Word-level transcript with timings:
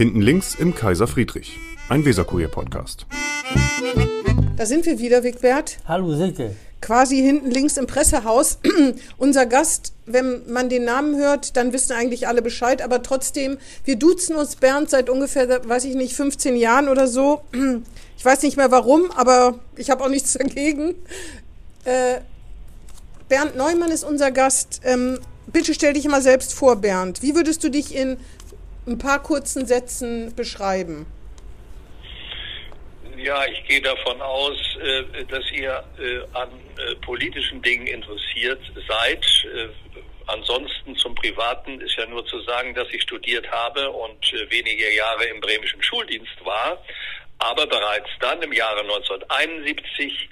Hinten 0.00 0.22
links 0.22 0.54
im 0.54 0.74
Kaiser 0.74 1.06
Friedrich, 1.06 1.58
ein 1.90 2.06
Weserkurier-Podcast. 2.06 3.04
Da 4.56 4.64
sind 4.64 4.86
wir 4.86 4.98
wieder, 4.98 5.24
Wigbert. 5.24 5.76
Hallo 5.86 6.14
Silke. 6.14 6.56
Quasi 6.80 7.16
hinten 7.16 7.50
links 7.50 7.76
im 7.76 7.86
Pressehaus. 7.86 8.60
Unser 9.18 9.44
Gast, 9.44 9.92
wenn 10.06 10.50
man 10.50 10.70
den 10.70 10.86
Namen 10.86 11.18
hört, 11.18 11.54
dann 11.58 11.74
wissen 11.74 11.92
eigentlich 11.92 12.26
alle 12.28 12.40
Bescheid. 12.40 12.80
Aber 12.80 13.02
trotzdem, 13.02 13.58
wir 13.84 13.96
duzen 13.96 14.36
uns 14.36 14.56
Bernd 14.56 14.88
seit 14.88 15.10
ungefähr, 15.10 15.68
weiß 15.68 15.84
ich 15.84 15.94
nicht, 15.94 16.14
15 16.14 16.56
Jahren 16.56 16.88
oder 16.88 17.06
so. 17.06 17.42
Ich 18.16 18.24
weiß 18.24 18.42
nicht 18.42 18.56
mehr 18.56 18.70
warum, 18.70 19.10
aber 19.10 19.58
ich 19.76 19.90
habe 19.90 20.02
auch 20.02 20.08
nichts 20.08 20.32
dagegen. 20.38 20.94
Äh, 21.84 22.20
Bernd 23.28 23.54
Neumann 23.54 23.90
ist 23.90 24.04
unser 24.04 24.30
Gast. 24.30 24.80
Ähm, 24.82 25.18
bitte 25.46 25.74
stell 25.74 25.92
dich 25.92 26.08
mal 26.08 26.22
selbst 26.22 26.54
vor, 26.54 26.76
Bernd. 26.76 27.22
Wie 27.22 27.34
würdest 27.34 27.62
du 27.64 27.70
dich 27.70 27.94
in 27.94 28.16
ein 28.86 28.98
paar 28.98 29.22
kurzen 29.22 29.66
Sätzen 29.66 30.34
beschreiben? 30.34 31.06
Ja, 33.22 33.44
ich 33.44 33.64
gehe 33.68 33.82
davon 33.82 34.20
aus, 34.22 34.56
äh, 34.82 35.24
dass 35.26 35.44
ihr 35.52 35.84
äh, 35.98 36.20
an 36.32 36.48
äh, 36.78 36.94
politischen 36.96 37.60
Dingen 37.60 37.86
interessiert 37.86 38.60
seid. 38.88 39.24
Ansonsten 40.26 40.96
zum 40.96 41.14
Privaten 41.14 41.80
ist 41.80 41.96
ja 41.96 42.06
nur 42.06 42.24
zu 42.24 42.40
sagen, 42.42 42.72
dass 42.74 42.88
ich 42.92 43.02
studiert 43.02 43.50
habe 43.50 43.90
und 43.90 44.32
wenige 44.48 44.94
Jahre 44.94 45.24
im 45.24 45.40
bremischen 45.40 45.82
Schuldienst 45.82 46.44
war, 46.44 46.82
aber 47.38 47.66
bereits 47.66 48.08
dann 48.20 48.40
im 48.40 48.52
Jahre 48.52 48.80
1971 48.80 50.30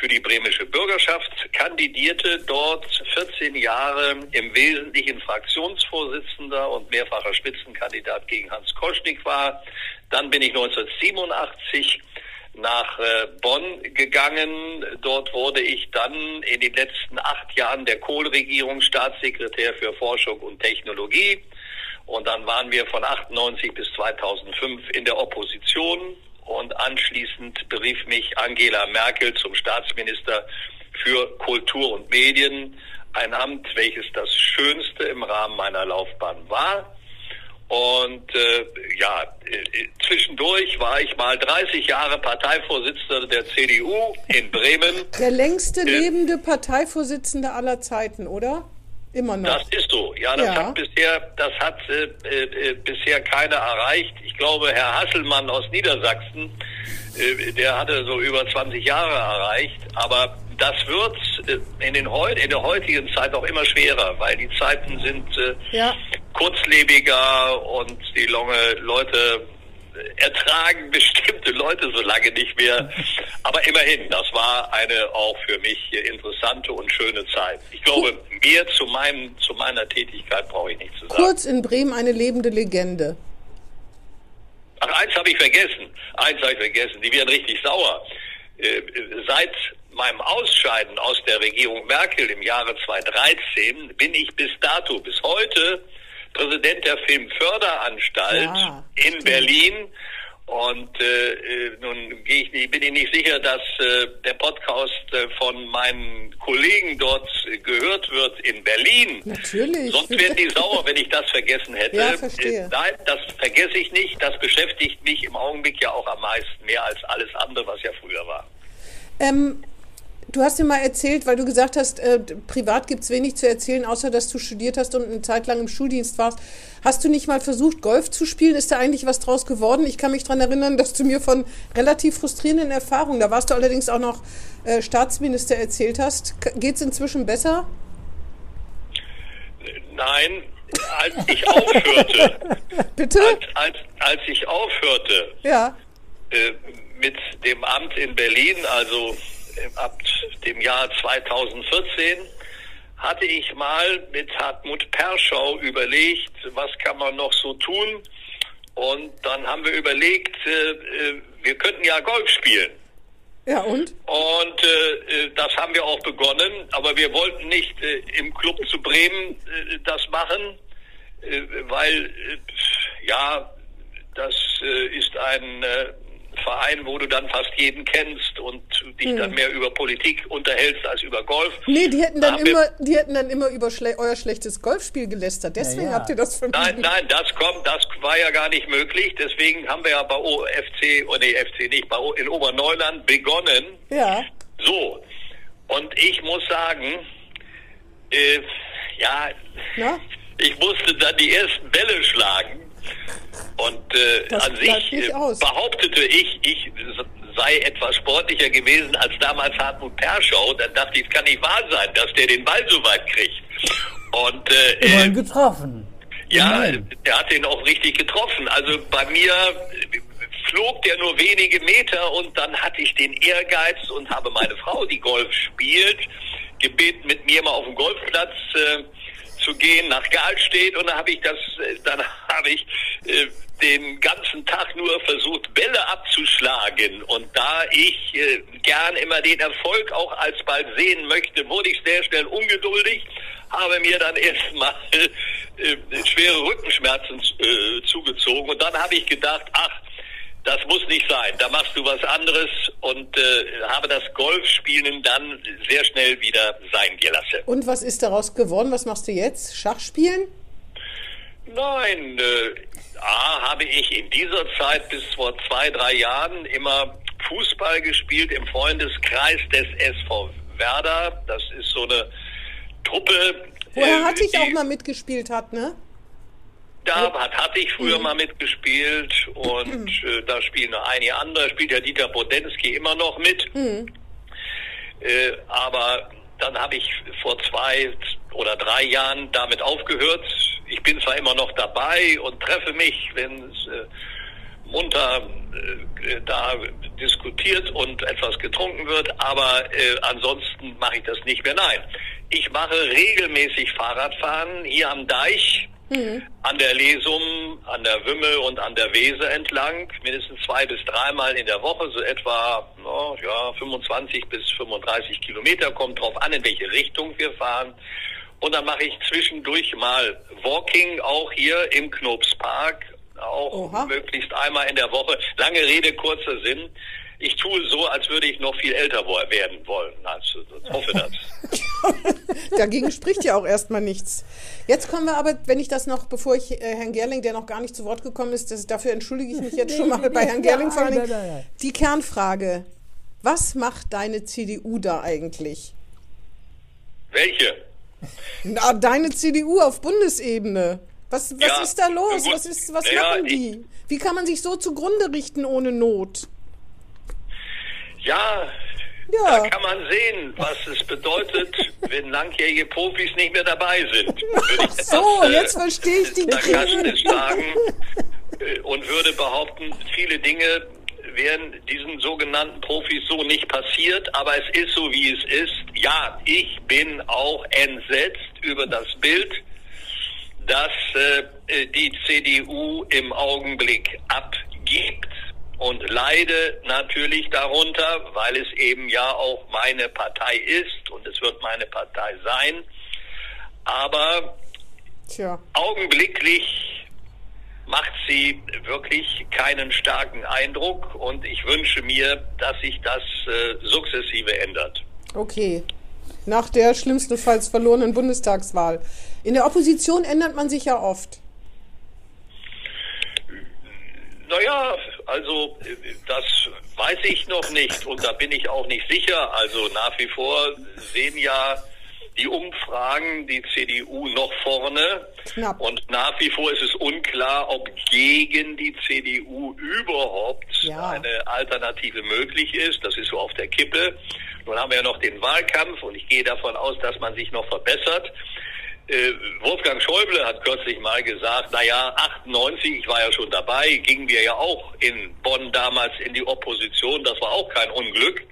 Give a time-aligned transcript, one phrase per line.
[0.00, 8.50] für die bremische Bürgerschaft, kandidierte dort 14 Jahre im Wesentlichen Fraktionsvorsitzender und mehrfacher Spitzenkandidat gegen
[8.50, 9.62] Hans Koschnik war.
[10.08, 12.00] Dann bin ich 1987
[12.54, 14.84] nach äh, Bonn gegangen.
[15.02, 20.60] Dort wurde ich dann in den letzten acht Jahren der Kohl-Regierung Staatssekretär für Forschung und
[20.60, 21.44] Technologie.
[22.06, 26.16] Und dann waren wir von 98 bis 2005 in der Opposition
[26.50, 30.46] und anschließend berief mich Angela Merkel zum Staatsminister
[31.02, 32.76] für Kultur und Medien,
[33.12, 36.96] ein Amt, welches das schönste im Rahmen meiner Laufbahn war.
[37.68, 38.66] Und äh,
[38.98, 45.04] ja, äh, zwischendurch war ich mal 30 Jahre Parteivorsitzender der CDU in Bremen.
[45.20, 48.64] Der längste äh, lebende Parteivorsitzende aller Zeiten, oder?
[49.12, 49.58] Immer noch.
[49.58, 50.14] Das ist so.
[50.14, 50.54] Ja, das ja.
[50.54, 54.14] hat bisher, das hat äh, äh, bisher keiner erreicht.
[54.24, 56.50] Ich glaube, Herr Hasselmann aus Niedersachsen,
[57.18, 59.80] äh, der hatte so über 20 Jahre erreicht.
[59.94, 61.16] Aber das wird
[61.48, 65.76] äh, in, den in der heutigen Zeit auch immer schwerer, weil die Zeiten sind äh,
[65.76, 65.92] ja.
[66.34, 69.42] kurzlebiger und die lange Leute
[70.16, 72.90] ertragen bestimmte Leute so lange nicht mehr.
[73.42, 77.60] Aber immerhin, das war eine auch für mich interessante und schöne Zeit.
[77.70, 81.22] Ich glaube, mehr zu, meinem, zu meiner Tätigkeit brauche ich nicht zu sagen.
[81.22, 83.16] Kurz in Bremen eine lebende Legende.
[84.80, 85.94] Ach, eins habe ich vergessen.
[86.14, 87.00] Eins habe ich vergessen.
[87.02, 88.06] Die werden richtig sauer.
[88.58, 88.82] Äh,
[89.26, 89.54] seit
[89.92, 95.82] meinem Ausscheiden aus der Regierung Merkel im Jahre 2013 bin ich bis dato, bis heute,
[96.34, 99.88] Präsident der Filmförderanstalt ja, in Berlin.
[100.46, 105.28] Und äh, äh nun ich nicht, bin ich nicht sicher, dass äh, der Podcast äh,
[105.38, 107.28] von meinen Kollegen dort
[107.62, 109.22] gehört wird in Berlin.
[109.24, 109.92] Natürlich.
[109.92, 111.96] Sonst wären die sauer, wenn ich das vergessen hätte.
[111.96, 112.64] Ja, verstehe.
[112.64, 114.20] Äh, nein, das vergesse ich nicht.
[114.20, 117.90] Das beschäftigt mich im Augenblick ja auch am meisten, mehr als alles andere, was ja
[118.00, 118.44] früher war.
[119.20, 119.62] Ähm,
[120.32, 123.48] Du hast dir mal erzählt, weil du gesagt hast, äh, privat gibt es wenig zu
[123.48, 126.38] erzählen, außer dass du studiert hast und eine Zeit lang im Schuldienst warst.
[126.84, 128.54] Hast du nicht mal versucht, Golf zu spielen?
[128.54, 129.86] Ist da eigentlich was draus geworden?
[129.86, 131.44] Ich kann mich daran erinnern, dass du mir von
[131.76, 134.22] relativ frustrierenden Erfahrungen, da warst du allerdings auch noch
[134.64, 136.34] äh, Staatsminister, erzählt hast.
[136.54, 137.66] Geht es inzwischen besser?
[139.94, 140.44] Nein,
[140.98, 142.36] als ich aufhörte.
[142.96, 143.20] Bitte?
[143.20, 145.34] Als, als, als ich aufhörte.
[145.42, 145.76] Ja.
[146.30, 146.52] Äh,
[147.00, 149.16] mit dem Amt in Berlin, also
[149.76, 149.98] ab
[150.44, 152.18] dem Jahr 2014
[152.96, 158.02] hatte ich mal mit Hartmut Perschau überlegt, was kann man noch so tun.
[158.74, 162.70] Und dann haben wir überlegt, äh, äh wir könnten ja Golf spielen.
[163.46, 163.94] Ja, und?
[164.06, 168.80] Und äh, das haben wir auch begonnen, aber wir wollten nicht äh, im Club zu
[168.80, 170.58] Bremen äh, das machen,
[171.68, 172.10] weil,
[173.04, 173.54] ja,
[174.14, 175.62] das ist ein
[176.42, 178.62] Verein, wo du dann fast jeden kennst und
[178.98, 179.16] dich hm.
[179.16, 181.52] dann mehr über Politik unterhältst als über Golf.
[181.66, 185.56] Nee, die hätten dann, immer, die hätten dann immer über schle euer schlechtes Golfspiel gelästert.
[185.56, 185.94] Deswegen ja, ja.
[185.94, 186.60] habt ihr das vermieden.
[186.62, 189.14] Nein, nein, das kommt, das war ja gar nicht möglich.
[189.18, 193.64] Deswegen haben wir ja bei OFC, oh nee, FC nicht, bei o, in Oberneuland begonnen.
[193.90, 194.24] Ja.
[194.62, 195.02] So.
[195.68, 197.06] Und ich muss sagen,
[198.10, 198.40] äh,
[198.98, 199.30] ja,
[199.76, 199.98] Na?
[200.38, 202.59] ich musste dann die ersten Bälle schlagen.
[203.56, 206.72] Und äh, an sich äh, behauptete ich, ich
[207.36, 210.54] sei etwas sportlicher gewesen als damals Hartmut Perschau.
[210.54, 213.42] Dann dachte ich, es kann nicht wahr sein, dass der den Ball so weit kriegt.
[214.12, 215.86] Und äh, Immerhin getroffen.
[216.30, 218.46] Ja, er hat den auch richtig getroffen.
[218.48, 219.34] Also bei mir
[220.48, 224.84] flog der nur wenige Meter und dann hatte ich den Ehrgeiz und habe meine Frau,
[224.86, 225.98] die Golf spielt,
[226.60, 228.82] gebeten, mit mir mal auf dem Golfplatz äh,
[229.44, 231.36] zu gehen nach Galstedt und dann habe ich das,
[231.84, 232.66] dann habe ich
[233.06, 233.26] äh,
[233.62, 237.02] den ganzen Tag nur versucht, Bälle abzuschlagen.
[237.04, 242.02] Und da ich äh, gern immer den Erfolg auch alsbald sehen möchte, wurde ich sehr
[242.04, 243.04] schnell ungeduldig,
[243.50, 247.20] habe mir dann erstmal äh, schwere Rückenschmerzen
[247.84, 249.70] zugezogen und dann habe ich gedacht, ach,
[250.44, 251.34] das muss nicht sein.
[251.38, 252.48] Da machst du was anderes
[252.80, 257.40] und äh, habe das Golfspielen dann sehr schnell wieder sein gelassen.
[257.46, 258.72] Und was ist daraus geworden?
[258.72, 259.56] Was machst du jetzt?
[259.56, 260.28] Schachspielen?
[261.46, 266.98] Nein, äh, A, habe ich in dieser Zeit bis vor zwei, drei Jahren immer
[267.28, 271.22] Fußball gespielt im Freundeskreis des SV Werder.
[271.26, 272.10] Das ist so eine
[272.84, 273.34] Truppe.
[273.74, 275.74] Woher äh, hatte ich auch mal mitgespielt hat, ne?
[276.94, 278.02] Da hat, hatte ich früher Mhm.
[278.04, 281.48] mal mitgespielt und äh, da spielen noch einige andere.
[281.50, 283.54] Spielt ja Dieter Bodensky immer noch mit.
[283.54, 283.86] Mhm.
[285.00, 286.88] Äh, aber dann habe ich
[287.22, 287.92] vor zwei
[288.32, 290.24] oder drei Jahren damit aufgehört.
[290.66, 295.28] Ich bin zwar immer noch dabei und treffe mich, wenn es äh, munter
[296.02, 296.54] äh, da
[297.00, 301.54] diskutiert und etwas getrunken wird, aber äh, ansonsten mache ich das nicht mehr.
[301.54, 301.80] Nein,
[302.30, 305.68] ich mache regelmäßig Fahrradfahren hier am Deich,
[306.42, 311.34] an der Lesum, an der Wümmel und an der Weser entlang, mindestens zwei bis dreimal
[311.36, 316.44] in der Woche, so etwa no, ja, 25 bis 35 Kilometer, kommt drauf an, in
[316.44, 317.74] welche Richtung wir fahren.
[318.38, 322.84] Und dann mache ich zwischendurch mal Walking, auch hier im Knopspark,
[323.18, 323.84] auch Oha.
[323.86, 325.18] möglichst einmal in der Woche.
[325.36, 326.70] Lange Rede, kurzer Sinn.
[327.22, 329.92] Ich tue so, als würde ich noch viel älter werden wollen.
[330.04, 331.10] Also, ich hoffe das.
[332.56, 334.24] Dagegen spricht ja auch erstmal nichts.
[334.66, 337.44] Jetzt kommen wir aber, wenn ich das noch, bevor ich äh, Herrn Gerling, der noch
[337.44, 340.24] gar nicht zu Wort gekommen ist, das, dafür entschuldige ich mich jetzt schon mal bei
[340.24, 341.44] Herrn Gerling vor nein.
[341.60, 342.64] Die Kernfrage.
[343.22, 345.74] Was macht deine CDU da eigentlich?
[347.12, 347.54] Welche?
[348.44, 350.80] Na, deine CDU auf Bundesebene.
[351.10, 352.24] Was, was Ja, ist da los?
[352.32, 353.62] Was, ist, was Ja, machen die?
[353.88, 356.28] Wie kann man sich so zugrunde richten ohne Not?
[358.02, 358.48] Ja,
[359.12, 359.40] Ja.
[359.42, 361.54] da kann man sehen, was es bedeutet,
[361.88, 364.22] wenn langjährige Profis nicht mehr dabei sind.
[364.76, 367.44] Ich So, äh, jetzt verstehe ich die sarkastisch sagen
[368.38, 370.66] äh, und würde behaupten, viele Dinge
[371.14, 375.54] wären diesen sogenannten Profis so nicht passiert, aber es ist so, wie es ist.
[375.74, 379.32] Ja, ich bin auch entsetzt über das Bild,
[380.46, 385.08] das äh, die CDU im Augenblick abgibt
[385.60, 391.40] und leide natürlich darunter, weil es eben ja auch meine Partei ist und es wird
[391.42, 392.64] meine Partei sein.
[393.64, 394.38] Aber
[395.06, 395.38] Tja.
[395.52, 396.86] augenblicklich
[397.66, 404.40] macht sie wirklich keinen starken Eindruck und ich wünsche mir, dass sich das äh, sukzessive
[404.40, 404.82] ändert.
[405.14, 405.62] Okay.
[406.24, 408.80] Nach der schlimmstenfalls verlorenen Bundestagswahl.
[409.24, 411.20] In der Opposition ändert man sich ja oft.
[414.30, 415.74] Naja, also äh,
[416.06, 416.24] das
[416.76, 419.32] weiß ich noch nicht und da bin ich auch nicht sicher.
[419.34, 421.56] Also nach wie vor sehen ja
[422.16, 425.60] die Umfragen die CDU noch vorne Knapp.
[425.60, 430.90] und nach wie vor ist es unklar, ob gegen die CDU überhaupt Ja.
[430.90, 432.84] eine Alternative möglich ist.
[432.84, 433.96] Das ist so auf der Kippe.
[434.46, 437.30] Nun haben wir ja noch den Wahlkampf und ich gehe davon aus, dass man sich
[437.32, 438.12] noch verbessert.
[438.90, 441.94] Äh, Wolfgang Schäuble hat kürzlich mal gesagt, naja,
[442.24, 446.26] 98, ich war ja schon dabei, gingen wir ja auch in Bonn damals in die
[446.26, 448.26] Opposition, das war auch kein Unglück.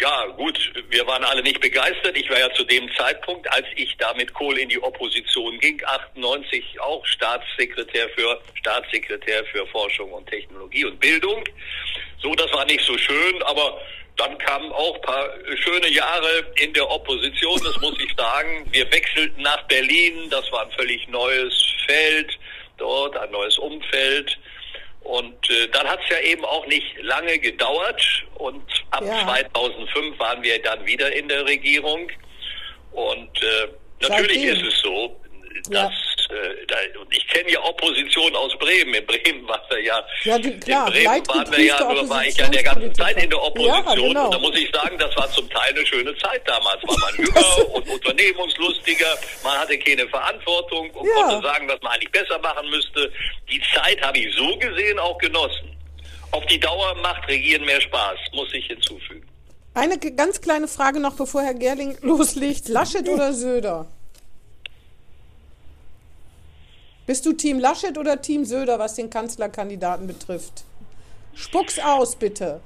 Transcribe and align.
Ja, 0.00 0.26
gut, 0.36 0.72
wir 0.90 1.06
waren 1.06 1.22
alle 1.24 1.42
nicht 1.42 1.60
begeistert. 1.60 2.16
Ich 2.16 2.28
war 2.28 2.38
ja 2.38 2.52
zu 2.54 2.64
dem 2.64 2.92
Zeitpunkt, 2.96 3.50
als 3.52 3.66
ich 3.76 3.96
da 3.98 4.12
mit 4.14 4.34
Kohl 4.34 4.58
in 4.58 4.68
die 4.68 4.82
Opposition 4.82 5.58
ging, 5.60 5.80
98 5.84 6.80
auch 6.80 7.04
Staatssekretär 7.06 8.08
für 8.10 8.40
Staatssekretär 8.54 9.44
für 9.46 9.66
Forschung 9.68 10.12
und 10.12 10.28
Technologie 10.28 10.84
und 10.84 10.98
Bildung. 10.98 11.44
So, 12.20 12.34
das 12.34 12.52
war 12.52 12.64
nicht 12.64 12.84
so 12.84 12.98
schön, 12.98 13.42
aber 13.44 13.80
dann 14.18 14.36
kamen 14.38 14.70
auch 14.72 14.96
ein 14.96 15.00
paar 15.02 15.28
schöne 15.56 15.88
Jahre 15.88 16.44
in 16.56 16.72
der 16.74 16.88
Opposition, 16.90 17.58
das 17.64 17.80
muss 17.80 17.98
ich 18.00 18.12
sagen. 18.16 18.66
Wir 18.70 18.90
wechselten 18.92 19.40
nach 19.42 19.62
Berlin, 19.68 20.28
das 20.30 20.50
war 20.52 20.64
ein 20.66 20.72
völlig 20.72 21.08
neues 21.08 21.54
Feld 21.86 22.38
dort, 22.76 23.16
ein 23.16 23.30
neues 23.30 23.56
Umfeld. 23.58 24.38
Und 25.02 25.48
äh, 25.50 25.68
dann 25.68 25.88
hat 25.88 26.00
es 26.04 26.10
ja 26.10 26.20
eben 26.20 26.44
auch 26.44 26.66
nicht 26.66 26.84
lange 27.00 27.38
gedauert 27.38 28.02
und 28.34 28.62
ab 28.90 29.02
Ja. 29.06 29.24
2005 29.24 30.18
waren 30.18 30.42
wir 30.42 30.60
dann 30.62 30.84
wieder 30.84 31.10
in 31.12 31.28
der 31.28 31.46
Regierung. 31.46 32.10
Und 32.92 33.42
äh, 33.42 33.68
natürlich 34.08 34.42
ist 34.42 34.62
es 34.62 34.80
so, 34.82 35.18
dass 35.70 35.92
äh, 36.30 36.66
da, 36.66 36.76
und 37.00 37.14
ich 37.16 37.26
kenne 37.28 37.50
ja 37.50 37.62
Opposition 37.64 38.34
aus 38.36 38.56
Bremen. 38.58 38.94
In 38.94 39.06
Bremen 39.06 39.48
waren 39.48 39.60
wir 39.70 39.80
ja, 39.82 40.04
Ja, 40.24 40.38
du- 40.38 40.58
klar, 40.60 40.86
in 40.88 40.92
Bremen 40.92 41.26
waren 41.28 41.50
wir 41.52 41.64
ja, 41.64 41.80
nur 41.92 42.08
war 42.10 42.24
ich 42.26 42.36
ja 42.36 42.48
der 42.48 42.62
ganze 42.62 42.86
Oppositionspolitiker. 42.86 43.04
Zeit 43.04 43.22
in 43.24 43.30
der 43.30 43.42
Opposition. 43.42 43.84
Ja, 43.86 43.94
genau. 43.94 44.24
Und 44.26 44.34
da 44.34 44.38
muss 44.38 44.58
ich 44.58 44.70
sagen, 44.74 44.98
das 44.98 45.16
war 45.16 45.30
zum 45.32 45.48
Teil 45.50 45.70
eine 45.74 45.86
schöne 45.86 46.16
Zeit 46.18 46.42
damals. 46.46 46.82
War 46.86 46.98
man 46.98 47.16
jünger 47.16 47.74
und 47.74 47.88
unternehmungslustiger, 47.88 49.06
man 49.42 49.58
hatte 49.58 49.78
keine 49.78 50.08
Verantwortung 50.08 50.90
und 50.90 51.06
Ja. 51.08 51.14
konnte 51.14 51.46
sagen, 51.46 51.68
was 51.68 51.80
man 51.82 51.92
eigentlich 51.92 52.12
besser 52.12 52.38
machen 52.40 52.68
müsste. 52.70 53.12
Die 53.50 53.60
Zeit 53.74 54.00
habe 54.02 54.18
ich 54.18 54.34
so 54.36 54.56
gesehen 54.58 54.98
auch 54.98 55.18
genossen. 55.18 55.74
Auf 56.32 56.44
die 56.46 56.60
Dauer 56.60 56.94
macht 56.96 57.26
Regieren 57.28 57.64
mehr 57.64 57.80
Spaß, 57.80 58.18
muss 58.34 58.52
ich 58.52 58.66
hinzufügen. 58.66 59.26
Eine 59.74 59.96
ganz 59.98 60.40
kleine 60.40 60.68
Frage 60.68 60.98
noch, 61.00 61.14
bevor 61.16 61.42
Herr 61.42 61.54
Gerling 61.54 61.96
loslegt. 62.02 62.68
Laschet 62.68 63.08
oder 63.08 63.32
Söder? 63.32 63.86
Bist 67.08 67.24
du 67.24 67.32
Team 67.32 67.58
Laschet 67.58 67.96
oder 67.96 68.20
Team 68.20 68.44
Söder, 68.44 68.78
was 68.78 68.94
den 68.94 69.08
Kanzlerkandidaten 69.08 70.06
betrifft? 70.06 70.64
Spuck's 71.34 71.78
aus, 71.78 72.14
bitte. 72.14 72.60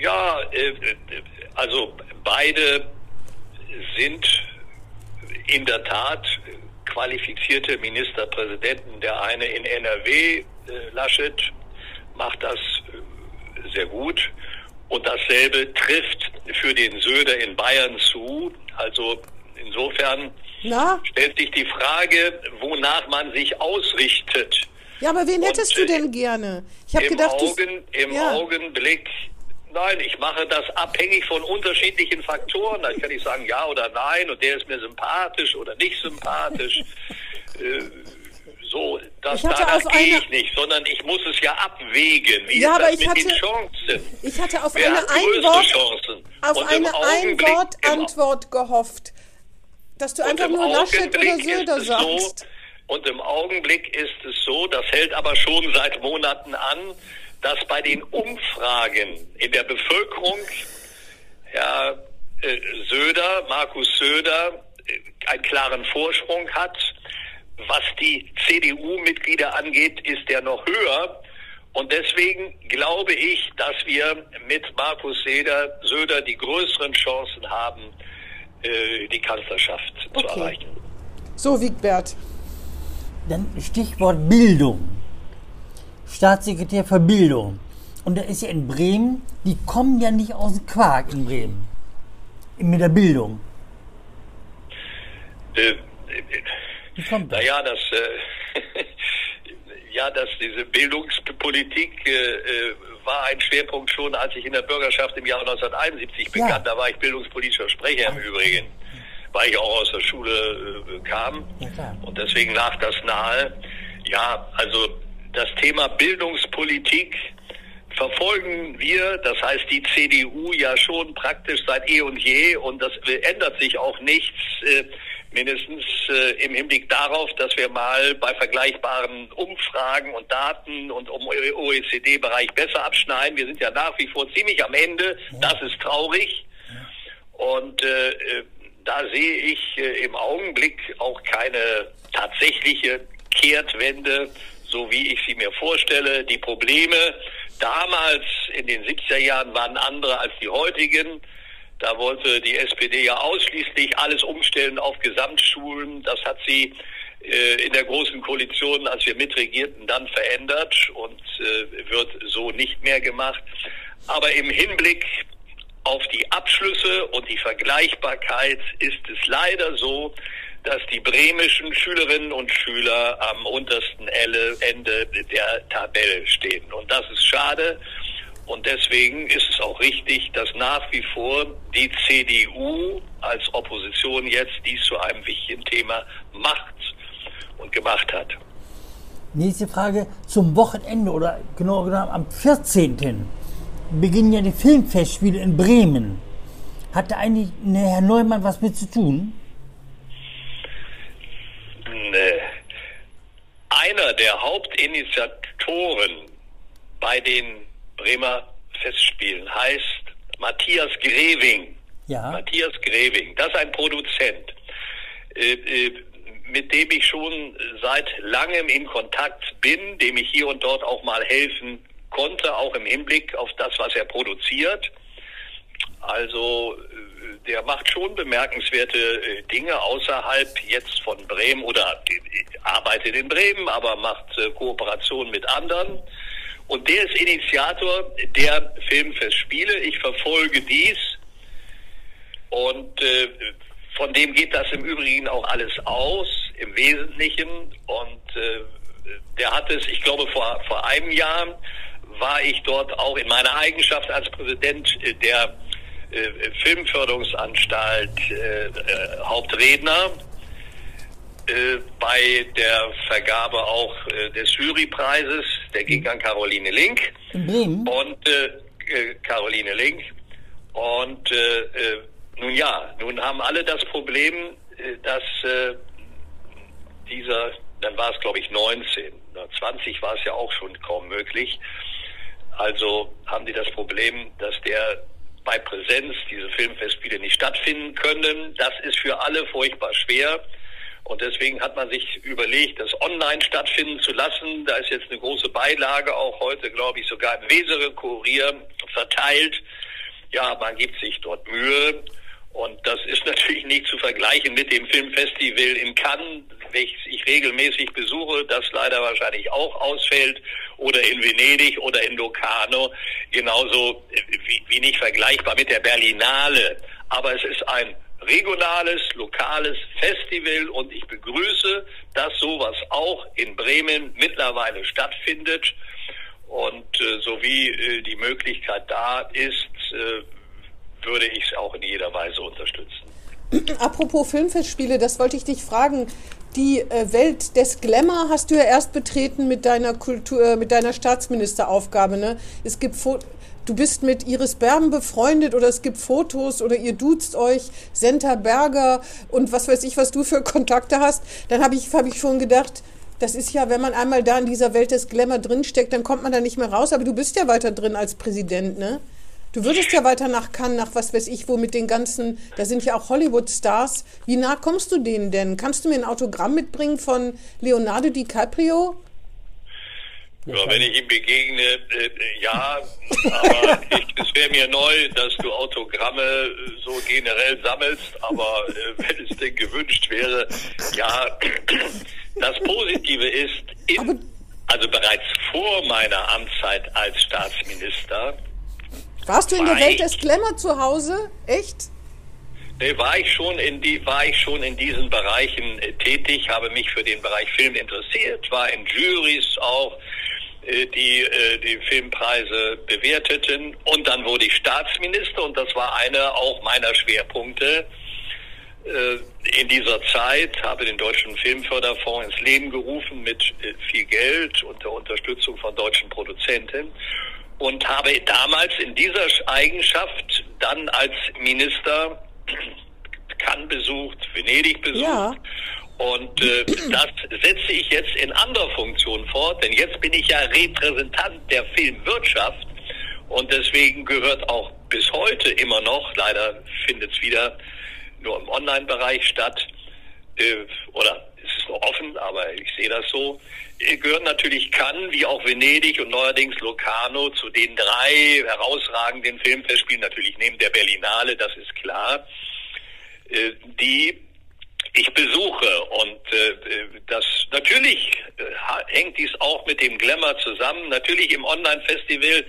Ja, 0.00 0.40
äh, 0.52 0.72
also 1.54 1.92
beide 2.24 2.86
sind 3.98 4.26
in 5.48 5.66
der 5.66 5.84
Tat 5.84 6.26
qualifizierte 6.86 7.76
Ministerpräsidenten. 7.76 8.98
Der 9.02 9.20
eine 9.24 9.44
in 9.44 9.66
NRW, 9.66 10.38
äh, 10.38 10.44
Laschet, 10.92 11.52
macht 12.14 12.42
das 12.42 12.56
äh, 12.56 13.68
sehr 13.74 13.84
gut. 13.84 14.30
Und 14.88 15.06
dasselbe 15.06 15.70
trifft 15.74 16.32
für 16.62 16.72
den 16.72 16.98
Söder 16.98 17.38
in 17.44 17.54
Bayern 17.54 17.98
zu. 17.98 18.50
Also 18.74 19.20
insofern 19.62 20.30
Na? 20.62 21.00
stellt 21.04 21.38
sich 21.38 21.50
die 21.52 21.64
Frage, 21.66 22.40
wonach 22.60 23.06
man 23.08 23.32
sich 23.32 23.58
ausrichtet. 23.60 24.62
Ja, 25.00 25.10
aber 25.10 25.26
wen 25.26 25.42
hättest 25.42 25.78
Und, 25.78 25.88
du 25.88 25.94
äh, 25.94 25.98
denn 25.98 26.10
gerne? 26.10 26.64
Ich 26.88 26.96
habe 26.96 27.06
Im, 27.06 27.12
gedacht. 27.16 27.34
Augen, 27.40 27.84
Im 27.92 28.12
ja. 28.12 28.32
Augenblick, 28.32 29.08
nein, 29.72 30.00
ich 30.00 30.18
mache 30.18 30.44
das 30.46 30.64
abhängig 30.76 31.24
von 31.26 31.40
unterschiedlichen 31.42 32.22
Faktoren. 32.24 32.82
Da 32.82 32.92
kann 32.94 33.10
ich 33.10 33.22
sagen 33.22 33.46
ja 33.46 33.64
oder 33.66 33.88
nein 33.90 34.28
und 34.30 34.42
der 34.42 34.56
ist 34.56 34.66
mir 34.68 34.80
sympathisch 34.80 35.54
oder 35.54 35.74
nicht 35.76 36.00
sympathisch. 36.02 36.78
äh, 37.60 37.80
so, 38.70 39.00
das 39.22 39.40
danach 39.40 39.82
gehe 39.92 40.18
ich 40.18 40.28
nicht, 40.28 40.54
sondern 40.54 40.84
ich 40.84 41.02
muss 41.04 41.20
es 41.30 41.40
ja 41.40 41.52
abwägen. 41.54 42.46
Wie 42.48 42.60
Ja, 42.60 42.74
aber 42.74 42.92
ich 42.92 42.98
mit 42.98 43.16
den 43.16 43.30
hatte- 43.30 43.36
Chancen? 43.36 44.06
Ich 44.22 44.38
hatte 44.38 44.62
auf 44.62 44.74
Wer 44.74 44.88
eine 44.88 45.08
Einwort, 45.08 45.64
Chancen? 45.66 46.24
auf 46.42 46.56
Und 46.56 46.68
eine 46.68 46.92
Einwort-Antwort 46.94 48.50
gehofft. 48.50 49.12
Dass 49.98 50.14
du 50.14 50.22
Und 50.22 50.30
einfach 50.30 50.46
im 50.46 50.52
nur 50.52 50.68
Laschet 50.68 51.14
oder 51.14 51.20
Augenblick 51.20 51.44
Söder 51.44 51.76
ist 51.76 51.82
es 51.82 51.86
so, 51.86 52.18
sagst. 52.18 52.46
und 52.86 53.08
im 53.08 53.20
Augenblick 53.20 53.96
ist 53.96 54.24
es 54.24 54.44
so, 54.44 54.66
das 54.68 54.86
hält 54.86 55.12
aber 55.12 55.34
schon 55.36 55.72
seit 55.74 56.02
Monaten 56.02 56.54
an, 56.54 56.78
dass 57.42 57.58
bei 57.68 57.82
den 57.82 58.02
Umfragen 58.04 59.28
in 59.38 59.52
der 59.52 59.64
Bevölkerung 59.64 60.38
Herr 61.44 61.98
äh, 62.42 62.60
Söder, 62.88 63.46
Markus 63.48 63.88
Söder, 63.98 64.64
äh, 64.86 65.30
einen 65.30 65.42
klaren 65.42 65.84
Vorsprung 65.86 66.48
hat. 66.50 66.76
Was 67.66 67.82
die 68.00 68.32
CDU-Mitglieder 68.46 69.54
angeht, 69.56 70.00
ist 70.06 70.30
er 70.30 70.40
noch 70.42 70.64
höher. 70.64 71.20
Und 71.72 71.92
deswegen 71.92 72.58
glaube 72.68 73.12
ich, 73.12 73.50
dass 73.56 73.74
wir 73.84 74.24
mit 74.46 74.64
Markus 74.76 75.16
Söder, 75.24 75.80
Söder 75.82 76.22
die 76.22 76.36
größeren 76.36 76.92
Chancen 76.92 77.48
haben, 77.50 77.92
äh, 78.62 79.08
die 79.08 79.20
Kanzlerschaft 79.20 79.92
zu 80.02 80.08
Okay. 80.14 80.40
erreichen. 80.40 80.66
So, 81.36 81.60
Wiegbert. 81.60 82.16
Dann 83.28 83.46
Stichwort 83.60 84.28
Bildung. 84.28 84.88
Staatssekretär 86.10 86.84
für 86.84 86.98
Bildung. 87.00 87.60
Und 88.04 88.16
da 88.16 88.22
ist 88.22 88.42
ja 88.42 88.48
in 88.48 88.66
Bremen, 88.66 89.22
die 89.44 89.56
kommen 89.66 90.00
ja 90.00 90.10
nicht 90.10 90.32
aus 90.34 90.54
dem 90.54 90.66
Quark 90.66 91.12
in 91.12 91.24
Bremen. 91.26 91.68
Mit 92.56 92.80
der 92.80 92.88
Bildung. 92.88 93.38
Äh, 95.54 95.70
äh, 95.70 95.76
Wie 96.94 97.02
kommt 97.04 97.30
das? 97.30 97.38
Naja, 97.38 97.62
das, 97.62 97.78
äh, 97.92 98.84
ja, 99.92 100.10
dass 100.10 100.28
diese 100.40 100.64
Bildungspolitik 100.64 101.92
äh, 102.06 102.10
äh, 102.10 102.74
war 103.08 103.24
ein 103.24 103.40
Schwerpunkt 103.40 103.90
schon, 103.90 104.14
als 104.14 104.36
ich 104.36 104.44
in 104.44 104.52
der 104.52 104.62
Bürgerschaft 104.62 105.16
im 105.16 105.24
Jahr 105.24 105.40
1971 105.40 106.30
begann. 106.30 106.50
Ja. 106.50 106.58
Da 106.58 106.76
war 106.76 106.90
ich 106.90 106.96
bildungspolitischer 106.96 107.68
Sprecher 107.70 108.10
im 108.10 108.18
Übrigen, 108.18 108.66
weil 109.32 109.48
ich 109.48 109.56
auch 109.56 109.80
aus 109.80 109.90
der 109.90 110.00
Schule 110.00 110.30
äh, 110.30 111.08
kam. 111.08 111.42
Ja. 111.60 111.96
Und 112.02 112.18
deswegen 112.18 112.54
lag 112.54 112.76
das 112.76 112.94
nahe. 113.04 113.52
Ja, 114.04 114.46
also 114.56 115.00
das 115.32 115.48
Thema 115.60 115.88
Bildungspolitik 115.88 117.16
verfolgen 117.96 118.78
wir, 118.78 119.16
das 119.18 119.40
heißt 119.42 119.64
die 119.70 119.82
CDU 119.94 120.52
ja 120.52 120.76
schon 120.76 121.14
praktisch 121.14 121.60
seit 121.66 121.88
eh 121.90 122.02
und 122.02 122.18
je 122.18 122.56
und 122.56 122.80
das 122.80 122.92
ändert 123.22 123.58
sich 123.58 123.76
auch 123.78 123.98
nichts, 124.00 124.36
äh, 124.62 124.84
mindestens 125.32 125.84
äh, 126.08 126.44
im 126.44 126.54
Hinblick 126.54 126.88
darauf, 126.88 127.30
dass 127.34 127.56
wir 127.56 127.68
mal 127.68 128.14
bei 128.14 128.34
vergleichbaren 128.34 129.30
Umfragen 129.32 130.14
und 130.14 130.30
Daten 130.30 130.90
und 130.90 131.08
um 131.10 131.26
OECD-Bereich 131.28 132.48
besser 132.54 132.84
abschneiden. 132.84 133.36
Wir 133.36 133.46
sind 133.46 133.60
ja 133.60 133.70
nach 133.70 133.96
wie 133.98 134.06
vor 134.08 134.32
ziemlich 134.32 134.62
am 134.64 134.74
Ende, 134.74 135.18
das 135.40 135.60
ist 135.62 135.78
traurig. 135.80 136.46
Und 137.32 137.82
äh, 137.84 138.10
äh, 138.10 138.44
da 138.84 139.02
sehe 139.12 139.36
ich 139.36 139.60
äh, 139.76 140.04
im 140.04 140.16
Augenblick 140.16 140.78
auch 140.98 141.22
keine 141.22 141.88
tatsächliche 142.12 143.00
Kehrtwende, 143.30 144.30
so 144.64 144.90
wie 144.90 145.12
ich 145.12 145.20
sie 145.26 145.34
mir 145.34 145.52
vorstelle. 145.52 146.24
Die 146.24 146.38
Probleme 146.38 147.14
damals 147.60 148.24
in 148.54 148.66
den 148.66 148.82
70er 148.84 149.18
Jahren 149.18 149.54
waren 149.54 149.76
andere 149.76 150.18
als 150.18 150.32
die 150.40 150.48
heutigen. 150.48 151.20
Da 151.78 151.96
wollte 151.96 152.40
die 152.40 152.56
SPD 152.56 153.04
ja 153.04 153.16
ausschließlich 153.16 153.96
alles 153.98 154.22
umstellen 154.22 154.78
auf 154.78 154.98
Gesamtschulen. 154.98 156.02
Das 156.02 156.20
hat 156.24 156.38
sie 156.46 156.74
äh, 157.20 157.62
in 157.64 157.72
der 157.72 157.84
großen 157.84 158.20
Koalition, 158.20 158.86
als 158.88 159.06
wir 159.06 159.14
mitregierten, 159.14 159.86
dann 159.86 160.08
verändert 160.08 160.74
und 160.94 161.20
äh, 161.40 161.90
wird 161.90 162.08
so 162.26 162.50
nicht 162.50 162.82
mehr 162.82 163.00
gemacht. 163.00 163.42
Aber 164.08 164.30
im 164.32 164.50
Hinblick 164.50 165.04
auf 165.84 166.06
die 166.08 166.30
Abschlüsse 166.32 167.06
und 167.06 167.28
die 167.28 167.38
Vergleichbarkeit 167.38 168.60
ist 168.80 169.00
es 169.10 169.26
leider 169.26 169.76
so, 169.76 170.14
dass 170.64 170.80
die 170.92 171.00
bremischen 171.00 171.72
Schülerinnen 171.74 172.32
und 172.32 172.50
Schüler 172.52 173.18
am 173.30 173.46
untersten 173.46 174.08
Ende 174.08 174.56
der 175.32 175.68
Tabelle 175.68 176.26
stehen. 176.26 176.70
Und 176.72 176.90
das 176.90 177.08
ist 177.10 177.24
schade. 177.24 177.80
Und 178.48 178.64
deswegen 178.64 179.26
ist 179.26 179.46
es 179.50 179.60
auch 179.60 179.78
richtig, 179.78 180.30
dass 180.32 180.48
nach 180.54 180.80
wie 180.90 181.02
vor 181.14 181.46
die 181.74 181.90
CDU 182.06 183.00
als 183.20 183.42
Opposition 183.52 184.26
jetzt 184.26 184.54
dies 184.64 184.82
zu 184.84 184.98
einem 184.98 185.24
wichtigen 185.26 185.62
Thema 185.64 186.02
macht 186.32 186.74
und 187.58 187.70
gemacht 187.70 188.10
hat. 188.12 188.28
Nächste 189.34 189.68
Frage. 189.68 190.06
Zum 190.26 190.56
Wochenende 190.56 191.10
oder 191.10 191.40
genau 191.56 191.84
genommen 191.84 192.10
am 192.10 192.30
14. 192.30 193.28
beginnen 194.00 194.32
ja 194.32 194.40
die 194.40 194.52
Filmfestspiele 194.52 195.38
in 195.40 195.56
Bremen. 195.56 196.18
Hat 196.94 197.10
da 197.10 197.18
eigentlich 197.18 197.50
ne, 197.62 197.80
Herr 197.80 198.00
Neumann 198.00 198.42
was 198.42 198.62
mit 198.62 198.74
zu 198.74 198.90
tun? 198.90 199.34
äh, 202.14 202.40
einer 203.68 204.12
der 204.14 204.40
Hauptinitiatoren 204.40 206.30
bei 207.00 207.20
den 207.20 207.67
Bremer 207.98 208.48
Festspielen 208.82 209.52
heißt 209.54 210.04
Matthias 210.38 210.90
Greving. 211.00 211.76
Ja. 212.06 212.30
Matthias 212.30 212.72
Greving, 212.82 213.34
das 213.36 213.48
ist 213.48 213.56
ein 213.56 213.72
Produzent, 213.72 214.54
äh, 215.34 215.52
äh, 215.52 216.04
mit 216.50 216.72
dem 216.72 216.90
ich 216.90 217.06
schon 217.06 217.54
seit 217.82 218.08
langem 218.20 218.68
in 218.68 218.86
Kontakt 218.86 219.60
bin, 219.60 219.98
dem 219.98 220.16
ich 220.16 220.30
hier 220.30 220.48
und 220.48 220.62
dort 220.62 220.82
auch 220.82 221.02
mal 221.02 221.22
helfen 221.24 221.78
konnte, 222.08 222.56
auch 222.56 222.74
im 222.74 222.86
Hinblick 222.86 223.34
auf 223.34 223.50
das, 223.58 223.78
was 223.78 223.94
er 223.94 224.06
produziert. 224.06 224.90
Also 226.00 226.76
äh, 226.76 227.46
der 227.46 227.62
macht 227.62 227.90
schon 227.90 228.14
bemerkenswerte 228.14 228.98
äh, 228.98 229.42
Dinge 229.52 229.78
außerhalb 229.78 230.48
jetzt 230.66 231.02
von 231.02 231.18
Bremen 231.26 231.62
oder 231.64 232.02
äh, 232.08 232.58
arbeitet 232.62 233.14
in 233.14 233.28
Bremen, 233.28 233.68
aber 233.68 233.96
macht 233.96 234.38
äh, 234.38 234.50
Kooperation 234.50 235.30
mit 235.30 235.46
anderen. 235.48 236.00
Und 236.68 236.88
der 236.88 237.04
ist 237.04 237.20
Initiator 237.20 238.10
der 238.36 238.74
Filmfestspiele. 238.88 239.78
Ich 239.80 239.98
verfolge 239.98 240.60
dies 240.60 240.98
und 242.50 243.02
äh, 243.02 243.28
von 243.96 244.12
dem 244.12 244.32
geht 244.34 244.54
das 244.54 244.70
im 244.72 244.84
Übrigen 244.84 245.28
auch 245.28 245.44
alles 245.44 245.72
aus, 245.84 246.28
im 246.58 246.74
Wesentlichen. 246.76 247.48
Und 247.86 248.36
äh, 248.36 248.60
der 249.38 249.50
hat 249.50 249.70
es, 249.70 249.86
ich 249.88 250.00
glaube, 250.02 250.26
vor, 250.28 250.62
vor 250.68 250.86
einem 250.86 251.10
Jahr 251.10 251.58
war 252.18 252.42
ich 252.42 252.62
dort 252.62 252.96
auch 252.98 253.16
in 253.16 253.28
meiner 253.28 253.54
Eigenschaft 253.56 254.10
als 254.10 254.30
Präsident 254.30 254.96
äh, 255.02 255.14
der 255.14 255.54
äh, 256.10 256.50
Filmförderungsanstalt 256.62 258.30
äh, 258.30 258.66
äh, 258.66 258.70
Hauptredner 259.24 260.10
äh, 261.48 261.78
bei 261.98 262.46
der 262.56 262.92
Vergabe 263.08 263.58
auch 263.58 263.94
äh, 264.08 264.30
des 264.30 264.54
Jurypreises. 264.56 265.44
Der 265.74 265.84
ging 265.84 266.06
an 266.06 266.18
Caroline 266.18 266.70
Link 266.70 267.12
In 267.32 267.46
Bremen? 267.46 267.88
und 267.88 268.28
äh, 268.28 268.46
äh, 268.92 269.14
Caroline 269.22 269.74
Link. 269.74 270.02
Und 270.72 271.30
äh, 271.32 271.60
äh, 271.60 272.02
nun 272.38 272.52
ja, 272.54 272.94
nun 273.00 273.20
haben 273.20 273.40
alle 273.40 273.64
das 273.64 273.84
Problem, 273.86 274.34
dass 275.02 275.22
äh, 275.42 275.74
dieser, 277.10 277.50
dann 277.80 277.96
war 277.96 278.12
es 278.14 278.20
glaube 278.20 278.38
ich 278.38 278.50
19, 278.50 279.12
oder 279.32 279.48
20 279.58 280.00
war 280.02 280.14
es 280.14 280.24
ja 280.24 280.32
auch 280.32 280.52
schon 280.52 280.78
kaum 280.80 281.08
möglich. 281.08 281.58
Also 282.56 283.12
haben 283.26 283.46
die 283.46 283.52
das 283.52 283.70
Problem, 283.70 284.30
dass 284.38 284.54
der 284.62 285.02
bei 285.44 285.58
Präsenz 285.58 286.14
diese 286.30 286.48
Filmfestspiele 286.50 287.18
nicht 287.20 287.34
stattfinden 287.34 287.94
können. 287.94 288.54
Das 288.56 288.72
ist 288.82 288.98
für 288.98 289.18
alle 289.20 289.46
furchtbar 289.46 289.94
schwer. 289.94 290.40
Und 291.08 291.22
deswegen 291.22 291.58
hat 291.62 291.74
man 291.74 291.88
sich 291.88 292.16
überlegt, 292.22 292.78
das 292.78 292.92
online 293.00 293.40
stattfinden 293.40 293.98
zu 294.00 294.12
lassen. 294.12 294.66
Da 294.66 294.76
ist 294.76 294.90
jetzt 294.90 295.10
eine 295.10 295.18
große 295.18 295.48
Beilage, 295.48 296.14
auch 296.14 296.38
heute, 296.38 296.70
glaube 296.70 297.00
ich, 297.00 297.06
sogar 297.06 297.42
im 297.42 297.50
Wesere 297.50 297.90
Kurier 297.92 298.54
verteilt. 298.92 299.62
Ja, 300.32 300.54
man 300.60 300.76
gibt 300.76 301.00
sich 301.00 301.18
dort 301.22 301.50
Mühe. 301.50 302.04
Und 302.52 302.78
das 302.86 303.00
ist 303.06 303.24
natürlich 303.26 303.64
nicht 303.64 303.86
zu 303.86 303.96
vergleichen 303.96 304.52
mit 304.52 304.70
dem 304.70 304.86
Filmfestival 304.86 305.78
in 305.78 305.94
Cannes, 305.94 306.42
welches 306.72 307.00
ich 307.06 307.26
regelmäßig 307.26 307.90
besuche, 307.94 308.44
das 308.44 308.70
leider 308.72 309.00
wahrscheinlich 309.00 309.50
auch 309.50 309.80
ausfällt, 309.80 310.42
oder 310.76 311.00
in 311.00 311.22
Venedig 311.22 311.78
oder 311.78 312.02
in 312.02 312.18
Locarno, 312.18 312.92
genauso 313.30 314.04
wie, 314.46 314.62
wie 314.68 314.80
nicht 314.80 314.98
vergleichbar 314.98 315.54
mit 315.56 315.70
der 315.70 315.80
Berlinale. 315.80 316.76
Aber 317.08 317.34
es 317.34 317.44
ist 317.44 317.66
ein 317.66 317.96
regionales, 318.20 319.00
lokales 319.14 319.76
Festival 320.00 320.68
und 320.70 320.92
ich 320.92 321.06
begrüße, 321.06 321.86
dass 322.14 322.32
sowas 322.38 322.76
auch 322.90 323.26
in 323.36 323.54
Bremen 323.56 324.12
mittlerweile 324.18 324.84
stattfindet. 324.84 325.74
Und 326.48 327.00
äh, 327.00 327.20
so 327.20 327.40
wie 327.42 327.68
äh, 327.68 328.02
die 328.02 328.16
Möglichkeit 328.16 328.84
da 328.88 329.20
ist, 329.32 329.68
äh, 329.92 331.06
würde 331.06 331.26
ich 331.26 331.44
es 331.44 331.56
auch 331.56 331.74
in 331.74 331.82
jeder 331.82 332.12
Weise 332.12 332.40
unterstützen. 332.40 333.08
Apropos 333.78 334.30
Filmfestspiele, 334.30 334.98
das 334.98 335.18
wollte 335.18 335.36
ich 335.36 335.44
dich 335.44 335.62
fragen. 335.62 336.06
Die 336.56 336.80
äh, 336.80 337.12
Welt 337.12 337.56
des 337.56 337.80
Glamour 337.80 338.28
hast 338.30 338.50
du 338.50 338.56
ja 338.56 338.64
erst 338.64 338.92
betreten 338.92 339.48
mit 339.48 339.64
deiner 339.64 339.94
Kultur, 339.94 340.42
äh, 340.42 340.56
mit 340.56 340.72
deiner 340.72 340.92
Staatsministeraufgabe. 340.92 342.16
Ne? 342.16 342.38
Es 342.64 342.78
gibt 342.78 342.96
Fo 342.96 343.18
du 343.68 343.74
bist 343.74 344.02
mit 344.02 344.26
Iris 344.26 344.54
Berben 344.54 344.90
befreundet 344.90 345.54
oder 345.54 345.68
es 345.68 345.82
gibt 345.82 345.98
Fotos 345.98 346.62
oder 346.62 346.76
ihr 346.76 346.94
duzt 346.94 347.36
euch, 347.36 347.70
Senta 347.92 348.34
Berger 348.34 349.02
und 349.28 349.52
was 349.52 349.68
weiß 349.68 349.84
ich, 349.84 349.96
was 349.96 350.10
du 350.10 350.24
für 350.24 350.42
Kontakte 350.42 351.00
hast. 351.00 351.22
Dann 351.48 351.62
habe 351.62 351.74
ich, 351.74 351.92
hab 351.92 352.06
ich 352.06 352.18
schon 352.18 352.38
gedacht, 352.38 352.82
das 353.18 353.34
ist 353.34 353.52
ja, 353.52 353.68
wenn 353.68 353.80
man 353.80 353.94
einmal 353.94 354.22
da 354.22 354.38
in 354.38 354.46
dieser 354.46 354.74
Welt 354.74 354.90
des 354.90 355.08
Glamour 355.08 355.38
drinsteckt, 355.38 355.92
dann 355.92 356.02
kommt 356.02 356.22
man 356.22 356.32
da 356.32 356.40
nicht 356.40 356.56
mehr 356.56 356.72
raus. 356.72 356.92
Aber 356.92 357.04
du 357.04 357.12
bist 357.12 357.36
ja 357.36 357.48
weiter 357.48 357.72
drin 357.72 357.96
als 357.96 358.14
Präsident, 358.14 358.78
ne? 358.78 359.00
Du 359.52 359.64
würdest 359.64 359.92
ja 359.92 360.04
weiter 360.04 360.28
nach 360.28 360.52
Cannes, 360.52 360.76
nach 360.76 360.94
was 360.94 361.12
weiß 361.12 361.26
ich 361.26 361.48
wo, 361.48 361.56
mit 361.56 361.74
den 361.74 361.86
ganzen, 361.86 362.38
da 362.56 362.64
sind 362.64 362.84
ja 362.84 362.94
auch 362.94 363.08
Hollywood-Stars. 363.08 364.04
Wie 364.26 364.36
nah 364.36 364.56
kommst 364.56 364.92
du 364.92 364.98
denen 364.98 365.30
denn? 365.30 365.56
Kannst 365.56 365.84
du 365.84 365.88
mir 365.88 365.96
ein 365.96 366.04
Autogramm 366.04 366.54
mitbringen 366.54 366.98
von 366.98 367.32
Leonardo 367.60 368.10
DiCaprio? 368.10 368.94
Ja, 370.48 370.66
wenn 370.66 370.80
ich 370.80 370.98
ihm 370.98 371.06
begegne, 371.06 371.62
äh, 371.62 372.10
ja, 372.40 372.78
aber 373.32 373.80
es 374.16 374.34
wäre 374.34 374.50
mir 374.50 374.66
neu, 374.68 375.08
dass 375.10 375.36
du 375.36 375.52
Autogramme 375.52 376.22
äh, 376.22 376.70
so 376.82 376.98
generell 377.06 377.60
sammelst, 377.62 378.16
aber 378.22 378.64
äh, 378.68 378.94
wenn 378.96 379.26
es 379.26 379.36
denn 379.36 379.54
gewünscht 379.54 380.08
wäre, 380.08 380.48
ja, 380.96 381.38
das 382.36 382.58
Positive 382.60 383.28
ist, 383.28 383.62
in, 383.88 384.24
also 384.68 384.88
bereits 384.88 385.24
vor 385.52 385.84
meiner 385.86 386.26
Amtszeit 386.30 386.96
als 386.96 387.20
Staatsminister. 387.24 388.38
Warst 389.26 389.52
du 389.52 389.56
in 389.56 389.66
der 389.66 389.76
Welt 389.76 390.00
des 390.00 390.16
Glamour 390.16 390.56
zu 390.56 390.80
Hause? 390.80 391.30
Echt? 391.46 391.76
Nee, 392.80 392.96
war 392.96 393.18
ich 393.18 393.30
schon 393.30 393.58
in 393.58 393.82
die, 393.82 394.04
war 394.06 394.24
ich 394.24 394.40
schon 394.40 394.62
in 394.62 394.76
diesen 394.78 395.10
Bereichen 395.10 395.78
äh, 395.80 395.92
tätig, 395.94 396.48
habe 396.48 396.70
mich 396.70 396.88
für 396.90 397.02
den 397.04 397.20
Bereich 397.20 397.50
Film 397.52 397.74
interessiert, 397.74 398.50
war 398.50 398.72
in 398.72 398.86
Juries 398.86 399.58
auch, 399.60 399.92
äh, 399.92 400.28
die 400.68 401.22
äh, 401.22 401.58
die 401.58 401.78
Filmpreise 401.88 402.78
bewerteten 402.86 403.76
und 403.84 404.06
dann 404.06 404.24
wurde 404.24 404.44
ich 404.44 404.54
Staatsminister 404.56 405.44
und 405.44 405.56
das 405.56 405.74
war 405.74 405.96
einer 405.96 406.34
auch 406.34 406.62
meiner 406.62 406.94
Schwerpunkte 406.94 407.86
äh, 408.84 409.60
in 409.60 409.68
dieser 409.68 410.00
Zeit, 410.12 410.62
habe 410.62 410.84
den 410.84 410.98
Deutschen 410.98 411.36
Filmförderfonds 411.38 412.26
ins 412.26 412.40
Leben 412.40 412.70
gerufen 412.70 413.22
mit 413.22 413.42
äh, 413.62 413.74
viel 413.90 414.04
Geld 414.04 414.62
und 414.62 414.82
der 414.82 414.92
Unterstützung 414.92 415.56
von 415.58 415.74
deutschen 415.74 416.08
Produzenten 416.10 416.90
und 417.58 417.86
habe 417.88 418.20
damals 418.20 418.72
in 418.78 418.94
dieser 418.94 419.26
Eigenschaft 419.46 420.44
dann 420.60 420.88
als 420.90 421.12
Minister 421.40 422.22
Cannes 423.38 423.68
besucht, 423.68 424.18
Venedig 424.34 424.82
besucht. 424.82 425.02
Ja. 425.02 425.34
Und 425.98 426.40
äh, 426.42 426.64
das 426.90 427.08
setze 427.42 427.72
ich 427.72 427.90
jetzt 427.90 428.14
in 428.16 428.32
anderer 428.32 428.70
Funktion 428.76 429.26
fort, 429.28 429.62
denn 429.62 429.72
jetzt 429.72 430.00
bin 430.00 430.12
ich 430.12 430.28
ja 430.28 430.38
Repräsentant 430.38 431.40
der 431.50 431.64
Filmwirtschaft 431.76 432.66
und 433.28 433.52
deswegen 433.52 434.04
gehört 434.04 434.48
auch 434.48 434.70
bis 434.88 435.10
heute 435.12 435.50
immer 435.50 435.80
noch, 435.80 436.14
leider 436.16 436.62
findet 436.86 437.12
es 437.12 437.20
wieder 437.20 437.58
nur 438.20 438.40
im 438.40 438.48
Online-Bereich 438.48 439.26
statt, 439.26 439.66
äh, 440.36 440.64
oder 440.92 441.28
es 441.36 441.62
ist 441.62 441.68
nur 441.68 441.82
offen, 441.82 442.16
aber 442.16 442.52
ich 442.54 442.68
sehe 442.76 442.88
das 442.88 443.04
so, 443.10 443.40
äh, 443.80 443.96
gehört 443.96 444.24
natürlich 444.24 444.70
Cannes, 444.70 445.10
wie 445.12 445.26
auch 445.26 445.44
Venedig 445.44 446.00
und 446.00 446.10
neuerdings 446.10 446.58
Locarno 446.60 447.28
zu 447.30 447.50
den 447.50 447.74
drei 447.74 448.44
herausragenden 448.46 449.38
Filmfestspielen, 449.40 450.02
natürlich 450.02 450.38
neben 450.38 450.58
der 450.58 450.70
Berlinale, 450.70 451.36
das 451.36 451.56
ist 451.56 451.74
klar, 451.74 452.26
äh, 453.30 453.50
die 453.80 454.27
ich 454.94 455.12
besuche 455.14 455.82
und 455.84 456.32
äh, 456.32 457.00
das 457.06 457.24
natürlich 457.52 458.22
äh, 458.36 458.44
hängt 458.86 459.16
dies 459.18 459.30
auch 459.40 459.64
mit 459.66 459.80
dem 459.80 459.98
Glamour 459.98 460.36
zusammen. 460.38 460.88
Natürlich 460.88 461.32
im 461.32 461.44
Online-Festival 461.44 462.44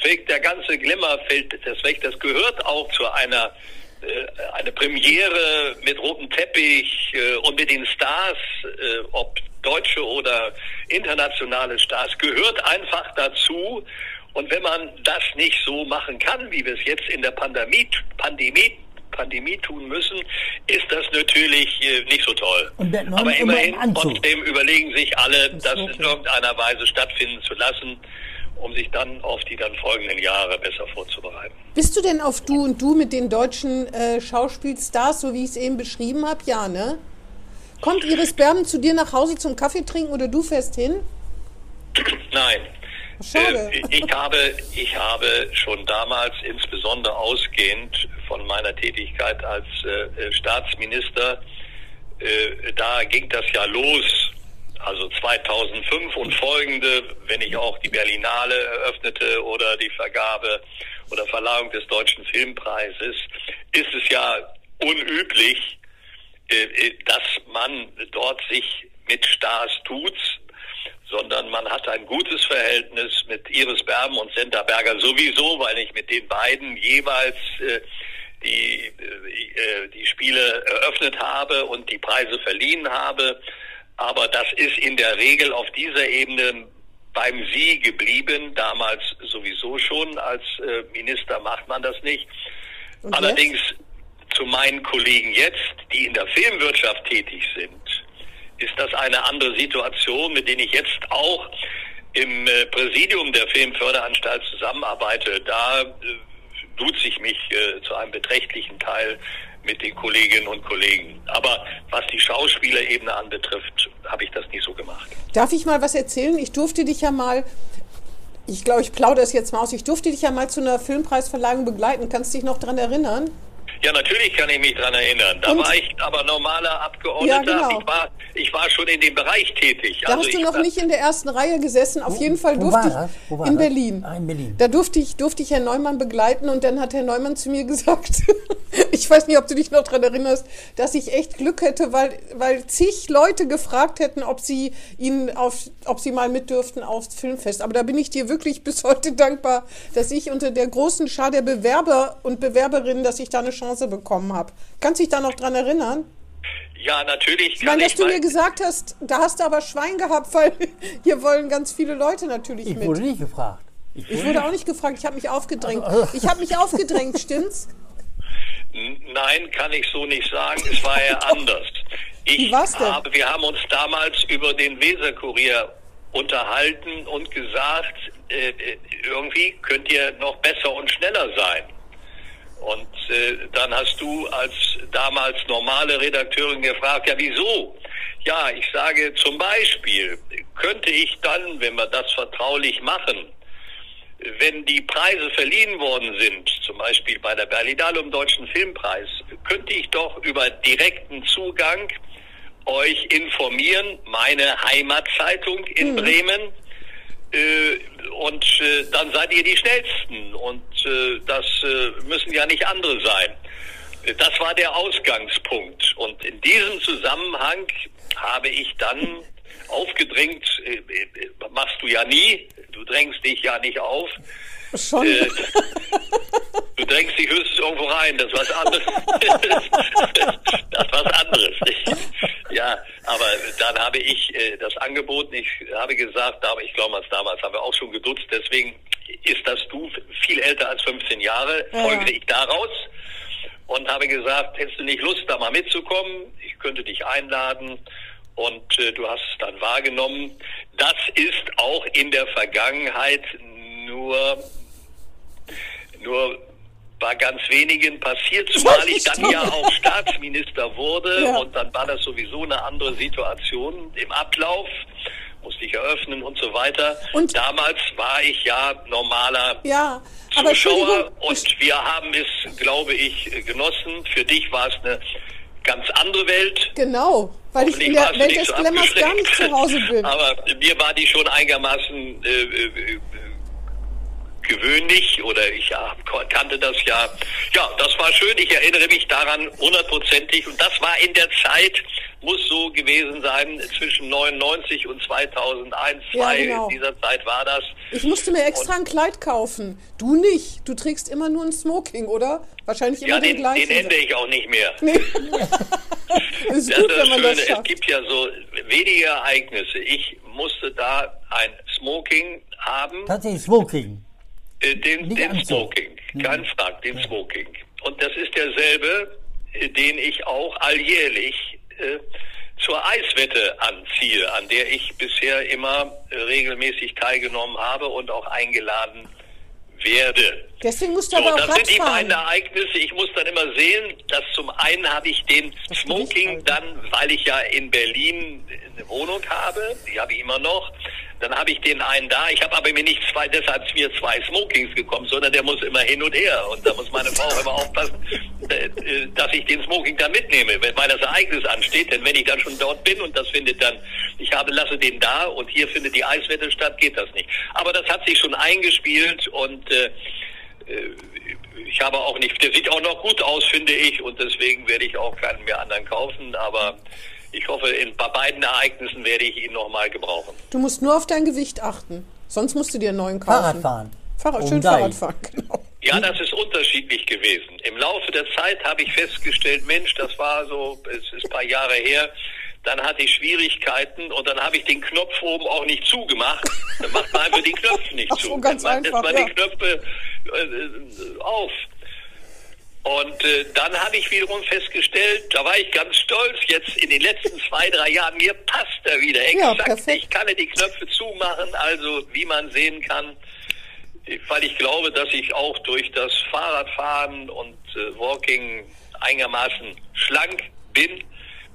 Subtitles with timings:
[0.00, 2.00] fällt der ganze Glamour fällt das weg.
[2.02, 3.52] Das gehört auch zu einer
[4.00, 10.52] äh, eine Premiere mit rotem Teppich äh, und mit den Stars, äh, ob deutsche oder
[10.88, 13.84] internationale Stars, gehört einfach dazu.
[14.34, 17.88] Und wenn man das nicht so machen kann, wie wir es jetzt in der Pandemie,
[18.18, 18.78] Pandemie
[19.10, 20.18] Pandemie tun müssen,
[20.66, 22.72] ist das natürlich nicht so toll.
[23.12, 27.98] Aber immerhin trotzdem überlegen sich alle, das, das in irgendeiner Weise stattfinden zu lassen
[28.60, 31.54] um sich dann auf die dann folgenden Jahre besser vorzubereiten.
[31.74, 35.50] Bist du denn auf Du und Du mit den deutschen äh, Schauspielstars, so wie ich
[35.50, 36.40] es eben beschrieben habe?
[36.46, 36.98] Ja, ne?
[37.80, 40.96] Kommt Iris Berben zu dir nach Hause zum Kaffee trinken oder du fährst hin?
[42.32, 42.60] Nein.
[43.34, 50.32] Äh, ich, habe, ich habe schon damals, insbesondere ausgehend von meiner Tätigkeit als äh, äh
[50.32, 51.42] Staatsminister,
[52.20, 54.32] äh, da ging das ja los.
[54.80, 60.62] Also 2005 und folgende, wenn ich auch die Berlinale eröffnete oder die Vergabe
[61.10, 63.16] oder Verleihung des Deutschen Filmpreises,
[63.72, 64.36] ist es ja
[64.78, 65.78] unüblich,
[66.50, 70.14] äh, äh, dass man dort sich mit Stars tut,
[71.10, 75.92] sondern man hat ein gutes Verhältnis mit Iris Berben und Senta Berger sowieso, weil ich
[75.94, 77.80] mit den beiden jeweils äh,
[78.44, 78.92] die,
[79.94, 83.40] die Spiele eröffnet habe und die Preise verliehen habe.
[83.96, 86.68] Aber das ist in der Regel auf dieser Ebene
[87.14, 90.16] beim Sie geblieben, damals sowieso schon.
[90.18, 92.28] Als äh, Minister macht man das nicht.
[93.02, 94.36] Und Allerdings jetzt?
[94.36, 97.72] zu meinen Kollegen jetzt, die in der Filmwirtschaft tätig sind,
[98.58, 101.48] ist das eine andere Situation, mit denen ich jetzt auch
[102.14, 105.40] im äh, Präsidium der Filmförderanstalt zusammenarbeite.
[105.40, 105.86] Da äh,
[106.76, 109.18] duze ich mich äh, zu einem beträchtlichen Teil
[109.64, 111.20] mit den Kolleginnen und Kollegen.
[111.26, 115.08] Aber was die Schauspielerebene anbetrifft, habe ich das nie so gemacht.
[115.32, 116.38] Darf ich mal was erzählen?
[116.38, 117.44] Ich durfte dich ja mal,
[118.46, 120.78] ich glaube, ich plaudere es jetzt mal aus, ich durfte dich ja mal zu einer
[120.78, 122.08] Filmpreisverleihung begleiten.
[122.08, 123.30] Kannst du dich noch daran erinnern?
[123.82, 125.38] Ja, natürlich kann ich mich daran erinnern.
[125.40, 125.58] Da und?
[125.58, 127.44] war ich aber normaler Abgeordneter.
[127.44, 127.80] Ja, genau.
[127.80, 130.00] ich, war, ich war schon in dem Bereich tätig.
[130.04, 132.02] Da also hast du noch nicht in der ersten Reihe gesessen.
[132.02, 134.04] Auf wo, jeden Fall durfte ich in Berlin.
[134.04, 134.54] Ah, in Berlin.
[134.58, 137.64] Da durfte ich, durfte ich Herrn Neumann begleiten und dann hat Herr Neumann zu mir
[137.68, 138.22] gesagt,
[138.90, 142.18] Ich weiß nicht, ob du dich noch daran erinnerst, dass ich echt Glück hätte, weil,
[142.34, 147.14] weil zig Leute gefragt hätten, ob sie ihn auf, ob sie mal mit dürften aufs
[147.14, 147.62] Filmfest.
[147.62, 151.30] Aber da bin ich dir wirklich bis heute dankbar, dass ich unter der großen Schar
[151.30, 154.52] der Bewerber und Bewerberinnen, dass ich da eine Chance bekommen habe.
[154.80, 156.04] Kannst du dich da noch dran erinnern?
[156.80, 157.56] Ja, natürlich.
[157.56, 160.52] Ich meine, dass du mir gesagt hast, da hast du aber Schwein gehabt, weil
[161.04, 162.86] hier wollen ganz viele Leute natürlich Ich mit.
[162.86, 163.62] wurde nicht gefragt.
[163.94, 165.82] Ich wurde auch nicht gefragt, ich habe mich aufgedrängt.
[166.12, 167.66] Ich habe mich aufgedrängt, stimmt's?
[168.72, 170.62] Nein, kann ich so nicht sagen.
[170.70, 171.66] Es war ja anders.
[172.24, 172.94] Ich Wie war's denn?
[172.94, 175.72] habe, wir haben uns damals über den Weserkurier
[176.12, 177.94] unterhalten und gesagt,
[178.28, 181.64] äh, äh, irgendwie könnt ihr noch besser und schneller sein.
[182.60, 184.52] Und äh, dann hast du als
[184.92, 187.76] damals normale Redakteurin gefragt, ja wieso?
[188.24, 190.18] Ja, ich sage zum Beispiel,
[190.56, 193.26] könnte ich dann, wenn wir das vertraulich machen,
[194.40, 199.08] wenn die Preise verliehen worden sind, zum Beispiel bei der Berlinale um Deutschen Filmpreis,
[199.44, 201.88] könnte ich doch über direkten Zugang
[202.66, 206.52] euch informieren, meine Heimatzeitung in Bremen.
[207.32, 207.78] Äh,
[208.10, 210.34] und äh, dann seid ihr die Schnellsten.
[210.34, 213.34] Und äh, das äh, müssen ja nicht andere sein.
[214.16, 215.94] Das war der Ausgangspunkt.
[215.96, 217.66] Und in diesem Zusammenhang
[218.16, 219.22] habe ich dann
[219.68, 224.10] aufgedrängt, äh, äh, machst du ja nie, du drängst dich ja nicht auf.
[224.76, 225.06] Schon.
[225.06, 225.26] Äh,
[226.76, 228.84] du drängst dich höchstens irgendwo rein, das ist was anderes.
[230.70, 231.54] das ist was anderes.
[232.50, 233.24] Ja, aber
[233.58, 237.62] dann habe ich äh, das angeboten, ich habe gesagt, aber ich glaube, damals haben wir
[237.62, 238.74] auch schon gedutzt, deswegen
[239.24, 239.90] ist das du
[240.26, 241.82] viel älter als 15 Jahre, Ja.
[241.82, 242.68] folgte ich daraus
[243.66, 246.32] und habe gesagt, hättest du nicht Lust, da mal mitzukommen?
[246.44, 247.78] Ich könnte dich einladen
[248.34, 250.30] und äh, du hast es dann wahrgenommen.
[250.76, 253.22] Das ist auch in der Vergangenheit
[253.86, 254.38] nur
[256.02, 256.38] nur
[257.00, 261.36] bei ganz wenigen passiert, zumal ich dann ja auch Staatsminister wurde Ja.
[261.38, 264.66] und dann war das sowieso eine andere Situation im Ablauf,
[265.42, 266.96] musste ich eröffnen und so weiter.
[267.12, 270.02] Und- Damals war ich ja normaler Ja,
[270.34, 274.04] aber Zuschauer und wir haben es, glaube ich, genossen.
[274.12, 274.98] Für dich war es eine
[275.62, 276.72] ganz andere Welt.
[276.74, 280.04] genau, weil ich in der Welt des so Glamours gar nicht zu Hause bin.
[280.04, 283.00] Aber mir war die schon einigermaßen äh, äh,
[284.48, 285.94] gewöhnlich oder ich ja,
[286.30, 287.08] kannte das ja.
[287.54, 288.36] Ja, das war schön.
[288.38, 290.46] Ich erinnere mich daran hundertprozentig.
[290.46, 291.82] Und das war in der Zeit,
[292.20, 296.42] muss so gewesen sein, zwischen 99 und 2001, Ja, 2.
[296.42, 296.68] genau.
[296.68, 297.62] In dieser Zeit war das.
[297.92, 299.78] Ich musste mir extra ein Kleid kaufen.
[299.98, 300.66] Du nicht.
[300.68, 302.42] Du trägst immer nur ein Smoking, oder?
[302.66, 303.68] Wahrscheinlich immer Ja, den, den, gleichen.
[303.68, 304.74] den ändere ich auch nicht mehr.
[306.50, 307.36] ist Das gut, ist wenn man Schöne.
[307.36, 308.28] das Es gibt ja so
[308.66, 309.78] wenige Ereignisse.
[309.78, 314.04] Ich musste da ein Smoking haben, Tatsächlich Smoking.
[314.60, 315.44] Äh, den, den.
[315.44, 317.46] Smoking, kein Frack, den Smoking.
[317.82, 319.18] Und das ist derselbe,
[319.52, 321.98] äh, den ich auch alljährlich äh,
[322.58, 329.08] zur Eiswette anziehe, an der ich bisher immer äh, regelmäßig teilgenommen habe und auch eingeladen
[329.82, 330.48] werde.
[330.62, 332.78] Deswegen musst du So, aber auch das sind die beiden Ereignisse.
[332.78, 337.12] Ich muss dann immer sehen, dass zum einen habe ich den Das Smoking dann, weil
[337.12, 338.44] ich ja in Berlin
[338.76, 340.72] eine Wohnung habe, die habe ich immer noch,
[341.20, 342.28] dann habe ich den einen da.
[342.30, 345.80] Ich habe aber mir nicht zwei, deshalb mir zwei Smokings gekommen, sondern der muss immer
[345.80, 346.44] hin und her.
[346.50, 347.94] Und da muss meine Frau immer aufpassen,
[348.48, 351.92] äh, äh, dass ich den Smoking dann mitnehme, wenn- weil das Ereignis ansteht.
[351.92, 353.74] Denn wenn ich dann schon dort bin und das findet dann,
[354.18, 357.28] ich habe, lasse den da und hier findet die Eiswette statt, geht das nicht.
[357.54, 359.86] Aber das hat sich schon eingespielt und äh,
[360.66, 360.90] äh,
[361.66, 364.84] ich habe auch nicht, der sieht auch noch gut aus, finde ich, und deswegen werde
[364.84, 366.78] ich auch keinen mehr anderen kaufen, aber
[367.32, 370.34] ich hoffe, in, bei beiden Ereignissen werde ich ihn nochmal gebrauchen.
[370.50, 372.06] Du musst nur auf dein Gewicht achten.
[372.28, 373.42] Sonst musst du dir einen neuen kaufen.
[373.42, 373.90] Fahrradfahren.
[374.16, 374.72] Fahrrad, Um schön Deich.
[374.72, 375.64] Fahrrad fahren, genau.
[375.80, 377.58] Ja, das ist unterschiedlich gewesen.
[377.64, 381.44] Im Laufe der Zeit habe ich festgestellt, Mensch, das war so, es ist ein paar
[381.44, 382.10] Jahre her,
[382.64, 386.44] dann hatte ich Schwierigkeiten und dann habe ich den Knopf oben auch nicht zugemacht.
[386.80, 388.26] Dann macht man einfach den Knopf nicht Ach zu.
[388.28, 389.24] so, ganz dann macht einfach, man ja.
[389.24, 389.82] die Knöpfe
[390.26, 391.50] äh, auf.
[392.84, 397.02] Und äh, dann habe ich wiederum festgestellt, da war ich ganz stolz, jetzt in den
[397.02, 399.64] letzten zwei, drei Jahren, mir passt er wieder Ja, exakt.
[399.64, 400.04] perfekt.
[400.04, 403.14] ich kann die Knöpfe zumachen, also wie man sehen kann,
[404.28, 408.64] weil ich glaube, dass ich auch durch das Fahrradfahren und äh, Walking
[409.00, 411.04] einigermaßen schlank bin,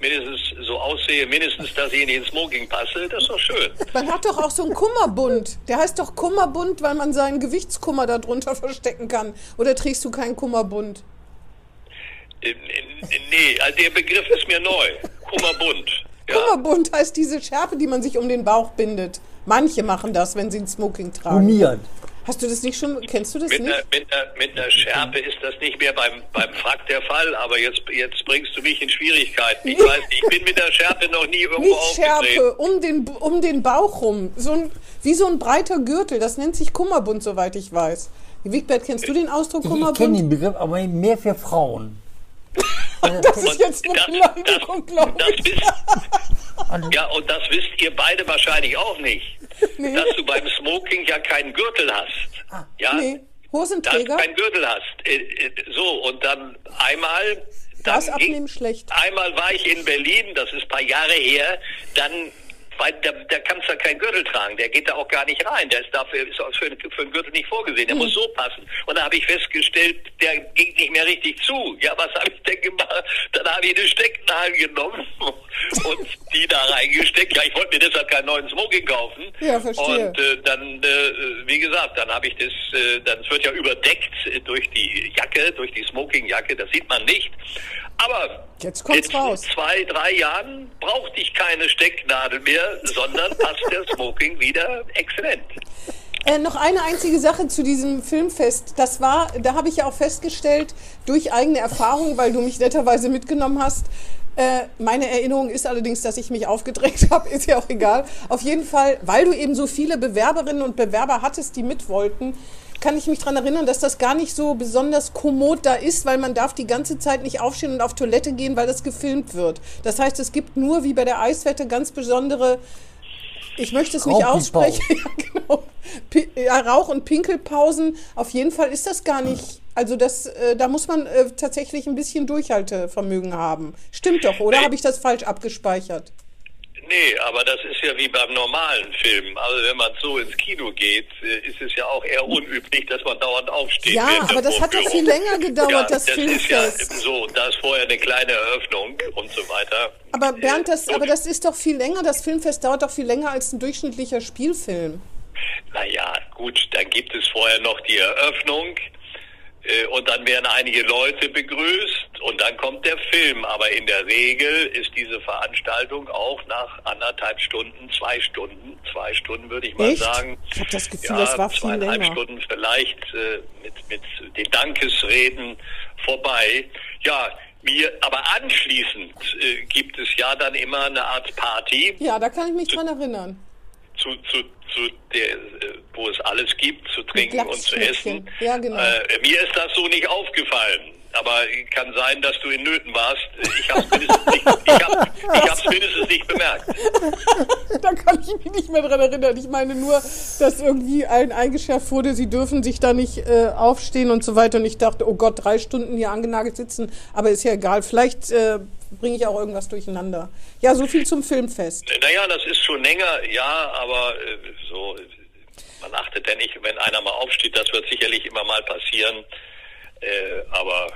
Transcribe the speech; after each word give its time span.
mindestens 0.04 0.68
so 0.68 0.78
aussehe, 0.78 1.26
mindestens, 1.28 1.74
dass 1.74 1.92
ich 1.94 2.02
in 2.02 2.08
den 2.10 2.24
Smoking 2.26 2.68
passe, 2.70 3.08
das 3.10 3.24
ist 3.24 3.30
doch 3.30 3.40
schön. 3.40 3.72
Man 3.94 4.12
hat 4.12 4.26
doch 4.26 4.38
auch 4.38 4.52
so 4.52 4.64
einen 4.66 4.74
Kummerbund. 4.74 5.58
Der 5.68 5.78
heißt 5.78 5.98
doch 5.98 6.16
Kummerbund, 6.16 6.82
weil 6.82 6.94
man 6.96 7.14
seinen 7.14 7.40
Gewichtskummer 7.40 8.06
darunter 8.06 8.56
verstecken 8.56 9.08
kann. 9.08 9.34
Oder 9.58 9.74
trägst 9.76 10.04
du 10.06 10.12
keinen 10.12 10.36
Kummerbund? 10.36 11.04
Äh, 12.42 12.54
Nee, 13.30 13.60
also 13.62 13.78
der 13.78 13.90
Begriff 13.90 14.26
ist 14.30 14.48
mir 14.48 14.60
neu. 14.60 14.88
Kummerbund. 15.30 15.90
Ja. 16.30 16.36
Kummerbund 16.36 16.92
heißt 16.94 17.16
diese 17.18 17.42
Schärpe, 17.42 17.76
die 17.78 17.88
man 17.88 18.02
sich 18.02 18.18
um 18.18 18.30
den 18.30 18.44
Bauch 18.46 18.72
bindet. 18.72 19.20
Manche 19.46 19.84
machen 19.84 20.14
das, 20.14 20.36
wenn 20.36 20.50
sie 20.52 20.60
ein 20.60 20.68
Smoking 20.68 21.12
tragen. 21.12 21.46
Gummiert. 21.48 21.80
Hast 22.26 22.42
du 22.42 22.48
das 22.48 22.64
nicht 22.64 22.78
schon, 22.80 23.02
kennst 23.02 23.36
du 23.36 23.40
das 23.40 23.50
Mit 23.50 23.62
nicht? 23.62 23.74
einer, 23.74 23.84
mit, 23.92 24.14
einer, 24.14 24.26
mit 24.38 24.58
einer 24.58 24.72
Schärpe 24.72 25.20
ist 25.20 25.38
das 25.42 25.54
nicht 25.60 25.78
mehr 25.80 25.92
beim, 25.94 26.22
beim 26.32 26.54
Frack 26.54 26.88
der 26.88 27.02
Fall, 27.02 27.36
aber 27.36 27.60
jetzt, 27.60 27.82
jetzt 27.92 28.24
bringst 28.26 28.56
du 28.56 28.62
mich 28.62 28.82
in 28.82 28.88
Schwierigkeiten. 28.90 29.68
Ich 29.68 29.78
weiß, 29.80 30.00
ich 30.10 30.22
bin 30.30 30.44
mit 30.44 30.58
der 30.58 30.72
Schärpe 30.72 31.10
noch 31.12 31.28
nie 31.28 31.42
irgendwo 31.42 31.62
Nicht 31.62 31.74
aufgetreten. 31.78 32.26
Schärpe, 32.26 32.54
um 32.56 32.82
den, 32.82 33.08
um 33.20 33.42
den 33.42 33.62
Bauch 33.62 34.02
rum. 34.02 34.32
So 34.38 34.54
ein, 34.54 34.72
wie 35.02 35.14
so 35.14 35.28
ein 35.28 35.38
breiter 35.38 35.80
Gürtel. 35.80 36.20
Das 36.20 36.38
nennt 36.38 36.56
sich 36.56 36.72
Kummerbund, 36.72 37.24
soweit 37.24 37.56
ich 37.58 37.74
weiß. 37.74 38.10
Wigbert, 38.46 38.86
kennst 38.86 39.08
du 39.08 39.14
den 39.14 39.28
Ausdruck 39.30 39.66
Ich, 39.66 39.70
ich 39.70 39.72
kenne 39.72 39.86
Kummerbund? 39.94 40.20
den 40.20 40.30
Begriff, 40.30 40.56
aber 40.56 40.82
mehr 40.88 41.18
für 41.18 41.36
Frauen. 41.36 41.98
Das 43.22 43.38
ist 43.38 43.60
jetzt 43.60 43.86
eine 43.90 44.00
Beleidigung, 44.34 44.86
glaube 44.86 45.24
ich. 45.36 45.56
ja, 46.92 47.06
und 47.08 47.30
das 47.30 47.42
wisst 47.50 47.82
ihr 47.82 47.96
beide 47.96 48.28
wahrscheinlich 48.28 48.76
auch 48.78 48.98
nicht. 49.00 49.38
Nee. 49.78 49.94
Dass 49.96 50.06
du 50.18 50.26
beim 50.26 50.46
Smoking 50.60 51.06
ja 51.06 51.20
keinen 51.20 51.54
Gürtel 51.54 51.90
hast. 51.92 52.68
ja? 52.80 52.90
Ah, 52.90 52.94
Nee, 52.96 53.20
Dass 53.44 53.52
Hosenträger, 53.62 54.16
du 54.16 54.18
keinen 54.18 54.36
Gürtel 54.36 54.68
hast. 54.68 55.08
Äh, 55.08 55.16
äh, 55.16 55.52
So, 55.74 56.04
und 56.06 56.24
dann 56.26 56.58
einmal. 56.80 57.36
Dann 57.84 57.96
das 57.96 58.10
abnehmen 58.10 58.48
schlecht. 58.48 58.90
Einmal 58.92 59.34
war 59.36 59.54
ich 59.54 59.66
in 59.72 59.86
Berlin, 59.86 60.34
das 60.36 60.52
ist 60.54 60.64
ein 60.64 60.68
paar 60.70 60.82
Jahre 60.82 61.14
her, 61.14 61.60
dann, 61.96 62.32
weil 62.78 62.94
kannst 63.46 63.68
du 63.68 63.74
ja 63.74 63.76
keinen 63.76 64.00
Gürtel 64.00 64.24
tragen, 64.26 64.58
der 64.58 64.70
geht 64.70 64.88
da 64.88 64.94
auch 64.96 65.08
gar 65.08 65.26
nicht 65.26 65.46
rein, 65.46 65.70
der 65.70 65.82
ist 65.82 65.94
dafür 65.94 66.28
ist 66.28 66.38
für, 66.38 66.70
für 66.92 67.02
einen 67.02 67.12
Gürtel 67.12 67.32
nicht 67.32 67.48
vorgesehen, 67.48 67.88
der 67.88 67.96
muss 67.96 68.14
so 68.14 68.28
passen. 68.30 68.68
Und 68.86 68.98
da 68.98 69.04
habe 69.04 69.16
ich 69.16 69.26
festgestellt, 69.26 69.98
der 70.22 70.40
ging 70.56 70.74
nicht 70.76 70.92
mehr 70.92 71.06
richtig 71.06 71.42
zu. 71.44 71.78
Ja, 71.82 71.94
was 71.98 72.14
habe 72.16 72.32
ich 72.34 72.42
denn 72.44 72.62
gemacht? 72.62 73.04
Dann 73.32 73.46
habe 73.48 73.66
ich 73.66 73.78
eine 73.78 73.88
Stecknadel 73.88 74.58
genommen 74.58 75.08
und 75.20 76.08
die 76.34 76.48
da 76.48 76.58
reingesteckt. 76.66 77.36
Ja, 77.36 77.44
ich 77.46 77.56
wollte 77.56 77.78
mir 77.78 77.80
deshalb 77.80 78.10
keinen 78.10 78.26
neuen 78.26 78.50
Smoking 78.50 78.86
kaufen. 78.86 79.24
Ja, 79.40 79.60
verstehe. 79.60 80.08
Und 80.08 80.20
äh, 80.20 80.38
dann, 80.44 80.84
äh, 80.84 81.48
wie 81.48 81.60
gesagt, 81.60 81.98
dann 81.98 82.10
habe 82.10 82.28
ich 82.28 82.36
das, 82.36 82.80
äh, 82.80 83.00
dann 83.02 83.20
es 83.20 83.30
wird 83.30 83.46
ja 83.46 83.52
überdeckt 83.52 84.14
äh, 84.26 84.40
durch 84.42 84.70
die 84.72 85.14
Jacke, 85.16 85.52
durch 85.52 85.72
die 85.72 85.84
Smokingjacke, 85.84 86.56
das 86.56 86.70
sieht 86.72 86.88
man 86.90 87.04
nicht. 87.06 87.32
Aber 87.98 88.48
Jetzt 88.62 88.84
kommt's 88.84 89.10
in 89.10 89.16
raus. 89.16 89.42
zwei, 89.54 89.84
drei 89.84 90.12
Jahren 90.14 90.72
brauchte 90.80 91.20
ich 91.20 91.34
keine 91.34 91.70
Stecknadel 91.70 92.40
mehr, 92.42 92.63
sondern 92.84 93.32
passt 93.38 93.64
der 93.72 93.84
Smoking 93.94 94.40
wieder 94.40 94.84
exzellent. 94.94 95.44
Äh, 96.26 96.40
noch 96.40 96.56
eine 96.56 96.82
einzige 96.84 97.20
Sache 97.20 97.48
zu 97.48 97.64
diesem 97.64 98.02
Filmfest. 98.02 98.76
Das 98.78 99.02
war, 99.02 99.28
da 99.42 99.56
habe 99.56 99.68
ich 99.68 99.78
ja 99.78 99.86
auch 99.86 99.94
festgestellt, 99.94 100.74
durch 101.06 101.34
eigene 101.34 101.60
Erfahrung, 101.60 102.18
weil 102.18 102.32
du 102.32 102.40
mich 102.40 102.60
netterweise 102.60 103.10
mitgenommen 103.10 103.62
hast. 103.62 103.88
Äh, 104.36 104.62
meine 104.80 105.10
Erinnerung 105.10 105.50
ist 105.50 105.68
allerdings, 105.68 106.02
dass 106.02 106.18
ich 106.18 106.30
mich 106.30 106.48
aufgedrängt 106.48 107.08
habe, 107.12 107.30
ist 107.30 107.46
ja 107.46 107.58
auch 107.58 107.70
egal. 107.70 108.06
Auf 108.30 108.42
jeden 108.42 108.64
Fall, 108.64 108.98
weil 109.02 109.26
du 109.26 109.34
eben 109.34 109.54
so 109.54 109.68
viele 109.68 109.98
Bewerberinnen 109.98 110.62
und 110.62 110.76
Bewerber 110.76 111.22
hattest, 111.22 111.56
die 111.58 111.64
mit 111.64 111.90
wollten, 111.90 112.36
kann 112.84 112.98
ich 112.98 113.08
mich 113.08 113.20
daran 113.20 113.38
erinnern, 113.38 113.66
dass 113.66 113.80
das 113.80 113.98
gar 113.98 114.14
nicht 114.14 114.36
so 114.36 114.56
besonders 114.56 115.14
kommod 115.14 115.60
da 115.66 115.76
ist, 115.76 116.06
weil 116.06 116.18
man 116.18 116.34
darf 116.34 116.54
die 116.54 116.68
ganze 116.68 117.00
Zeit 117.00 117.24
nicht 117.24 117.40
aufstehen 117.40 117.72
und 117.74 117.82
auf 117.82 117.94
Toilette 117.94 118.34
gehen, 118.34 118.58
weil 118.58 118.68
das 118.68 118.84
gefilmt 118.84 119.34
wird. 119.36 119.62
Das 119.84 120.00
heißt, 120.00 120.20
es 120.20 120.34
gibt 120.34 120.58
nur 120.58 120.84
wie 120.84 120.94
bei 120.94 121.06
der 121.06 121.22
Eiswette 121.22 121.66
ganz 121.66 121.92
besondere 121.92 122.60
ich 123.56 123.72
möchte 123.72 123.98
es 123.98 124.06
nicht 124.06 124.26
aussprechen. 124.26 124.82
Ja, 124.90 125.12
genau. 125.18 125.64
Pi- 126.10 126.28
Ja, 126.36 126.60
Rauch- 126.62 126.90
und 126.90 127.06
Pinkelpausen. 127.06 127.96
Auf 128.16 128.32
jeden 128.32 128.50
Fall 128.52 128.70
ist 128.72 128.88
das 128.88 129.04
gar 129.04 129.22
nicht. 129.22 129.62
Also 129.76 129.96
das, 129.96 130.26
äh, 130.26 130.56
da 130.56 130.68
muss 130.68 130.88
man 130.88 131.06
äh, 131.06 131.30
tatsächlich 131.38 131.86
ein 131.88 131.94
bisschen 131.96 132.26
Durchhaltevermögen 132.26 133.34
haben. 133.34 133.76
Stimmt 133.92 134.26
doch, 134.26 134.40
oder 134.40 134.62
habe 134.62 134.74
ich 134.76 134.82
das 134.82 134.98
falsch 134.98 135.22
abgespeichert? 135.24 136.12
Nee, 136.94 137.18
aber 137.20 137.44
das 137.44 137.58
ist 137.72 137.82
ja 137.82 137.98
wie 137.98 138.08
beim 138.08 138.32
normalen 138.34 138.94
Film. 138.94 139.36
Also 139.36 139.64
wenn 139.68 139.78
man 139.78 139.92
so 140.00 140.20
ins 140.20 140.38
Kino 140.38 140.72
geht, 140.74 141.08
äh, 141.24 141.48
ist 141.48 141.60
es 141.60 141.76
ja 141.76 141.86
auch 141.86 142.06
eher 142.06 142.24
unüblich, 142.28 142.86
dass 142.86 143.04
man 143.04 143.20
dauernd 143.20 143.50
aufsteht. 143.50 143.96
Ja, 143.96 144.08
aber 144.30 144.44
das 144.44 144.62
hat 144.62 144.74
doch 144.76 144.88
viel 144.92 145.04
länger 145.04 145.40
gedauert, 145.40 145.72
ja, 145.72 145.84
das 145.84 146.06
das 146.06 146.18
ist 146.18 146.50
ja 146.50 146.62
Filmfest. 146.62 147.02
so, 147.02 147.26
da 147.34 147.48
ist 147.48 147.58
vorher 147.62 147.86
eine 147.86 147.98
kleine 147.98 148.32
Eröffnung 148.34 148.96
und 149.16 149.32
so 149.32 149.42
weiter. 149.50 149.92
Aber 150.12 150.34
Bernd, 150.34 150.68
das, 150.68 150.88
Äh, 150.88 150.94
aber 150.94 151.08
das 151.08 151.26
ist 151.26 151.46
doch 151.46 151.56
viel 151.56 151.78
länger. 151.78 152.04
Das 152.04 152.22
Filmfest 152.22 152.64
dauert 152.64 152.84
doch 152.84 152.92
viel 152.92 153.06
länger 153.06 153.32
als 153.32 153.54
ein 153.54 153.60
durchschnittlicher 153.60 154.22
Spielfilm. 154.22 155.02
Naja, 155.74 156.14
gut, 156.36 156.60
dann 156.74 156.88
gibt 156.92 157.16
es 157.16 157.28
vorher 157.30 157.60
noch 157.62 157.80
die 157.82 157.98
Eröffnung 157.98 158.68
äh, 158.68 159.03
und 159.92 160.10
dann 160.10 160.28
werden 160.28 160.46
einige 160.58 160.82
Leute 160.84 161.30
begrüßt 161.30 162.20
und 162.22 162.42
dann 162.42 162.58
kommt 162.58 162.86
der 162.86 162.98
Film. 163.12 163.46
Aber 163.46 163.72
in 163.72 163.86
der 163.88 164.06
Regel 164.06 164.68
ist 164.68 164.92
diese 164.96 165.22
Veranstaltung 165.22 166.08
auch 166.10 166.46
nach 166.48 166.84
anderthalb 166.86 167.40
Stunden, 167.40 167.90
zwei 167.98 168.20
Stunden, 168.20 168.78
zwei 168.92 169.14
Stunden 169.14 169.50
würde 169.50 169.68
ich 169.68 169.78
mal 169.78 169.90
Echt? 169.90 170.04
sagen. 170.04 170.38
Ich 170.54 170.60
habe 170.60 170.70
das 170.70 170.90
Gefühl, 170.90 171.10
ja, 171.12 171.18
das 171.18 171.38
war 171.38 171.50
viel 171.50 171.60
zweieinhalb 171.62 172.02
länger. 172.02 172.12
Stunden 172.14 172.42
vielleicht 172.50 173.00
äh, 173.14 173.40
mit, 173.62 173.74
mit 173.90 174.36
den 174.38 174.52
Dankesreden 174.52 175.58
vorbei. 176.06 176.66
Ja, 177.06 177.30
mir, 177.62 177.92
aber 178.02 178.22
anschließend 178.36 179.14
äh, 179.40 179.66
gibt 179.66 179.98
es 179.98 180.10
ja 180.18 180.36
dann 180.36 180.56
immer 180.56 180.86
eine 180.86 181.04
Art 181.04 181.34
Party 181.36 181.96
Ja, 182.00 182.20
da 182.20 182.30
kann 182.30 182.48
ich 182.50 182.54
mich 182.54 182.68
dran 182.68 182.88
erinnern. 182.88 183.40
Zu, 184.04 184.16
zu, 184.30 184.44
zu 184.74 184.90
der, 185.14 185.32
äh, 185.32 185.78
wo 185.94 186.10
es 186.10 186.20
alles 186.22 186.56
gibt, 186.58 186.88
zu 186.90 187.02
trinken 187.04 187.40
und 187.40 187.62
zu 187.62 187.76
essen. 187.76 188.30
Ja, 188.40 188.58
genau. 188.58 188.78
Äh, 188.78 189.20
mir 189.22 189.42
ist 189.42 189.56
das 189.56 189.74
so 189.74 189.88
nicht 189.88 190.08
aufgefallen. 190.08 190.92
Aber 191.14 191.42
kann 191.74 191.94
sein, 191.96 192.22
dass 192.22 192.40
du 192.42 192.50
in 192.50 192.64
Nöten 192.64 192.94
warst. 192.94 193.22
Ich 193.60 193.70
habe 193.72 193.82
es 193.82 193.92
mindestens, 193.92 194.26
nicht- 194.26 194.46
ich 194.66 194.74
hab, 194.74 195.08
ich 195.44 195.50
hab's 195.50 195.66
mindestens 195.70 196.08
nicht 196.08 196.28
bemerkt. 196.28 196.66
Da 197.82 197.94
kann 197.94 198.20
ich 198.22 198.44
mich 198.44 198.54
nicht 198.54 198.70
mehr 198.70 198.82
dran 198.82 199.00
erinnern. 199.00 199.38
Ich 199.38 199.48
meine 199.48 199.76
nur, 199.76 199.94
dass 199.94 200.60
irgendwie 200.62 201.06
allen 201.06 201.32
eingeschärft 201.32 201.92
wurde, 201.92 202.14
sie 202.16 202.28
dürfen 202.30 202.64
sich 202.64 202.80
da 202.80 202.94
nicht 202.94 203.20
äh, 203.20 203.52
aufstehen 203.56 204.10
und 204.12 204.24
so 204.24 204.36
weiter. 204.36 204.58
Und 204.58 204.66
ich 204.66 204.78
dachte, 204.78 205.08
oh 205.08 205.14
Gott, 205.14 205.44
drei 205.44 205.60
Stunden 205.60 205.98
hier 205.98 206.10
angenagelt 206.12 206.56
sitzen. 206.56 206.92
Aber 207.14 207.30
ist 207.30 207.44
ja 207.44 207.54
egal. 207.54 207.84
Vielleicht 207.84 208.32
äh, 208.32 208.60
bringe 209.00 209.16
ich 209.16 209.28
auch 209.28 209.38
irgendwas 209.38 209.70
durcheinander. 209.70 210.30
Ja, 210.62 210.74
so 210.76 210.88
viel 210.88 211.06
zum 211.06 211.22
Filmfest. 211.24 211.86
Naja, 212.02 212.28
das 212.28 212.44
ist 212.46 212.64
schon 212.64 212.84
länger, 212.84 213.24
ja, 213.32 213.72
aber 213.82 214.14
äh, 214.16 214.38
so, 214.70 214.96
man 215.82 215.94
achtet 215.94 216.28
ja 216.28 216.36
nicht, 216.36 216.58
wenn 216.62 216.78
einer 216.80 217.02
mal 217.02 217.12
aufsteht, 217.12 217.56
das 217.58 217.72
wird 217.74 217.86
sicherlich 217.90 218.26
immer 218.26 218.44
mal 218.46 218.64
passieren. 218.64 219.24
Äh, 220.04 220.44
aber 220.52 220.88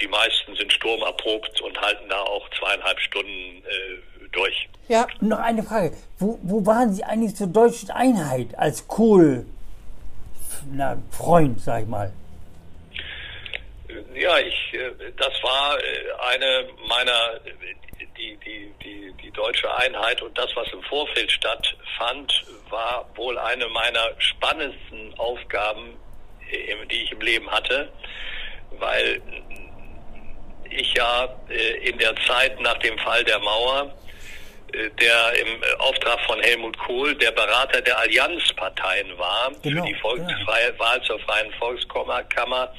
die 0.00 0.08
meisten 0.08 0.54
sind 0.56 0.72
sturmerprobt 0.72 1.60
und 1.60 1.80
halten 1.80 2.08
da 2.08 2.20
auch 2.20 2.48
zweieinhalb 2.58 2.98
Stunden 3.00 3.62
äh, 3.64 4.28
durch. 4.32 4.68
Ja, 4.88 5.06
noch 5.20 5.38
eine 5.38 5.62
Frage. 5.62 5.92
Wo, 6.18 6.38
wo 6.42 6.64
waren 6.64 6.92
Sie 6.92 7.02
eigentlich 7.04 7.36
zur 7.36 7.48
deutschen 7.48 7.90
Einheit 7.90 8.56
als 8.56 8.86
Kohl, 8.86 9.46
na, 10.72 10.96
Freund, 11.10 11.60
sag 11.60 11.82
ich 11.82 11.88
mal? 11.88 12.12
Ja, 14.14 14.38
ich, 14.38 14.74
äh, 14.74 14.90
das 15.16 15.32
war 15.42 15.78
äh, 15.78 16.32
eine 16.32 16.68
meiner, 16.88 17.40
die, 18.16 18.36
die, 18.44 18.72
die, 18.82 19.14
die 19.22 19.30
deutsche 19.30 19.74
Einheit 19.76 20.20
und 20.22 20.36
das, 20.36 20.48
was 20.54 20.66
im 20.72 20.82
Vorfeld 20.82 21.30
stattfand, 21.30 22.44
war 22.70 23.08
wohl 23.14 23.38
eine 23.38 23.68
meiner 23.68 24.10
spannendsten 24.18 25.14
Aufgaben, 25.18 25.94
die 26.90 27.02
ich 27.02 27.12
im 27.12 27.20
Leben 27.20 27.50
hatte, 27.50 27.92
weil 28.78 29.20
ich 30.70 30.94
ja 30.94 31.28
äh, 31.48 31.88
in 31.88 31.98
der 31.98 32.14
Zeit 32.26 32.60
nach 32.60 32.78
dem 32.78 32.98
Fall 32.98 33.22
der 33.24 33.38
Mauer, 33.38 33.94
äh, 34.72 34.90
der 35.00 35.32
im 35.40 35.62
Auftrag 35.78 36.20
von 36.26 36.40
Helmut 36.40 36.76
Kohl 36.78 37.14
der 37.14 37.30
Berater 37.32 37.80
der 37.80 37.98
Allianzparteien 37.98 39.16
war 39.18 39.50
Genau, 39.62 39.84
für 39.84 39.88
die 39.88 39.94
Volksfreie, 39.94 40.78
Wahl 40.78 41.00
zur 41.02 41.18
Freien 41.20 41.52
Volkskammer 41.54 42.72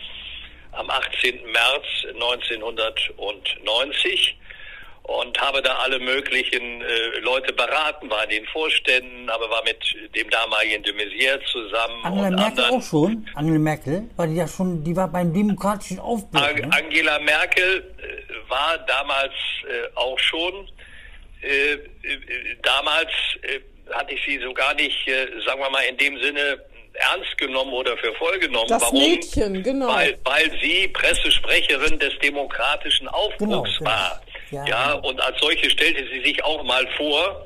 am 0.74 0.90
18. 0.90 1.44
März 1.52 1.86
1990 2.14 4.38
und 5.08 5.40
habe 5.40 5.62
da 5.62 5.74
alle 5.78 6.00
möglichen 6.00 6.82
äh, 6.82 7.20
Leute 7.22 7.54
beraten, 7.54 8.10
war 8.10 8.24
in 8.26 8.30
den 8.30 8.46
Vorständen, 8.48 9.30
aber 9.30 9.50
war 9.50 9.64
mit 9.64 9.78
dem 10.16 10.30
damaligen 10.30 10.84
de 10.84 10.94
Maizière 10.94 11.40
zusammen 11.52 12.04
Angela 12.04 12.28
und 12.28 12.36
Merkel 12.36 12.64
anderen. 12.66 12.82
auch 12.82 12.84
schon? 12.86 13.30
Angela 13.36 13.60
Merkel? 13.60 14.10
War 14.18 14.28
die 14.28 14.36
ja 14.36 14.48
schon, 14.48 14.84
die 14.84 14.96
war 14.96 15.08
beim 15.08 15.34
demokratischen 15.34 16.00
Aufbruch. 16.00 16.42
Ne? 16.42 16.70
Angela 16.72 17.20
Merkel 17.20 17.96
äh, 17.98 18.50
war 18.50 18.78
damals 18.86 19.34
äh, 19.64 19.96
auch 19.96 20.20
schon. 20.20 20.70
Äh, 21.42 21.74
äh, 21.74 21.80
damals 22.64 23.12
äh, 23.44 23.60
hatte 23.94 24.14
ich 24.14 24.22
sie 24.26 24.40
so 24.40 24.54
gar 24.54 24.74
nicht, 24.74 25.08
äh, 25.08 25.28
sagen 25.46 25.60
wir 25.62 25.70
mal, 25.70 25.84
in 25.90 25.98
dem 25.98 26.20
Sinne 26.22 26.60
ernst 27.14 27.38
genommen 27.38 27.72
oder 27.74 27.96
für 27.98 28.12
voll 28.16 28.40
genommen. 28.40 28.68
Das 28.70 28.82
Warum? 28.82 29.00
Mädchen, 29.00 29.62
genau. 29.62 29.88
Weil, 29.88 30.18
weil 30.26 30.52
sie 30.60 30.88
Pressesprecherin 30.90 32.00
des 32.00 32.18
demokratischen 32.20 33.08
Aufbruchs 33.08 33.78
Genau, 33.78 33.90
war. 33.92 34.20
Ja. 34.52 34.66
Ja, 34.66 34.94
und 34.94 35.20
als 35.22 35.40
solche 35.40 35.70
stellte 35.70 36.06
sie 36.12 36.22
sich 36.22 36.44
auch 36.44 36.64
mal 36.64 36.88
vor. 36.98 37.46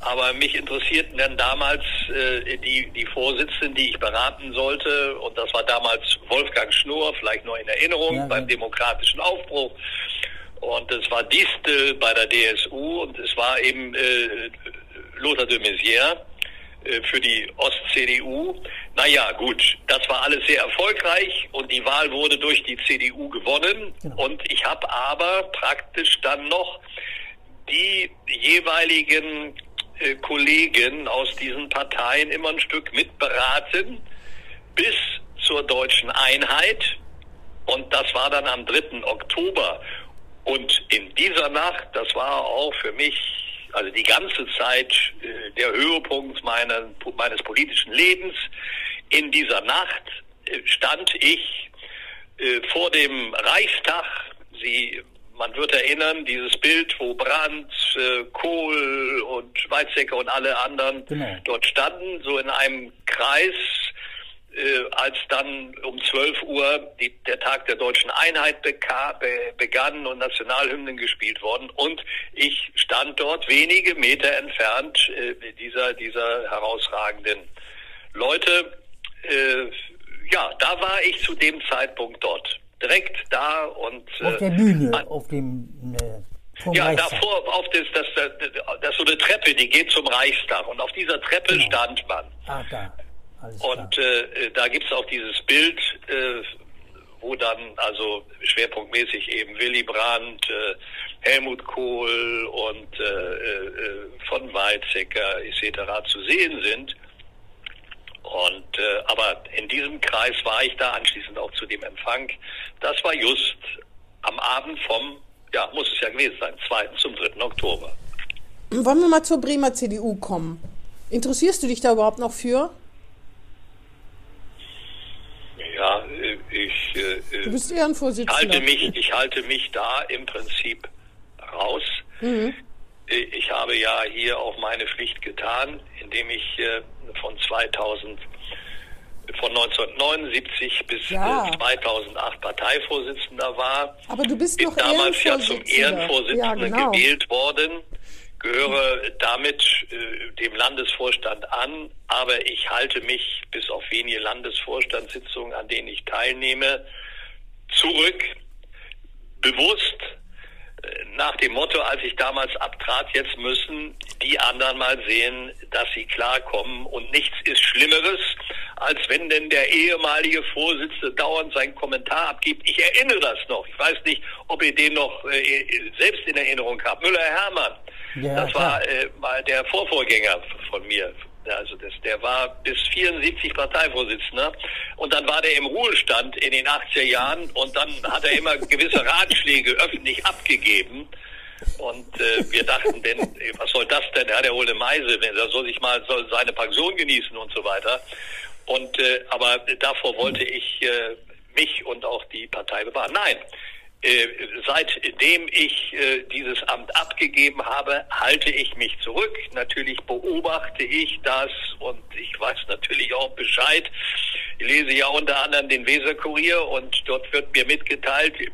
Aber 0.00 0.32
mich 0.34 0.54
interessierten 0.54 1.16
dann 1.16 1.36
damals 1.38 1.82
äh, 2.14 2.58
die, 2.58 2.90
die 2.94 3.06
Vorsitzenden, 3.06 3.74
die 3.74 3.90
ich 3.90 3.98
beraten 3.98 4.52
sollte. 4.52 5.16
Und 5.18 5.36
das 5.38 5.52
war 5.54 5.62
damals 5.62 6.02
Wolfgang 6.28 6.72
Schnurr, 6.72 7.14
vielleicht 7.18 7.44
noch 7.46 7.56
in 7.56 7.66
Erinnerung, 7.66 8.16
Ja, 8.16 8.26
beim 8.26 8.46
demokratischen 8.46 9.20
Aufbruch. 9.20 9.72
Und 10.60 10.90
es 10.92 11.10
war 11.10 11.22
Distel 11.24 11.94
bei 11.94 12.12
der 12.12 12.28
DSU 12.28 13.02
und 13.02 13.18
es 13.18 13.34
war 13.36 13.58
eben 13.60 13.94
äh, 13.94 14.50
Lothar 15.16 15.46
de 15.46 15.58
Maizière 15.58 16.16
äh, 16.84 17.02
für 17.10 17.20
die 17.20 17.50
Ost-CDU, 17.56 18.54
Naja, 18.96 19.30
gut, 19.32 19.62
das 19.88 20.00
war 20.08 20.22
alles 20.22 20.44
sehr 20.46 20.62
erfolgreich 20.62 21.48
und 21.52 21.70
die 21.70 21.84
Wahl 21.84 22.10
wurde 22.10 22.38
durch 22.38 22.62
die 22.62 22.78
CDU 22.86 23.28
gewonnen. 23.28 23.94
Genau. 24.02 24.24
Und 24.24 24.42
ich 24.50 24.64
habe 24.64 24.90
aber 24.90 25.42
praktisch 25.52 26.18
dann 26.22 26.48
noch 26.48 26.80
die 27.68 28.10
jeweiligen 28.26 29.54
äh, 29.98 30.14
Kollegen 30.16 31.06
aus 31.08 31.34
diesen 31.36 31.68
Parteien 31.68 32.30
immer 32.30 32.48
ein 32.50 32.60
Stück 32.60 32.90
mitberaten 32.94 34.00
bis 34.74 34.94
zur 35.46 35.62
deutschen 35.62 36.10
Einheit. 36.10 36.96
Und 37.66 37.92
das 37.92 38.12
war 38.14 38.30
dann 38.30 38.46
am 38.46 38.64
3. 38.64 39.04
Oktober. 39.04 39.80
Und 40.44 40.86
in 40.88 41.14
dieser 41.16 41.50
Nacht, 41.50 41.88
das 41.92 42.14
war 42.14 42.46
auch 42.46 42.72
für 42.76 42.92
mich, 42.92 43.14
also 43.76 43.90
die 43.90 44.02
ganze 44.02 44.46
Zeit 44.58 44.90
äh, 45.20 45.50
der 45.58 45.70
Höhepunkt 45.70 46.42
meiner, 46.42 46.88
meines 47.18 47.42
politischen 47.42 47.92
Lebens, 47.92 48.34
in 49.10 49.30
dieser 49.30 49.60
Nacht 49.60 50.02
äh, 50.46 50.60
stand 50.64 51.12
ich 51.20 51.70
äh, 52.38 52.60
vor 52.72 52.90
dem 52.90 53.34
Reichstag. 53.34 54.04
Sie, 54.62 55.02
man 55.36 55.54
wird 55.54 55.74
erinnern, 55.74 56.24
dieses 56.24 56.56
Bild, 56.58 56.98
wo 56.98 57.12
Brandt, 57.14 57.70
äh, 57.96 58.24
Kohl 58.32 59.20
und 59.28 59.70
Weizsäcker 59.70 60.16
und 60.16 60.28
alle 60.30 60.56
anderen 60.58 61.04
Genau. 61.04 61.36
dort 61.44 61.66
standen, 61.66 62.22
so 62.22 62.38
in 62.38 62.48
einem 62.48 62.90
Kreis, 63.04 63.54
äh, 64.56 64.84
als 64.92 65.16
dann 65.28 65.74
um 65.84 66.00
12 66.02 66.42
Uhr 66.44 66.90
die, 67.00 67.10
der 67.26 67.38
Tag 67.40 67.66
der 67.66 67.76
deutschen 67.76 68.10
Einheit 68.10 68.62
beka, 68.62 69.12
be, 69.20 69.28
begann 69.58 70.06
und 70.06 70.18
Nationalhymnen 70.18 70.96
gespielt 70.96 71.40
worden. 71.42 71.68
Und 71.76 72.02
ich 72.32 72.72
stand 72.74 73.18
dort 73.20 73.46
wenige 73.48 73.94
Meter 73.96 74.32
entfernt 74.38 74.98
äh, 75.10 75.52
dieser, 75.52 75.92
dieser 75.94 76.50
herausragenden 76.50 77.40
Leute. 78.14 78.78
Äh, 79.22 79.70
ja, 80.32 80.50
da 80.58 80.80
war 80.80 81.02
ich 81.02 81.22
zu 81.22 81.34
dem 81.34 81.60
Zeitpunkt 81.68 82.22
dort. 82.24 82.60
Direkt 82.82 83.16
da 83.30 83.64
und 83.66 84.08
Auf 84.22 84.36
der 84.38 84.48
äh, 84.48 84.56
Bühne, 84.56 84.94
an- 84.94 85.08
auf 85.08 85.28
dem 85.28 85.68
äh, 86.00 86.72
ja, 86.74 86.86
Reichstag. 86.86 87.10
davor 87.10 87.54
auf 87.54 87.66
das, 87.70 87.82
das, 87.94 88.06
das, 88.16 88.30
das 88.80 88.96
so 88.96 89.04
eine 89.04 89.16
Treppe, 89.18 89.54
die 89.54 89.68
geht 89.68 89.90
zum 89.90 90.06
Reichstag 90.06 90.66
und 90.66 90.80
auf 90.80 90.90
dieser 90.92 91.20
Treppe 91.22 91.54
Genau. 91.56 91.66
stand 91.66 92.08
man. 92.08 92.24
Ah, 92.46 92.64
da. 92.70 92.92
Und 93.60 93.98
äh, 93.98 94.50
da 94.54 94.68
gibt's 94.68 94.90
auch 94.92 95.04
dieses 95.06 95.40
Bild, 95.42 95.78
äh, 96.08 96.42
wo 97.20 97.34
dann 97.34 97.58
also 97.76 98.24
schwerpunktmäßig 98.42 99.28
eben 99.28 99.58
Willy 99.58 99.82
Brandt, 99.82 100.48
äh, 100.48 100.74
Helmut 101.20 101.64
Kohl 101.64 102.46
und 102.46 103.00
äh, 103.00 103.04
äh, 103.04 104.10
von 104.28 104.52
Weizsäcker 104.52 105.42
etc. 105.44 105.80
zu 106.08 106.22
sehen 106.24 106.62
sind. 106.62 106.96
Und 108.22 108.78
äh, 108.78 109.02
aber 109.06 109.42
in 109.56 109.68
diesem 109.68 110.00
Kreis 110.00 110.34
war 110.44 110.62
ich 110.62 110.76
da 110.76 110.92
anschließend 110.92 111.38
auch 111.38 111.50
zu 111.52 111.66
dem 111.66 111.82
Empfang. 111.82 112.28
Das 112.80 112.96
war 113.04 113.14
just 113.14 113.56
am 114.22 114.38
Abend 114.38 114.78
vom, 114.86 115.16
ja, 115.54 115.68
muss 115.72 115.88
es 115.92 116.00
ja 116.00 116.10
gewesen 116.10 116.36
sein, 116.40 116.54
2. 116.68 116.88
zum 116.98 117.14
3. 117.14 117.40
Oktober. 117.40 117.92
Wollen 118.70 119.00
wir 119.00 119.08
mal 119.08 119.22
zur 119.22 119.40
Bremer 119.40 119.72
CDU 119.72 120.16
kommen? 120.16 120.60
Interessierst 121.10 121.62
du 121.62 121.68
dich 121.68 121.80
da 121.80 121.92
überhaupt 121.92 122.18
noch 122.18 122.32
für? 122.32 122.70
Ja, 125.76 126.04
äh, 126.06 126.38
ich 126.50 126.94
äh, 126.96 127.20
Du 127.42 127.48
äh, 127.48 127.52
bist 127.52 127.70
Ehrenvorsitzender. 127.72 128.34
halte 128.36 128.60
mich, 128.60 128.82
ich 128.96 129.12
halte 129.12 129.42
mich 129.42 129.70
da 129.72 130.02
im 130.08 130.24
Prinzip 130.26 130.88
raus. 131.52 131.82
Äh, 132.20 132.52
Ich 133.08 133.50
habe 133.50 133.76
ja 133.76 134.02
hier 134.12 134.38
auch 134.38 134.58
meine 134.58 134.86
Pflicht 134.86 135.20
getan, 135.22 135.80
indem 136.00 136.30
ich 136.30 136.58
äh, 136.58 136.80
von 137.20 137.36
2000, 137.46 138.18
von 139.38 139.48
1979 139.50 140.84
bis 140.86 141.10
Ja. 141.10 141.46
äh, 141.48 141.56
2008 141.58 142.40
Parteivorsitzender 142.40 143.56
war. 143.56 143.96
Aber 144.08 144.22
du 144.24 144.36
bist 144.36 144.56
Bin 144.58 144.68
noch 144.68 144.76
damals 144.76 145.22
ja 145.24 145.38
zum. 145.38 145.62
Ehrenvorsitzenden 145.64 146.38
Ja, 146.38 146.54
genau. 146.54 146.90
gewählt 146.90 147.28
worden, 147.30 147.70
gehöre 148.46 149.10
damit 149.18 149.62
äh, 149.90 150.30
dem 150.42 150.54
Landesvorstand 150.54 151.50
an, 151.52 151.90
aber 152.08 152.44
ich 152.46 152.68
halte 152.70 153.00
mich 153.02 153.42
bis 153.50 153.68
auf 153.70 153.82
wenige 153.90 154.20
Landesvorstandssitzungen, 154.20 155.52
an 155.52 155.68
denen 155.68 155.88
ich 155.88 156.04
teilnehme, 156.04 156.86
zurück, 157.72 158.24
bewusst 159.40 159.98
äh, 160.82 161.04
nach 161.16 161.36
dem 161.36 161.52
Motto, 161.52 161.80
als 161.80 162.02
ich 162.02 162.14
damals 162.16 162.54
abtrat, 162.56 163.08
jetzt 163.14 163.36
müssen 163.38 163.96
die 164.22 164.38
anderen 164.38 164.78
mal 164.78 164.98
sehen, 165.08 165.52
dass 165.70 165.86
sie 165.94 166.04
klarkommen 166.06 166.86
und 166.86 167.10
nichts 167.12 167.36
ist 167.44 167.62
Schlimmeres, 167.62 168.20
als 168.76 169.00
wenn 169.08 169.28
denn 169.28 169.50
der 169.50 169.72
ehemalige 169.72 170.42
Vorsitzende 170.54 171.12
dauernd 171.14 171.52
seinen 171.54 171.74
Kommentar 171.74 172.28
abgibt. 172.28 172.68
Ich 172.68 172.78
erinnere 172.82 173.20
das 173.20 173.38
noch. 173.48 173.66
Ich 173.66 173.78
weiß 173.78 173.96
nicht, 174.04 174.22
ob 174.48 174.62
ihr 174.62 174.74
den 174.74 174.94
noch 174.94 175.24
äh, 175.24 175.90
selbst 175.98 176.26
in 176.26 176.36
Erinnerung 176.36 176.80
habt. 176.84 177.02
Müller-Hermann. 177.02 177.72
Ja, 178.20 178.44
das 178.44 178.54
war 178.54 178.82
äh, 178.88 179.08
mal 179.20 179.42
der 179.44 179.64
Vorvorgänger 179.66 180.40
von 180.70 180.86
mir. 180.86 181.12
Also 181.44 181.76
das, 181.76 181.92
der 182.02 182.20
war 182.22 182.48
bis 182.64 182.76
74 182.92 183.54
Parteivorsitzender 183.54 184.52
und 184.96 185.14
dann 185.14 185.28
war 185.28 185.40
der 185.42 185.56
im 185.56 185.66
Ruhestand 185.66 186.36
in 186.38 186.50
den 186.50 186.66
80er 186.66 187.02
Jahren 187.02 187.48
und 187.52 187.76
dann 187.76 187.88
hat 188.10 188.24
er 188.24 188.32
immer 188.32 188.56
gewisse 188.56 189.04
Ratschläge 189.04 189.72
öffentlich 189.72 190.24
abgegeben. 190.26 191.08
Und 191.78 192.20
äh, 192.20 192.50
wir 192.50 192.64
dachten, 192.64 193.02
denn, 193.02 193.18
was 193.58 193.70
soll 193.70 193.86
das 193.86 194.02
denn? 194.14 194.28
Er 194.28 194.44
ja 194.44 194.52
wohl 194.52 194.66
eine 194.66 194.74
Meise, 194.74 195.18
er 195.22 195.48
soll 195.48 195.64
sich 195.64 195.80
mal 195.80 196.04
soll 196.06 196.28
seine 196.30 196.52
Pension 196.52 196.94
genießen 196.96 197.36
und 197.36 197.52
so 197.52 197.64
weiter. 197.64 198.00
Und 198.66 198.98
äh, 198.98 199.24
aber 199.30 199.58
davor 199.78 200.16
wollte 200.16 200.44
ich 200.44 200.82
äh, 200.82 201.16
mich 201.54 201.84
und 201.86 202.04
auch 202.04 202.24
die 202.26 202.46
Partei 202.48 202.84
bewahren. 202.84 203.12
Nein, 203.12 203.36
seitdem 204.66 205.48
ich 205.50 205.92
äh, 205.94 206.22
dieses 206.32 206.62
Amt 206.68 206.94
abgegeben 206.96 207.62
habe, 207.64 208.04
halte 208.10 208.50
ich 208.50 208.76
mich 208.76 208.96
zurück. 209.02 209.36
Natürlich 209.54 209.98
beobachte 210.02 210.84
ich 210.84 211.18
das 211.24 211.50
und 211.80 211.98
ich 212.18 212.38
weiß 212.38 212.58
natürlich 212.68 213.12
auch 213.14 213.30
Bescheid. 213.30 213.90
Ich 214.58 214.66
lese 214.66 214.92
ja 214.92 215.06
unter 215.08 215.42
anderem 215.44 215.68
den 215.68 215.86
Weser-Kurier 215.86 216.66
und 216.68 217.02
dort 217.06 217.30
wird 217.32 217.52
mir 217.54 217.66
mitgeteilt, 217.66 218.34
äh, 218.40 218.46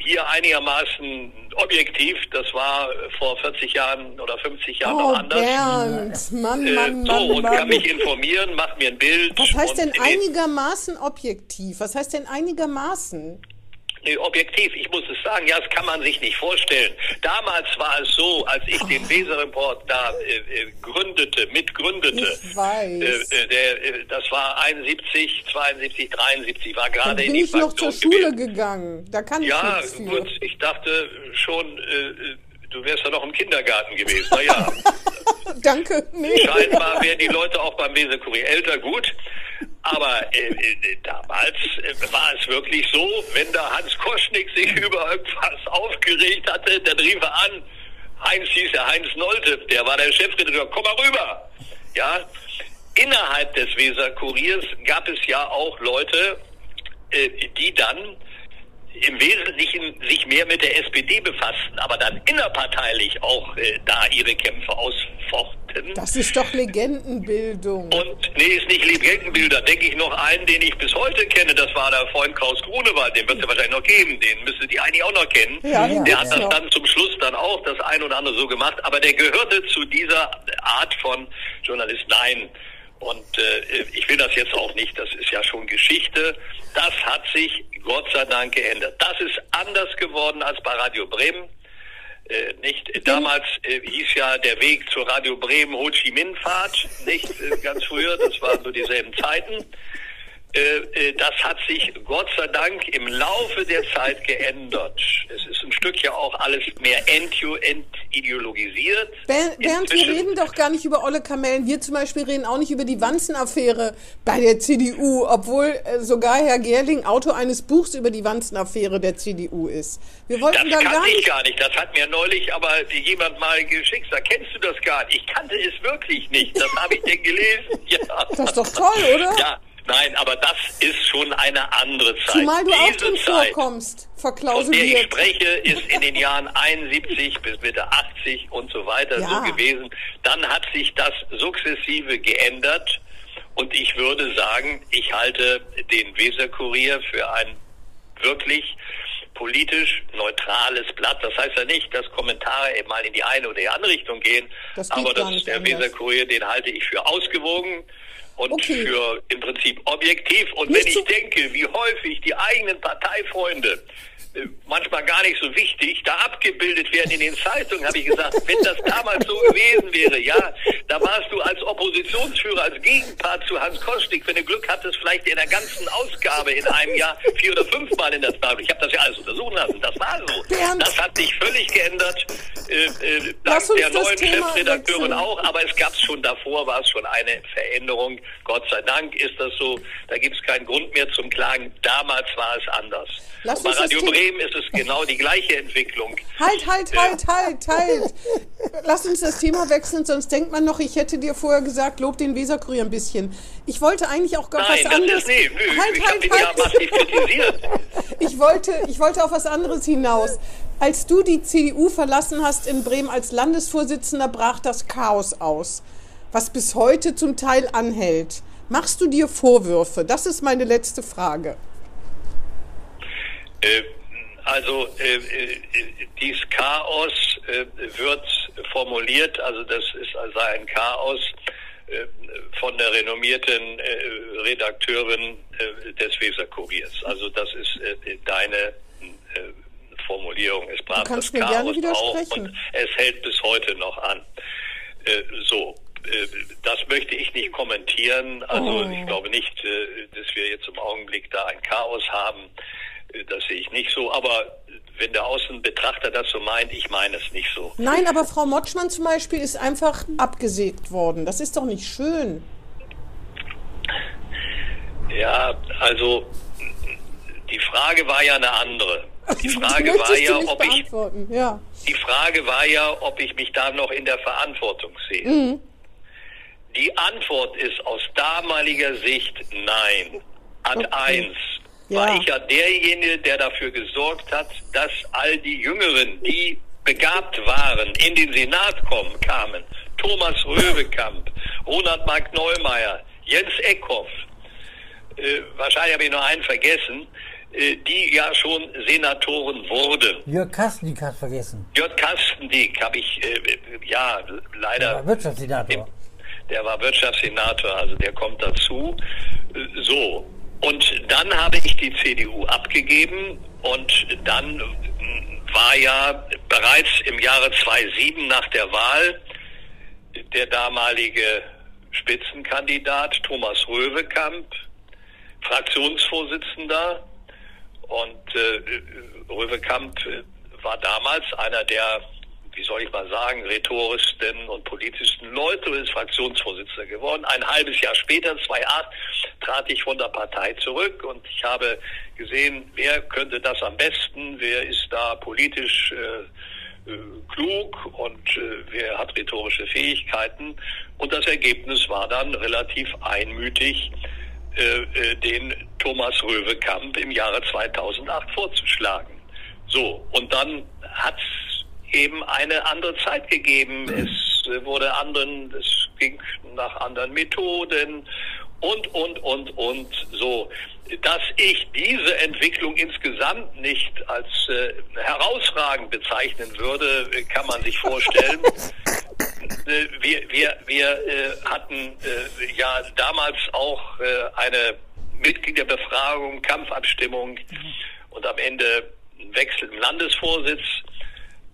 hier 0.00 0.26
einigermaßen 0.28 1.32
objektiv, 1.56 2.16
das 2.30 2.46
war 2.54 2.88
vor 3.18 3.36
40 3.38 3.72
Jahren 3.72 4.18
oder 4.20 4.38
50 4.38 4.78
Jahren 4.78 4.94
Oh, 4.94 5.10
noch 5.12 5.18
anders. 5.18 5.40
Bernd, 6.30 6.42
Mann, 6.42 6.66
Äh, 6.66 6.72
Mann, 6.72 7.04
so, 7.06 7.12
Mann, 7.12 7.30
und 7.30 7.42
kann 7.42 7.54
Mann. 7.54 7.68
mich 7.68 7.88
informieren, 7.90 8.54
macht 8.54 8.78
mir 8.78 8.88
ein 8.88 8.98
Bild. 8.98 9.32
Was 9.38 9.52
heißt 9.54 9.78
denn 9.78 9.88
in 9.88 9.92
den- 9.94 10.02
einigermaßen 10.02 10.96
objektiv? 10.98 11.80
Was 11.80 11.94
heißt 11.94 12.12
denn 12.12 12.26
einigermaßen? 12.26 13.40
Objektiv, 14.20 14.74
ich 14.74 14.88
muss 14.90 15.04
es 15.10 15.22
sagen, 15.22 15.46
ja, 15.46 15.60
das 15.60 15.68
kann 15.70 15.84
man 15.86 16.02
sich 16.02 16.20
nicht 16.20 16.36
vorstellen. 16.36 16.92
Damals 17.22 17.66
war 17.78 18.00
es 18.00 18.08
so, 18.14 18.44
als 18.46 18.62
ich 18.66 18.78
den 18.84 19.08
Weser-Report 19.08 19.82
da 19.88 20.12
äh, 20.26 20.36
äh, 20.62 20.72
gründete, 20.80 21.46
mitgründete, 21.52 22.38
Ich 22.42 22.56
weiß. 22.56 23.00
Äh, 23.00 23.04
äh, 23.42 23.46
der, 23.48 23.84
äh, 23.84 24.04
das 24.08 24.30
war 24.30 24.60
71, 24.64 25.44
72, 25.52 26.10
73, 26.10 26.76
war 26.76 26.90
gerade 26.90 27.22
in 27.22 27.32
bin 27.32 27.34
die 27.34 27.40
ich 27.44 27.52
noch 27.52 27.72
zur 27.74 27.92
Schule 27.92 28.30
gewählt. 28.32 28.36
gegangen. 28.50 29.04
Da 29.10 29.22
kann 29.22 29.42
ich 29.42 29.48
Ja, 29.48 29.76
nichts 29.76 29.92
für. 29.94 30.02
gut, 30.04 30.28
ich 30.40 30.56
dachte 30.58 31.10
schon, 31.34 31.78
äh, 31.78 32.36
du 32.70 32.84
wärst 32.84 33.04
ja 33.04 33.10
noch 33.10 33.24
im 33.24 33.32
Kindergarten 33.32 33.96
gewesen. 33.96 34.28
Naja, 34.30 34.72
Danke. 35.62 36.06
Nee. 36.12 36.38
Scheinbar 36.44 37.02
werden 37.02 37.18
die 37.18 37.28
Leute 37.28 37.60
auch 37.60 37.74
beim 37.74 37.94
Weserkurier 37.94 38.46
älter, 38.48 38.78
gut. 38.78 39.12
Aber 39.82 40.22
äh, 40.34 40.48
äh, 40.48 40.96
damals 41.02 41.56
äh, 41.82 42.12
war 42.12 42.32
es 42.38 42.46
wirklich 42.48 42.86
so, 42.92 43.24
wenn 43.32 43.50
da 43.52 43.70
Hans 43.70 43.96
Koschnick 43.98 44.48
sich 44.54 44.70
über 44.76 45.10
irgendwas 45.12 45.66
aufgeregt 45.66 46.50
hatte, 46.50 46.80
dann 46.80 46.98
rief 46.98 47.20
er 47.20 47.34
an, 47.34 47.62
Heinz 48.24 48.48
hieß 48.50 48.70
er 48.74 48.86
Heinz 48.86 49.06
Nolte, 49.16 49.58
der 49.70 49.86
war 49.86 49.96
der 49.96 50.12
Chefredakteur, 50.12 50.68
komm 50.70 50.82
mal 50.82 51.06
rüber. 51.06 51.50
Ja, 51.94 52.20
innerhalb 52.94 53.54
des 53.54 53.74
Weserkuriers 53.76 54.64
gab 54.84 55.08
es 55.08 55.18
ja 55.26 55.48
auch 55.48 55.78
Leute, 55.80 56.38
äh, 57.10 57.28
die 57.56 57.72
dann 57.74 58.16
im 59.06 59.20
Wesentlichen 59.20 59.94
sich 60.08 60.26
mehr 60.26 60.46
mit 60.46 60.62
der 60.62 60.78
SPD 60.78 61.20
befassten, 61.20 61.78
aber 61.78 61.96
dann 61.96 62.20
innerparteilich 62.26 63.22
auch 63.22 63.56
äh, 63.56 63.78
da 63.84 64.06
ihre 64.10 64.34
Kämpfe 64.34 64.76
ausfochten. 64.76 65.58
Das 65.94 66.16
ist 66.16 66.36
doch 66.36 66.50
Legendenbildung. 66.52 67.84
Und 67.92 68.30
nee, 68.36 68.44
ist 68.44 68.68
nicht 68.68 68.84
Legendenbilder. 68.84 69.60
Denke 69.62 69.86
ich 69.86 69.96
noch 69.96 70.12
einen, 70.12 70.46
den 70.46 70.62
ich 70.62 70.76
bis 70.78 70.94
heute 70.94 71.26
kenne. 71.26 71.54
Das 71.54 71.72
war 71.74 71.90
der 71.90 72.06
Freund 72.08 72.34
Klaus 72.34 72.60
Grunewald. 72.62 73.14
Den 73.16 73.28
wird 73.28 73.38
es 73.38 73.42
ja 73.42 73.48
wahrscheinlich 73.48 73.72
noch 73.72 73.82
geben. 73.82 74.18
Den 74.20 74.44
müsstet 74.44 74.72
ihr 74.72 74.82
eigentlich 74.82 75.04
auch 75.04 75.12
noch 75.12 75.28
kennen. 75.28 75.58
Ja, 75.62 75.86
den 75.86 76.04
der 76.04 76.20
hat 76.20 76.30
das 76.30 76.40
noch. 76.40 76.48
dann 76.48 76.70
zum 76.70 76.86
Schluss 76.86 77.16
dann 77.20 77.34
auch 77.34 77.62
das 77.64 77.78
ein 77.80 78.02
oder 78.02 78.16
andere 78.16 78.34
so 78.34 78.46
gemacht. 78.46 78.82
Aber 78.84 78.98
der 78.98 79.12
gehörte 79.12 79.64
zu 79.66 79.84
dieser 79.86 80.30
Art 80.62 80.94
von 81.00 81.26
Journalist. 81.62 82.04
Nein. 82.08 82.48
Und 83.00 83.38
äh, 83.38 83.82
ich 83.92 84.08
will 84.08 84.16
das 84.16 84.34
jetzt 84.34 84.52
auch 84.54 84.74
nicht. 84.74 84.98
Das 84.98 85.08
ist 85.14 85.30
ja 85.30 85.42
schon 85.42 85.66
Geschichte. 85.66 86.36
Das 86.74 86.92
hat 87.04 87.22
sich 87.32 87.64
Gott 87.84 88.06
sei 88.12 88.24
Dank 88.24 88.54
geändert. 88.54 88.94
Das 89.00 89.20
ist 89.20 89.40
anders 89.52 89.94
geworden 89.96 90.42
als 90.42 90.60
bei 90.62 90.72
Radio 90.72 91.06
Bremen. 91.06 91.48
Äh, 92.28 92.52
nicht 92.60 92.90
damals 93.08 93.44
äh, 93.62 93.80
hieß 93.80 94.14
ja 94.14 94.36
der 94.38 94.60
Weg 94.60 94.84
zur 94.90 95.08
Radio 95.08 95.36
Bremen 95.36 95.74
Ho 95.74 95.88
Chi 95.90 96.10
Minh 96.10 96.36
Fahrt, 96.36 96.86
nicht 97.06 97.24
äh, 97.40 97.56
ganz 97.62 97.82
früher, 97.84 98.18
das 98.18 98.40
waren 98.42 98.62
so 98.62 98.70
dieselben 98.70 99.14
Zeiten. 99.14 99.64
Äh, 100.54 101.08
äh, 101.08 101.12
das 101.12 101.32
hat 101.42 101.58
sich 101.68 101.92
Gott 102.06 102.26
sei 102.36 102.46
Dank 102.46 102.88
im 102.88 103.06
Laufe 103.06 103.66
der 103.66 103.82
Zeit 103.94 104.26
geändert. 104.26 104.98
Es 105.28 105.46
ist 105.46 105.62
ein 105.62 105.72
Stück 105.72 106.02
ja 106.02 106.10
auch 106.12 106.32
alles 106.40 106.62
mehr 106.80 106.98
entideologisiert. 107.06 109.10
Bernd, 109.26 109.58
Bernd, 109.58 109.92
wir 109.92 110.08
reden 110.08 110.34
doch 110.34 110.54
gar 110.54 110.70
nicht 110.70 110.86
über 110.86 111.04
olle 111.04 111.20
Kamellen. 111.20 111.66
Wir 111.66 111.82
zum 111.82 111.92
Beispiel 111.94 112.22
reden 112.24 112.46
auch 112.46 112.56
nicht 112.56 112.70
über 112.70 112.86
die 112.86 112.98
Wanzenaffäre 112.98 113.94
bei 114.24 114.40
der 114.40 114.58
CDU, 114.58 115.26
obwohl 115.28 115.66
äh, 115.66 116.00
sogar 116.00 116.36
Herr 116.36 116.58
Gerling 116.58 117.04
Autor 117.04 117.36
eines 117.36 117.60
Buchs 117.60 117.94
über 117.94 118.10
die 118.10 118.24
Wanzenaffäre 118.24 119.00
der 119.00 119.18
CDU 119.18 119.68
ist. 119.68 120.00
Wir 120.28 120.40
wollten 120.40 120.70
das 120.70 120.78
da 120.78 120.82
gar 120.82 120.92
kannte 120.94 121.08
ich 121.10 121.16
nicht. 121.16 121.28
gar 121.28 121.42
nicht. 121.42 121.60
Das 121.60 121.76
hat 121.76 121.94
mir 121.94 122.06
neulich 122.06 122.52
aber 122.54 122.90
jemand 122.90 123.38
mal 123.38 123.62
geschickt. 123.66 124.06
Da 124.10 124.18
kennst 124.20 124.48
du 124.54 124.60
das 124.60 124.80
gar 124.80 125.04
nicht. 125.04 125.18
Ich 125.18 125.26
kannte 125.26 125.54
es 125.56 125.74
wirklich 125.82 126.30
nicht. 126.30 126.56
Das 126.56 126.74
habe 126.76 126.94
ich 126.94 127.02
denn 127.02 127.22
gelesen. 127.22 127.64
Ja. 127.88 127.98
Das 128.30 128.38
ist 128.40 128.56
doch 128.56 128.68
toll, 128.68 129.02
oder? 129.14 129.34
Ja, 129.38 129.60
nein, 129.88 130.14
aber 130.16 130.36
das 130.36 130.56
ist 130.80 131.06
schon 131.08 131.32
eine 131.32 131.72
andere 131.72 132.14
Zeit. 132.26 132.34
Zumal 132.42 132.64
du 132.64 132.72
auch 132.72 132.86
Diese 132.92 132.98
drin 132.98 133.16
Zeit, 133.16 133.52
vorkommst, 133.52 134.08
von 134.16 134.34
der 134.34 134.42
ich 134.44 134.50
verklausuliert. 134.50 135.02
spreche, 135.04 135.44
ist 135.64 135.82
in 135.88 136.00
den 136.00 136.14
Jahren 136.16 136.48
71 136.48 137.38
bis 137.40 137.60
Mitte 137.60 137.84
80 137.90 138.46
und 138.50 138.70
so 138.72 138.86
weiter 138.86 139.18
Ja. 139.18 139.26
so 139.44 139.50
gewesen. 139.52 139.90
Dann 140.22 140.46
hat 140.46 140.66
sich 140.72 140.94
das 140.94 141.12
sukzessive 141.38 142.18
geändert 142.18 143.00
und 143.54 143.74
ich 143.74 143.96
würde 143.96 144.32
sagen, 144.34 144.84
ich 144.90 145.12
halte 145.12 145.60
den 145.90 146.16
Weserkurier 146.16 147.00
für 147.10 147.28
ein 147.34 147.56
wirklich 148.22 148.76
politisch 149.34 150.02
neutrales 150.14 150.92
Blatt. 150.96 151.18
Das 151.22 151.36
heißt 151.36 151.56
ja 151.56 151.64
nicht, 151.64 151.92
dass 151.94 152.04
Kommentare 152.10 152.76
eben 152.76 152.88
mal 152.88 153.04
in 153.04 153.12
die 153.12 153.22
eine 153.22 153.48
oder 153.48 153.60
die 153.60 153.68
andere 153.68 153.92
Richtung 153.92 154.18
gehen, 154.20 154.48
Das 154.74 154.90
aber 154.90 155.14
das, 155.14 155.44
der. 155.44 155.64
Weserkurier, 155.64 156.26
den 156.26 156.44
halte 156.44 156.70
ich 156.70 156.82
für 156.84 157.04
ausgewogen 157.06 157.84
und 158.38 158.52
Okay. 158.52 158.86
für 158.86 159.22
im 159.28 159.40
Prinzip 159.40 159.80
objektiv. 159.84 160.52
Und 160.54 160.70
Nicht 160.70 160.80
wenn 160.80 160.86
ich 160.88 160.94
so- 160.94 161.02
denke, 161.04 161.52
wie 161.52 161.66
häufig 161.66 162.20
die 162.22 162.34
eigenen 162.34 162.80
Parteifreunde 162.80 163.82
manchmal 164.66 165.04
gar 165.04 165.22
nicht 165.22 165.36
so 165.40 165.54
wichtig, 165.54 166.02
da 166.04 166.14
abgebildet 166.16 166.92
werden 166.92 167.10
in 167.10 167.20
den 167.20 167.36
Zeitungen, 167.36 167.84
habe 167.86 167.98
ich 167.98 168.06
gesagt, 168.06 168.34
wenn 168.46 168.62
das 168.62 168.76
damals 168.84 169.26
so 169.26 169.34
gewesen 169.48 169.92
wäre, 169.92 170.18
ja, 170.18 170.54
da 170.86 171.00
warst 171.00 171.30
du 171.30 171.40
als 171.40 171.60
Oppositionsführer, 171.62 172.62
als 172.62 172.82
Gegenpart 172.82 173.46
zu 173.48 173.60
Hans 173.60 173.80
Kostig, 173.80 174.26
wenn 174.26 174.36
du 174.36 174.44
Glück 174.44 174.66
hattest, 174.68 174.96
vielleicht 174.98 175.26
in 175.26 175.36
der 175.36 175.46
ganzen 175.46 175.88
Ausgabe 175.88 176.52
in 176.52 176.66
einem 176.66 176.94
Jahr 176.94 177.18
vier 177.36 177.52
oder 177.52 177.64
fünfmal 177.64 178.12
in 178.14 178.22
der 178.22 178.38
Zeitung. 178.40 178.60
Ich 178.60 178.70
habe 178.70 178.80
das 178.80 178.92
ja 178.92 179.00
alles 179.00 179.18
untersuchen 179.18 179.54
lassen, 179.54 179.80
das 179.80 179.98
war 179.98 180.20
so. 180.26 180.42
Bernd. 180.48 180.82
Das 180.82 180.98
hat 181.00 181.16
sich 181.16 181.34
völlig 181.36 181.66
geändert, 181.68 182.26
äh, 182.68 182.84
äh, 182.84 183.34
dank 183.44 183.62
der 183.76 183.90
neuen 183.90 184.18
Chefredakteurin 184.18 185.12
auch, 185.12 185.42
aber 185.42 185.64
es 185.64 185.74
gab 185.76 185.94
schon 185.96 186.22
davor, 186.22 186.66
war 186.66 186.80
es 186.80 186.90
schon 186.90 187.04
eine 187.06 187.42
Veränderung. 187.54 188.20
Gott 188.44 188.64
sei 188.70 188.82
Dank 188.82 189.14
ist 189.16 189.34
das 189.38 189.52
so. 189.58 189.80
Da 190.08 190.18
gibt 190.18 190.36
es 190.36 190.42
keinen 190.42 190.66
Grund 190.66 190.92
mehr 190.94 191.10
zum 191.12 191.28
Klagen. 191.30 191.72
Damals 191.82 192.26
war 192.36 192.56
es 192.56 192.68
anders. 192.68 193.08
Lass 193.44 193.64
uns 193.64 193.76
das 193.76 193.88
Thema- 193.88 194.17
Bremen 194.18 194.40
ist 194.40 194.54
es 194.54 194.64
genau 194.72 195.04
die 195.04 195.16
gleiche 195.16 195.58
Entwicklung. 195.58 196.16
Halt, 196.40 196.66
halt, 196.66 196.96
halt, 196.96 197.26
halt, 197.26 197.68
halt. 197.68 198.14
Lass 198.84 199.06
uns 199.06 199.20
das 199.20 199.38
Thema 199.38 199.68
wechseln, 199.70 200.04
sonst 200.04 200.32
denkt 200.32 200.50
man 200.50 200.64
noch, 200.64 200.80
ich 200.80 200.96
hätte 200.96 201.18
dir 201.18 201.34
vorher 201.34 201.62
gesagt, 201.62 202.00
lob 202.00 202.18
den 202.18 202.34
Weserkurier 202.34 202.84
ein 202.84 202.90
bisschen. 202.90 203.32
Ich 203.66 203.80
wollte 203.80 204.08
eigentlich 204.08 204.36
auch 204.36 204.50
gar 204.50 204.62
Nein, 204.62 204.80
was 204.82 204.92
anderes. 204.92 205.22
ist 205.22 205.28
nee, 205.28 205.50
nö, 205.52 205.80
halt, 205.80 205.96
ich 205.96 206.06
halt, 206.06 206.24
ja 206.24 206.46
halt. 206.48 206.58
massiv 206.58 206.90
kritisiert. 206.90 207.60
Ich 208.20 208.36
wollte, 208.40 208.72
ich 208.88 208.98
wollte 208.98 209.22
auf 209.22 209.30
was 209.30 209.46
anderes 209.46 209.84
hinaus. 209.84 210.38
Als 210.80 211.06
du 211.06 211.22
die 211.22 211.40
CDU 211.40 211.88
verlassen 211.88 212.42
hast 212.42 212.66
in 212.66 212.82
Bremen 212.82 213.08
als 213.08 213.30
Landesvorsitzender, 213.30 214.26
brach 214.26 214.58
das 214.58 214.88
Chaos 214.88 215.40
aus, 215.40 215.84
was 216.32 216.50
bis 216.50 216.74
heute 216.74 217.14
zum 217.14 217.36
Teil 217.36 217.68
anhält. 217.72 218.42
Machst 218.68 219.00
du 219.00 219.06
dir 219.06 219.28
Vorwürfe? 219.28 220.04
Das 220.04 220.26
ist 220.26 220.42
meine 220.42 220.64
letzte 220.64 221.04
Frage. 221.04 221.56
Äh, 223.60 223.82
also 224.48 224.88
äh, 224.98 225.16
äh, 225.16 225.60
dieses 226.20 226.48
Chaos 226.50 227.12
äh, 227.46 227.64
wird 227.98 228.26
formuliert, 228.72 229.38
also 229.40 229.62
das 229.64 229.84
ist 230.00 230.16
also 230.16 230.38
ein 230.38 230.66
Chaos 230.66 231.20
äh, 231.86 232.04
von 232.58 232.76
der 232.78 232.92
renommierten 232.92 233.78
äh, 233.78 234.40
Redakteurin 234.44 235.36
äh, 235.58 235.92
des 235.94 236.18
Weserkuriers. 236.20 237.04
Also 237.04 237.28
das 237.30 237.48
ist 237.54 237.78
deine 238.24 238.74
Formulierung. 240.06 240.68
Es 240.70 240.82
brach 240.84 241.04
das 241.04 241.32
Chaos 241.32 241.76
auf 241.84 242.32
und 242.32 242.54
es 242.72 242.88
hält 242.96 243.22
bis 243.22 243.40
heute 243.42 243.74
noch 243.76 243.96
an. 243.98 244.24
So. 245.44 245.74
Das 246.62 246.78
möchte 246.88 247.14
ich 247.14 247.32
nicht 247.34 247.52
kommentieren. 247.52 248.42
Also 248.44 248.84
Oh. 248.84 248.90
ich 248.90 249.06
glaube 249.06 249.28
nicht, 249.28 249.52
dass 250.14 250.34
wir 250.34 250.48
jetzt 250.48 250.66
im 250.68 250.78
Augenblick 250.78 251.30
da 251.30 251.44
ein 251.46 251.60
Chaos 251.62 252.02
haben. 252.10 252.48
Das 253.28 253.44
sehe 253.48 253.56
ich 253.58 253.70
nicht 253.72 253.90
so. 253.94 254.12
Aber 254.12 254.58
wenn 254.98 255.12
der 255.12 255.24
Außenbetrachter 255.24 256.10
das 256.10 256.28
so 256.30 256.40
meint, 256.40 256.72
ich 256.72 256.88
meine 256.90 257.16
es 257.16 257.32
nicht 257.32 257.48
so. 257.54 257.72
Nein, 257.78 258.06
aber 258.06 258.24
Frau 258.24 258.46
Motschmann 258.46 258.90
zum 258.90 259.04
Beispiel 259.04 259.38
ist 259.40 259.56
einfach 259.56 260.04
abgesägt 260.18 260.90
worden. 260.90 261.24
Das 261.24 261.40
ist 261.40 261.56
doch 261.56 261.64
nicht 261.64 261.86
schön. 261.86 262.42
Ja, 265.10 265.56
also 265.80 266.26
die 267.50 267.58
Frage 267.60 268.06
war 268.06 268.22
ja 268.22 268.36
eine 268.36 268.50
andere. 268.52 269.04
Die 269.42 269.48
Frage 269.50 269.90
war 269.98 270.16
ja, 270.18 270.38
ob 270.38 270.64
ich. 270.64 270.86
Ja. 271.30 271.60
Die 271.86 271.94
Frage 271.94 272.46
war 272.46 272.64
ja, 272.66 272.96
ob 273.02 273.20
ich 273.20 273.34
mich 273.36 273.52
da 273.52 273.70
noch 273.72 273.90
in 273.90 274.06
der 274.06 274.18
Verantwortung 274.20 274.92
sehe. 275.10 275.58
Die 276.74 276.96
Antwort 276.96 277.54
ist 277.58 277.84
aus 277.86 278.00
damaliger 278.14 278.94
Sicht 278.96 279.34
nein. 279.52 280.22
Ad 280.62 280.78
Okay. 280.78 280.88
eins 280.90 281.36
Ja. 281.88 282.00
war 282.00 282.16
ich 282.20 282.26
ja 282.28 282.38
derjenige, 282.38 283.18
der 283.18 283.38
dafür 283.38 283.70
gesorgt 283.70 284.30
hat, 284.32 284.48
dass 284.72 284.90
all 285.12 285.36
die 285.38 285.60
Jüngeren, 285.62 286.22
die 286.22 286.58
begabt 286.84 287.38
waren, 287.46 287.92
in 288.06 288.14
den 288.14 288.32
Senat 288.32 288.84
kommen, 288.86 289.18
kamen. 289.20 289.62
Thomas 289.96 290.36
Röwekamp, 290.46 291.30
Ronald 291.66 292.06
Mark 292.06 292.32
Neumeier, 292.34 293.00
Jens 293.24 293.52
Eckhoff, 293.64 294.06
äh, 295.16 295.40
wahrscheinlich 295.56 295.94
habe 295.94 296.04
ich 296.04 296.10
noch 296.10 296.24
einen 296.24 296.42
vergessen, 296.44 297.06
äh, 297.52 297.76
die 297.76 298.14
ja 298.14 298.32
schon 298.34 298.62
Senatoren 298.86 299.68
wurden. 299.68 300.18
Jörg 300.26 300.50
Kastenik 300.52 301.00
hat 301.02 301.16
vergessen. 301.16 301.66
Jörg 301.76 301.94
Kastendick 301.96 302.80
habe 302.82 302.98
ich, 302.98 303.20
äh, 303.24 303.58
ja, 303.86 304.20
Der 304.22 304.40
leider, 304.60 304.94
war 304.96 305.06
Wirtschaftssenator. 305.06 305.88
der 306.50 306.64
war 306.64 306.80
Wirtschaftssenator, 306.80 307.74
also 307.76 307.94
der 307.96 308.12
kommt 308.12 308.42
dazu. 308.42 308.96
Äh, 309.54 309.82
So. 309.82 310.24
Und 310.60 311.02
dann 311.08 311.32
habe 311.36 311.56
ich 311.58 311.76
die 311.76 311.94
CDU 312.02 312.44
abgegeben 312.46 313.38
und 313.62 314.06
dann 314.24 314.60
äh, 314.60 315.54
war 315.54 315.76
ja 315.76 316.24
bereits 316.48 317.00
im 317.04 317.18
Jahre 317.18 317.50
2007 317.50 318.26
nach 318.26 318.46
der 318.48 318.70
Wahl 318.72 319.20
der 320.34 320.46
damalige 320.46 321.42
Spitzenkandidat 321.90 323.22
Thomas 323.22 323.66
Röwekamp 323.68 324.46
Fraktionsvorsitzender. 325.42 327.04
Und 327.82 328.34
äh, 328.34 329.32
Röwekamp 329.32 329.98
äh, 330.06 330.22
war 330.62 330.76
damals 330.78 331.24
einer 331.38 331.64
der, 331.64 332.00
wie 332.58 332.64
soll 332.64 332.82
ich 332.82 332.90
mal 332.90 333.08
sagen, 333.08 333.44
rhetorischsten 333.44 334.48
und 334.48 334.64
politischsten 334.64 335.32
Leute 335.32 335.70
und 335.70 335.78
ist 335.78 335.92
Fraktionsvorsitzender 335.92 336.86
geworden. 336.86 337.24
Ein 337.26 337.46
halbes 337.46 337.80
Jahr 337.80 337.94
später, 337.94 338.36
2008, 338.36 338.88
trat 339.40 339.70
ich 339.70 339.80
von 339.82 339.96
der 339.96 340.08
Partei 340.08 340.52
zurück 340.54 341.04
und 341.04 341.24
ich 341.28 341.44
habe 341.44 341.78
gesehen, 342.16 342.68
wer 342.74 343.00
könnte 343.02 343.40
das 343.40 343.62
am 343.62 343.76
besten, 343.76 344.40
wer 344.40 344.68
ist 344.68 344.88
da 344.90 345.14
politisch 345.16 345.92
äh, 345.92 346.90
äh, 346.90 346.98
klug 347.32 347.86
und 347.96 348.36
äh, 348.36 348.64
wer 348.70 348.98
hat 348.98 349.16
rhetorische 349.16 349.66
Fähigkeiten. 349.68 350.56
Und 350.98 351.12
das 351.12 351.24
Ergebnis 351.26 351.88
war 351.88 352.08
dann 352.08 352.34
relativ 352.34 352.92
einmütig, 353.02 353.92
äh, 354.56 354.62
äh, 354.62 355.14
den 355.14 355.54
Thomas 355.78 356.20
Röwekamp 356.24 356.96
im 356.96 357.12
Jahre 357.12 357.40
2008 357.52 358.30
vorzuschlagen. 358.32 359.14
So, 359.68 360.04
und 360.10 360.32
dann 360.32 360.64
hat 360.82 361.14
es 361.16 361.47
eben 361.92 362.22
eine 362.24 362.64
andere 362.66 362.96
Zeit 362.98 363.30
gegeben. 363.30 363.84
Es 363.88 364.46
äh, 364.46 364.64
wurde 364.64 364.92
anderen, 364.94 365.52
es 365.58 365.88
ging 365.98 366.20
nach 366.54 366.76
anderen 366.80 367.12
Methoden 367.12 368.06
und, 368.60 368.86
und, 368.94 369.18
und, 369.20 369.56
und 369.56 370.06
so. 370.12 370.50
Dass 371.02 371.20
ich 371.36 371.66
diese 371.74 372.18
Entwicklung 372.18 372.74
insgesamt 372.76 373.60
nicht 373.60 373.92
als 374.08 374.26
äh, 374.48 374.72
herausragend 374.94 375.90
bezeichnen 375.90 376.50
würde, 376.58 377.10
kann 377.28 377.46
man 377.46 377.62
sich 377.62 377.78
vorstellen. 377.78 378.40
Äh, 379.66 379.86
wir 380.00 380.28
wir, 380.30 380.56
wir 380.66 380.90
äh, 381.06 381.30
hatten 381.44 381.74
äh, 381.74 382.52
ja 382.56 382.82
damals 382.96 383.36
auch 383.52 384.00
äh, 384.00 384.04
eine 384.36 384.76
Mitgliederbefragung, 385.18 386.40
Kampfabstimmung 386.42 387.38
und 388.10 388.26
am 388.26 388.38
Ende 388.38 388.90
einen 389.20 389.34
Wechsel 389.34 389.68
im 389.68 389.78
Landesvorsitz. 389.78 390.62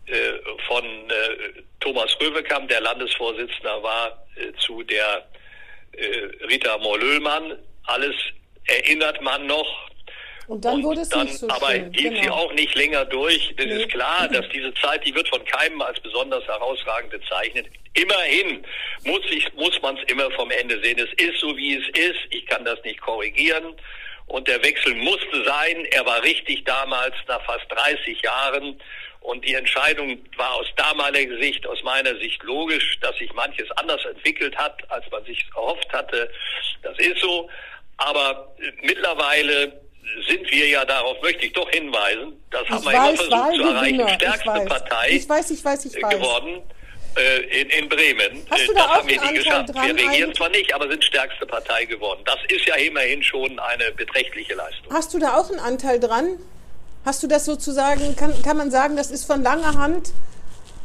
Äh, 0.06 0.32
von 0.66 0.84
äh, 0.84 1.62
Thomas 1.80 2.16
Röwekamp, 2.20 2.68
der 2.68 2.80
Landesvorsitzender 2.80 3.82
war, 3.82 4.26
äh, 4.36 4.52
zu 4.58 4.82
der 4.82 5.26
Rita 6.48 6.76
Mollöhlmann. 6.78 7.56
Alles 7.84 8.16
erinnert 8.66 9.22
man 9.22 9.46
noch. 9.46 9.88
Und 10.48 10.64
dann 10.64 10.82
wurde 10.82 11.02
es 11.02 11.08
dann, 11.08 11.24
nicht 11.26 11.38
so 11.38 11.48
aber 11.48 11.70
schön. 11.70 11.92
sie 11.94 12.02
genau. 12.10 12.34
auch 12.34 12.52
nicht 12.54 12.74
länger 12.74 13.04
durch. 13.04 13.54
Das 13.56 13.66
Nee. 13.66 13.82
ist 13.84 13.90
klar, 13.90 14.28
dass 14.28 14.46
diese 14.48 14.74
Zeit, 14.74 15.06
die 15.06 15.14
wird 15.14 15.28
von 15.28 15.44
keinem 15.44 15.80
als 15.80 15.98
besonders 16.00 16.44
herausragend 16.46 17.10
bezeichnet. 17.10 17.66
Immerhin 17.94 18.66
muss, 19.04 19.22
ich, 19.30 19.52
muss 19.54 19.80
man 19.82 19.96
es 19.96 20.02
immer 20.12 20.30
vom 20.32 20.50
Ende 20.50 20.82
sehen. 20.82 20.98
Es 20.98 21.12
ist 21.24 21.38
so, 21.40 21.56
wie 21.56 21.76
es 21.76 21.88
ist. 21.96 22.18
Ich 22.30 22.44
kann 22.46 22.64
das 22.64 22.82
nicht 22.82 23.00
korrigieren. 23.00 23.74
Und 24.26 24.48
der 24.48 24.62
Wechsel 24.64 24.94
musste 24.94 25.44
sein. 25.44 25.84
Er 25.92 26.04
war 26.04 26.22
richtig 26.24 26.64
damals, 26.64 27.14
nach 27.28 27.42
fast 27.44 27.66
30 27.70 28.20
Jahren. 28.22 28.80
Und 29.24 29.42
die 29.44 29.54
Entscheidung 29.54 30.18
war 30.36 30.54
aus 30.54 30.66
damaliger 30.76 31.36
Sicht, 31.38 31.66
aus 31.66 31.82
meiner 31.82 32.14
Sicht 32.16 32.42
logisch, 32.42 32.98
dass 33.00 33.16
sich 33.16 33.32
manches 33.32 33.70
anders 33.72 34.04
entwickelt 34.04 34.54
hat, 34.56 34.76
als 34.90 35.04
man 35.10 35.24
sich 35.24 35.44
erhofft 35.56 35.90
hatte. 35.92 36.30
Das 36.82 36.96
ist 36.98 37.18
so. 37.20 37.48
Aber 37.96 38.54
mittlerweile 38.82 39.80
sind 40.28 40.50
wir 40.50 40.68
ja, 40.68 40.84
darauf 40.84 41.20
möchte 41.22 41.46
ich 41.46 41.52
doch 41.54 41.68
hinweisen, 41.70 42.34
das 42.50 42.68
haben 42.68 42.78
Ich 42.80 42.84
wir 42.84 42.92
immer 42.92 43.02
weiß, 43.08 43.16
versucht 43.16 43.32
weil 43.32 43.54
zu 43.54 43.62
erreichen, 43.62 43.82
Gewinner. 43.96 44.08
Ich 44.08 44.14
stärkste 44.14 44.46
weiß. 44.48 44.68
Partei 44.68 45.08
Ich 45.10 45.28
weiß, 45.28 45.50
ich 45.50 45.64
weiß, 45.64 45.84
ich 45.86 46.02
weiß. 46.02 46.14
geworden 46.16 46.62
äh, 47.16 47.60
in, 47.62 47.70
in 47.70 47.88
Bremen. 47.88 48.46
Hast 48.50 48.68
du 48.68 48.72
Äh, 48.72 48.74
da 48.74 48.80
das 48.82 48.90
auch 48.90 48.94
haben 48.96 49.08
wir 49.08 49.22
Anteil 49.22 49.34
geschafft. 49.38 49.74
dran 49.74 49.96
Wir 49.96 50.06
regieren 50.10 50.34
zwar 50.34 50.48
nicht, 50.50 50.74
aber 50.74 50.88
sind 50.90 51.02
stärkste 51.02 51.46
Partei 51.46 51.86
geworden. 51.86 52.20
Das 52.26 52.38
ist 52.48 52.66
ja 52.66 52.74
immerhin 52.74 53.22
schon 53.22 53.58
eine 53.58 53.90
beträchtliche 53.92 54.52
Leistung. 54.54 54.92
Hast 54.92 55.14
du 55.14 55.18
da 55.18 55.38
auch 55.38 55.48
einen 55.50 55.60
Anteil 55.60 55.98
dran? 55.98 56.38
Hast 57.04 57.22
du 57.22 57.26
das 57.26 57.44
sozusagen, 57.44 58.16
kann, 58.16 58.32
kann 58.42 58.56
man 58.56 58.70
sagen, 58.70 58.96
das 58.96 59.10
ist 59.10 59.26
von 59.26 59.42
langer 59.42 59.74
Hand 59.74 60.12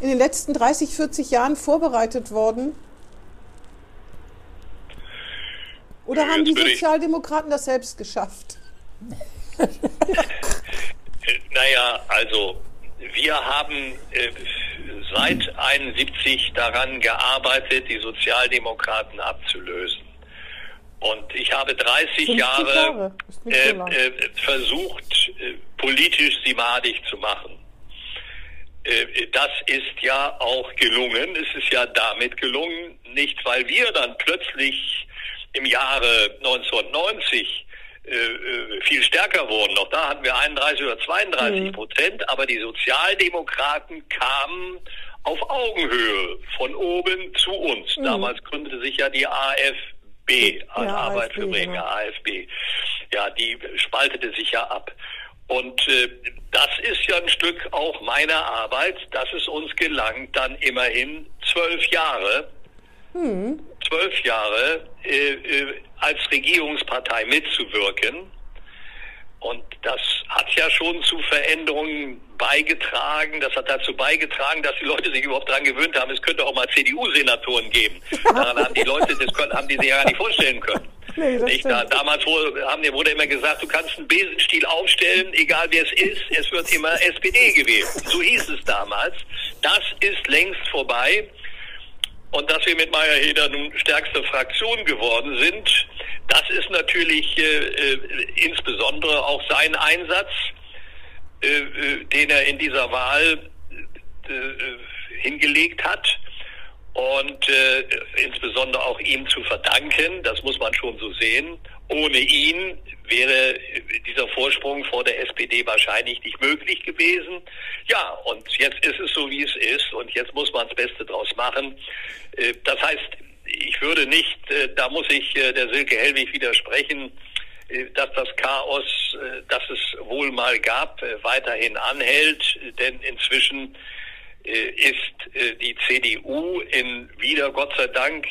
in 0.02 0.10
den 0.10 0.18
letzten 0.18 0.54
30, 0.54 0.96
40 0.96 1.32
Jahren 1.32 1.56
vorbereitet 1.56 2.32
worden? 2.32 2.76
Oder 6.06 6.28
haben 6.28 6.44
die 6.44 6.54
Sozialdemokraten 6.54 7.50
das 7.50 7.66
selbst 7.66 7.98
geschafft? 7.98 8.58
Naja, 11.52 12.00
also 12.08 12.60
wir 13.14 13.36
haben 13.36 13.94
äh, 14.12 14.32
seit 15.14 15.58
71 15.58 16.54
daran 16.56 17.00
gearbeitet, 17.02 17.88
die 17.88 18.00
Sozialdemokraten 18.00 19.20
abzulösen. 19.20 20.02
Und 21.00 21.34
ich 21.34 21.52
habe 21.54 21.74
30 21.74 22.10
50 22.26 22.28
Jahre, 22.38 22.76
Jahre, 22.76 23.16
äh, 23.46 23.70
äh, 23.70 24.12
versucht, 24.36 25.32
äh, 25.40 25.54
politisch 25.78 26.38
sie 26.44 26.54
madig 26.54 27.02
zu 27.10 27.18
machen. 27.18 27.58
Äh, 28.84 29.28
Das 29.32 29.50
ist 29.68 30.02
ja 30.02 30.36
auch 30.40 30.74
gelungen. 30.76 31.36
Es 31.36 31.64
ist 31.64 31.72
ja 31.72 31.86
damit 31.86 32.36
gelungen, 32.38 33.00
nicht 33.14 33.44
weil 33.46 33.68
wir 33.68 33.92
dann 33.94 34.18
plötzlich 34.18 35.08
im 35.54 35.66
Jahre 35.66 36.36
1990 36.44 37.66
äh, 38.06 38.16
äh, 38.16 38.82
viel 38.84 39.04
stärker 39.04 39.48
wurden. 39.50 39.74
Noch 39.76 39.90
da 39.90 40.10
hatten 40.10 40.24
wir 40.24 40.36
31 40.38 40.84
oder 40.84 41.00
32 41.00 41.72
Prozent, 41.72 42.30
aber 42.30 42.46
die 42.46 42.60
Sozialdemokraten 42.60 44.08
kamen 44.10 44.80
auf 45.24 45.42
Augenhöhe 45.50 46.40
von 46.58 46.74
oben 46.76 47.34
zu 47.36 47.52
uns. 47.52 47.96
Damals 48.04 48.42
gründete 48.44 48.82
sich 48.82 48.98
ja 48.98 49.10
die 49.10 49.28
AfB, 50.30 50.64
Ja, 50.76 50.96
Arbeit 50.96 51.34
für 51.34 51.42
AfB, 51.42 51.52
Bremen, 51.52 51.74
genau. 51.74 51.86
AfB. 51.86 52.48
Ja, 53.14 53.30
die 53.32 53.58
spaltete 53.78 54.32
sich 54.34 54.52
ja 54.52 54.64
ab. 54.64 54.92
Und 55.48 55.88
äh, 55.88 56.10
das 56.52 56.70
ist 56.84 57.04
ja 57.08 57.18
ein 57.18 57.30
Stück 57.30 57.68
auch 57.72 58.00
meiner 58.02 58.46
Arbeit, 58.46 58.96
dass 59.12 59.32
es 59.34 59.48
uns 59.48 59.76
gelangt, 59.76 60.36
dann 60.36 60.56
immerhin 60.58 61.26
zwölf 61.52 61.84
Jahre, 61.88 62.50
zwölf 63.88 64.20
Jahre 64.24 64.88
äh, 65.04 65.32
äh, 65.34 65.74
als 65.98 66.20
Regierungspartei 66.32 67.26
mitzuwirken. 67.26 68.32
Und 69.40 69.64
das 69.82 70.00
hat 70.30 70.48
ja 70.56 70.70
schon 70.70 71.02
zu 71.04 71.18
Veränderungen 71.24 72.22
beigetragen. 72.40 73.40
Das 73.40 73.56
hat 73.56 73.70
dazu 73.70 73.96
beigetragen, 73.96 74.64
dass 74.64 74.74
die 74.82 74.86
Leute 74.86 75.12
sich 75.12 75.24
überhaupt 75.24 75.48
daran 75.48 75.64
gewöhnt 75.64 75.96
haben, 75.96 76.10
es 76.10 76.22
könnte 76.24 76.44
auch 76.44 76.56
mal 76.56 76.68
CDU-Senatoren 76.74 77.70
geben. 77.70 78.02
Daran 78.24 78.58
haben 78.58 78.74
die 78.74 78.82
Leute, 78.82 79.16
das 79.16 79.32
können, 79.34 79.54
haben 79.54 79.68
die 79.68 79.78
sich 79.78 79.90
ja 79.90 79.98
gar 79.98 80.06
nicht 80.06 80.18
vorstellen 80.18 80.60
können. 80.62 80.88
Nee? 81.16 81.62
Da, 81.64 81.84
damals 81.86 82.26
wurde, 82.26 82.66
haben, 82.66 82.82
wurde 82.94 83.12
immer 83.12 83.28
gesagt, 83.28 83.62
du 83.62 83.68
kannst 83.68 83.98
einen 83.98 84.08
Besenstiel 84.08 84.66
aufstellen, 84.66 85.34
egal 85.34 85.68
wer 85.70 85.84
es 85.84 85.92
ist, 85.94 86.22
es 86.30 86.52
wird 86.52 86.72
immer 86.74 86.94
SPD 87.02 87.52
gewählt. 87.52 87.88
So 88.06 88.22
hieß 88.22 88.50
es 88.50 88.64
damals. 88.66 89.16
Das 89.62 89.82
ist 90.00 90.28
längst 90.28 90.62
vorbei. 90.72 91.28
Und 92.32 92.50
dass 92.50 92.64
wir 92.66 92.76
mit 92.76 92.92
Meyer-Heder 92.92 93.50
nun 93.50 93.74
stärkste 93.78 94.24
Fraktion 94.24 94.86
geworden 94.86 95.38
sind, 95.40 95.88
das 96.28 96.44
ist 96.52 96.70
natürlich 96.70 97.38
äh, 97.38 97.42
äh, 97.42 98.00
insbesondere 98.36 99.26
auch 99.26 99.42
sein 99.50 99.76
Einsatz, 99.76 100.30
äh, 101.42 101.48
äh, 101.48 102.04
den 102.06 102.30
er 102.30 102.46
in 102.48 102.58
dieser 102.58 102.92
Wahl 102.92 103.50
äh, 104.28 105.22
hingelegt 105.22 105.84
hat. 105.84 106.08
Und 106.94 107.48
insbesondere 108.18 108.84
auch 108.84 109.00
ihm 109.00 109.26
zu 109.30 109.42
verdanken, 109.44 110.22
das 110.24 110.42
muss 110.44 110.60
man 110.60 110.74
schon 110.74 110.98
so 110.98 111.14
sehen. 111.14 111.58
Ohne 111.88 112.18
ihn 112.18 112.78
wäre 113.08 113.58
dieser 114.06 114.28
Vorsprung 114.30 114.84
vor 114.86 115.06
der 115.06 115.22
SPD 115.22 115.66
wahrscheinlich 115.66 116.22
nicht 116.24 116.42
möglich 116.42 116.84
gewesen. 116.84 117.42
Ja, 117.88 118.10
und 118.26 118.46
jetzt 118.58 118.84
ist 118.86 119.00
es 119.00 119.14
so, 119.14 119.30
wie 119.30 119.44
es 119.44 119.56
ist, 119.56 119.94
und 119.94 120.12
jetzt 120.14 120.34
muss 120.34 120.52
man 120.52 120.68
das 120.68 120.76
Beste 120.76 121.06
draus 121.06 121.34
machen. 121.38 121.74
Das 122.66 122.82
heißt, 122.82 123.18
ich 123.46 123.82
würde 123.82 124.06
nicht, 124.08 124.38
da 124.76 124.90
muss 124.90 125.06
ich 125.10 125.32
der 125.34 125.70
Silke 125.72 125.96
Hellwig 125.96 126.34
widersprechen, 126.34 127.12
dass 127.94 128.10
das 128.16 128.28
Chaos, 128.38 129.16
äh, 129.16 129.42
das 129.48 129.62
es 129.70 130.08
wohl 130.08 130.32
mal 130.32 130.58
gab, 130.60 131.02
äh, 131.02 131.24
weiterhin 131.24 131.78
anhält, 131.78 132.60
denn 132.80 133.00
inzwischen 133.02 133.76
äh, 134.44 134.70
ist 134.70 135.36
äh, 135.36 135.56
die 135.56 135.76
CDU 135.88 136.62
in 136.62 137.10
wieder, 137.20 137.52
Gott 137.52 137.72
sei 137.78 137.88
Dank, 137.88 138.26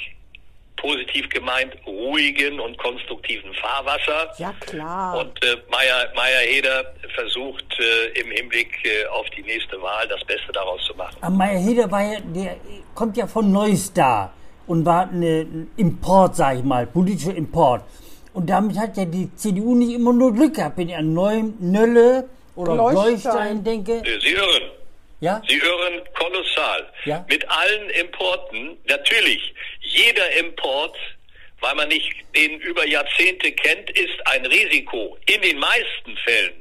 positiv 0.76 1.28
gemeint, 1.28 1.76
ruhigen 1.86 2.60
und 2.60 2.78
konstruktiven 2.78 3.52
Fahrwasser. 3.54 4.32
Ja, 4.38 4.54
klar. 4.60 5.18
Und 5.18 5.44
äh, 5.44 5.56
Meier, 5.70 6.12
Meier-Heder 6.14 6.94
versucht 7.14 7.64
äh, 7.78 8.20
im 8.20 8.30
Hinblick 8.30 8.72
äh, 8.84 9.06
auf 9.08 9.26
die 9.30 9.42
nächste 9.42 9.80
Wahl 9.82 10.06
das 10.08 10.24
Beste 10.24 10.52
daraus 10.52 10.80
zu 10.86 10.94
machen. 10.94 11.16
Aber 11.20 11.34
Meyer 11.34 11.58
Heder 11.58 11.90
war 11.90 12.02
ja, 12.02 12.20
der 12.20 12.56
kommt 12.94 13.16
ja 13.16 13.26
von 13.26 13.50
Neustar 13.50 14.32
und 14.66 14.84
war 14.84 15.08
ein 15.10 15.70
Import, 15.76 16.36
sag 16.36 16.58
ich 16.58 16.64
mal, 16.64 16.86
politischer 16.86 17.34
Import. 17.34 17.82
Und 18.32 18.48
damit 18.50 18.78
hat 18.78 18.96
ja 18.96 19.04
die 19.04 19.34
CDU 19.36 19.74
nicht 19.74 19.94
immer 19.94 20.12
nur 20.12 20.32
Glück 20.34 20.54
gehabt, 20.54 20.76
wenn 20.78 20.88
ich 20.88 20.96
an 20.96 21.12
Neum, 21.14 21.54
Nölle 21.60 22.28
oder 22.56 22.74
Leuchtstein. 22.76 23.64
Denke. 23.64 23.98
Äh, 24.04 24.20
Sie 24.20 24.36
hören, 24.36 24.62
Ja? 25.20 25.42
Sie 25.48 25.60
hören 25.60 26.02
kolossal. 26.18 26.86
Ja. 27.04 27.24
Mit 27.28 27.48
allen 27.48 27.90
Importen, 27.90 28.76
natürlich, 28.86 29.54
jeder 29.80 30.30
Import, 30.38 30.96
weil 31.60 31.74
man 31.74 31.88
nicht 31.88 32.12
den 32.36 32.60
über 32.60 32.86
Jahrzehnte 32.86 33.50
kennt, 33.52 33.90
ist 33.90 34.26
ein 34.26 34.46
Risiko. 34.46 35.16
In 35.26 35.40
den 35.42 35.58
meisten 35.58 36.16
Fällen. 36.24 36.52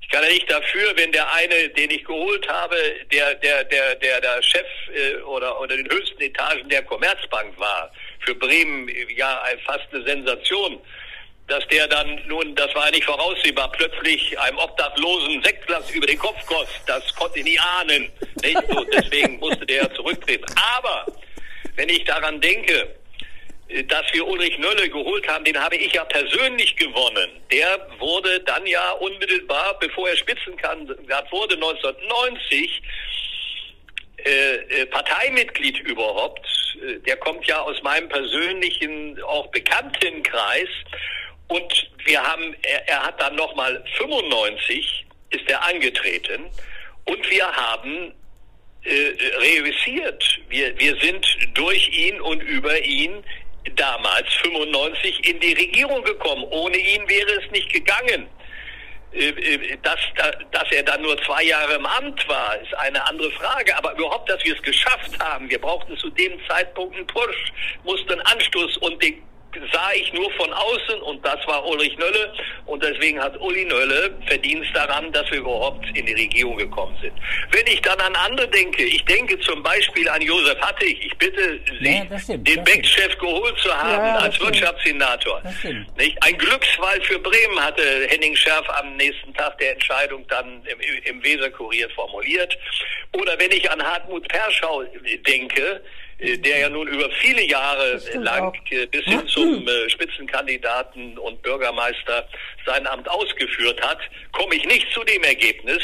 Ich 0.00 0.12
kann 0.12 0.22
ja 0.22 0.30
nicht 0.30 0.48
dafür, 0.48 0.92
wenn 0.94 1.10
der 1.10 1.32
eine, 1.32 1.68
den 1.70 1.90
ich 1.90 2.04
geholt 2.04 2.46
habe, 2.48 2.76
der 3.10 3.34
der 3.34 3.64
der 3.64 3.96
der, 3.96 4.20
der 4.20 4.40
Chef 4.40 4.64
äh, 4.94 5.16
oder 5.22 5.60
oder 5.60 5.76
den 5.76 5.90
höchsten 5.90 6.22
Etagen 6.22 6.68
der 6.68 6.84
Commerzbank 6.84 7.58
war, 7.58 7.90
für 8.20 8.34
Bremen 8.34 8.88
ja 9.16 9.40
fast 9.64 9.86
eine 9.92 10.04
Sensation, 10.04 10.80
dass 11.48 11.66
der 11.68 11.86
dann 11.86 12.20
nun, 12.26 12.54
das 12.56 12.74
war 12.74 12.86
ja 12.86 12.90
nicht 12.90 13.04
voraussehbar, 13.04 13.70
plötzlich 13.72 14.38
einem 14.38 14.58
Obdachlosen 14.58 15.42
Sektglas 15.42 15.90
über 15.90 16.06
den 16.06 16.18
Kopf 16.18 16.44
kostet. 16.46 16.82
Das 16.86 17.14
konnte 17.14 17.38
ich 17.38 17.44
nie 17.44 17.58
ahnen. 17.58 18.10
Nicht? 18.42 18.60
So, 18.68 18.84
deswegen 18.84 19.38
musste 19.38 19.64
der 19.64 19.84
ja 19.84 19.94
zurücktreten. 19.94 20.44
Aber 20.78 21.06
wenn 21.76 21.88
ich 21.88 22.04
daran 22.04 22.40
denke, 22.40 22.96
äh, 23.68 23.84
dass 23.84 24.04
wir 24.12 24.26
Ulrich 24.26 24.58
Nölle 24.58 24.88
geholt 24.88 25.26
haben, 25.28 25.44
den 25.44 25.58
habe 25.58 25.76
ich 25.76 25.92
ja 25.92 26.04
persönlich 26.04 26.74
gewonnen. 26.76 27.30
Der 27.52 27.86
wurde 27.98 28.40
dann 28.40 28.66
ja 28.66 28.92
unmittelbar, 28.92 29.78
bevor 29.78 30.08
er 30.08 30.16
Spitzenkandidat 30.16 31.30
wurde, 31.30 31.54
1990 31.54 32.82
äh, 34.24 34.54
äh, 34.54 34.86
Parteimitglied 34.86 35.78
überhaupt. 35.80 36.46
Äh, 36.82 36.98
Der 37.00 37.16
kommt 37.16 37.46
ja 37.46 37.60
aus 37.60 37.82
meinem 37.82 38.08
persönlichen, 38.08 39.22
auch 39.22 39.46
Bekanntenkreis. 39.48 40.68
Und 41.48 41.90
wir 42.04 42.22
haben, 42.22 42.54
er, 42.62 42.88
er 42.88 43.02
hat 43.04 43.20
dann 43.20 43.36
nochmal 43.36 43.82
95 43.98 45.06
ist 45.30 45.48
er 45.50 45.62
angetreten 45.64 46.44
und 47.04 47.30
wir 47.30 47.46
haben 47.46 48.12
äh, 48.84 49.12
reüssiert. 49.38 50.40
Wir, 50.48 50.78
wir 50.78 50.96
sind 51.00 51.26
durch 51.54 51.88
ihn 51.88 52.20
und 52.20 52.40
über 52.42 52.78
ihn 52.80 53.24
damals 53.74 54.32
95 54.42 55.28
in 55.28 55.40
die 55.40 55.52
Regierung 55.54 56.02
gekommen. 56.04 56.44
Ohne 56.50 56.76
ihn 56.76 57.08
wäre 57.08 57.32
es 57.42 57.50
nicht 57.50 57.72
gegangen. 57.72 58.28
Äh, 59.16 59.28
äh, 59.30 59.78
dass, 59.82 59.98
dass 60.50 60.70
er 60.72 60.82
dann 60.82 61.00
nur 61.00 61.16
zwei 61.22 61.42
Jahre 61.44 61.74
im 61.74 61.86
Amt 61.86 62.28
war, 62.28 62.56
ist 62.60 62.74
eine 62.74 63.04
andere 63.06 63.30
Frage. 63.32 63.76
Aber 63.76 63.94
überhaupt, 63.94 64.28
dass 64.28 64.44
wir 64.44 64.54
es 64.54 64.62
geschafft 64.62 65.18
haben, 65.20 65.48
wir 65.48 65.58
brauchten 65.58 65.96
zu 65.96 66.10
dem 66.10 66.32
Zeitpunkt 66.46 66.94
einen 66.94 67.06
Push, 67.06 67.52
mussten 67.84 68.12
einen 68.12 68.20
Anstoß 68.22 68.76
und 68.78 69.02
den 69.02 69.22
sah 69.72 69.92
ich 69.94 70.12
nur 70.12 70.30
von 70.32 70.52
außen 70.52 71.00
und 71.02 71.24
das 71.24 71.38
war 71.46 71.64
Ulrich 71.66 71.96
Nölle 71.98 72.32
und 72.66 72.82
deswegen 72.82 73.20
hat 73.20 73.40
Uli 73.40 73.64
Nölle 73.64 74.14
Verdienst 74.26 74.70
daran, 74.74 75.10
dass 75.12 75.30
wir 75.30 75.38
überhaupt 75.38 75.86
in 75.96 76.06
die 76.06 76.12
Regierung 76.12 76.56
gekommen 76.56 76.96
sind. 77.00 77.12
Wenn 77.50 77.66
ich 77.66 77.80
dann 77.80 77.98
an 78.00 78.14
andere 78.14 78.48
denke, 78.48 78.84
ich 78.84 79.04
denke 79.04 79.38
zum 79.40 79.62
Beispiel 79.62 80.08
an 80.08 80.20
Josef 80.22 80.58
Hattig, 80.60 81.04
ich 81.04 81.16
bitte 81.18 81.60
Sie, 81.80 82.06
ja, 82.10 82.18
stimmt, 82.18 82.48
den 82.48 82.64
Beck-Chef 82.64 83.16
geholt 83.18 83.58
zu 83.58 83.72
haben 83.74 83.90
ja, 83.90 84.16
als 84.16 84.34
stimmt. 84.36 84.54
Wirtschaftssenator. 84.54 85.42
Nicht? 85.96 86.22
Ein 86.22 86.38
Glücksfall 86.38 87.00
für 87.02 87.18
Bremen 87.18 87.60
hatte 87.60 88.06
Henning 88.08 88.36
Schärf 88.36 88.68
am 88.78 88.96
nächsten 88.96 89.32
Tag 89.34 89.58
der 89.58 89.72
Entscheidung 89.72 90.26
dann 90.28 90.62
im, 90.64 90.80
im 91.04 91.24
Weserkurier 91.24 91.88
formuliert. 91.90 92.56
Oder 93.12 93.38
wenn 93.38 93.50
ich 93.50 93.70
an 93.70 93.82
Hartmut 93.82 94.26
Perschau 94.28 94.84
denke, 95.26 95.82
der 96.18 96.58
ja 96.58 96.68
nun 96.68 96.88
über 96.88 97.10
viele 97.20 97.42
Jahre 97.42 98.00
lang 98.14 98.44
auch. 98.44 98.54
Äh, 98.70 98.86
bis 98.86 99.04
hin 99.04 99.26
zum 99.28 99.66
äh, 99.68 99.90
Spitzenkandidaten 99.90 101.18
und 101.18 101.42
Bürgermeister 101.42 102.26
sein 102.64 102.86
Amt 102.86 103.08
ausgeführt 103.08 103.80
hat, 103.82 103.98
komme 104.32 104.54
ich 104.54 104.64
nicht 104.64 104.90
zu 104.92 105.04
dem 105.04 105.22
Ergebnis, 105.24 105.80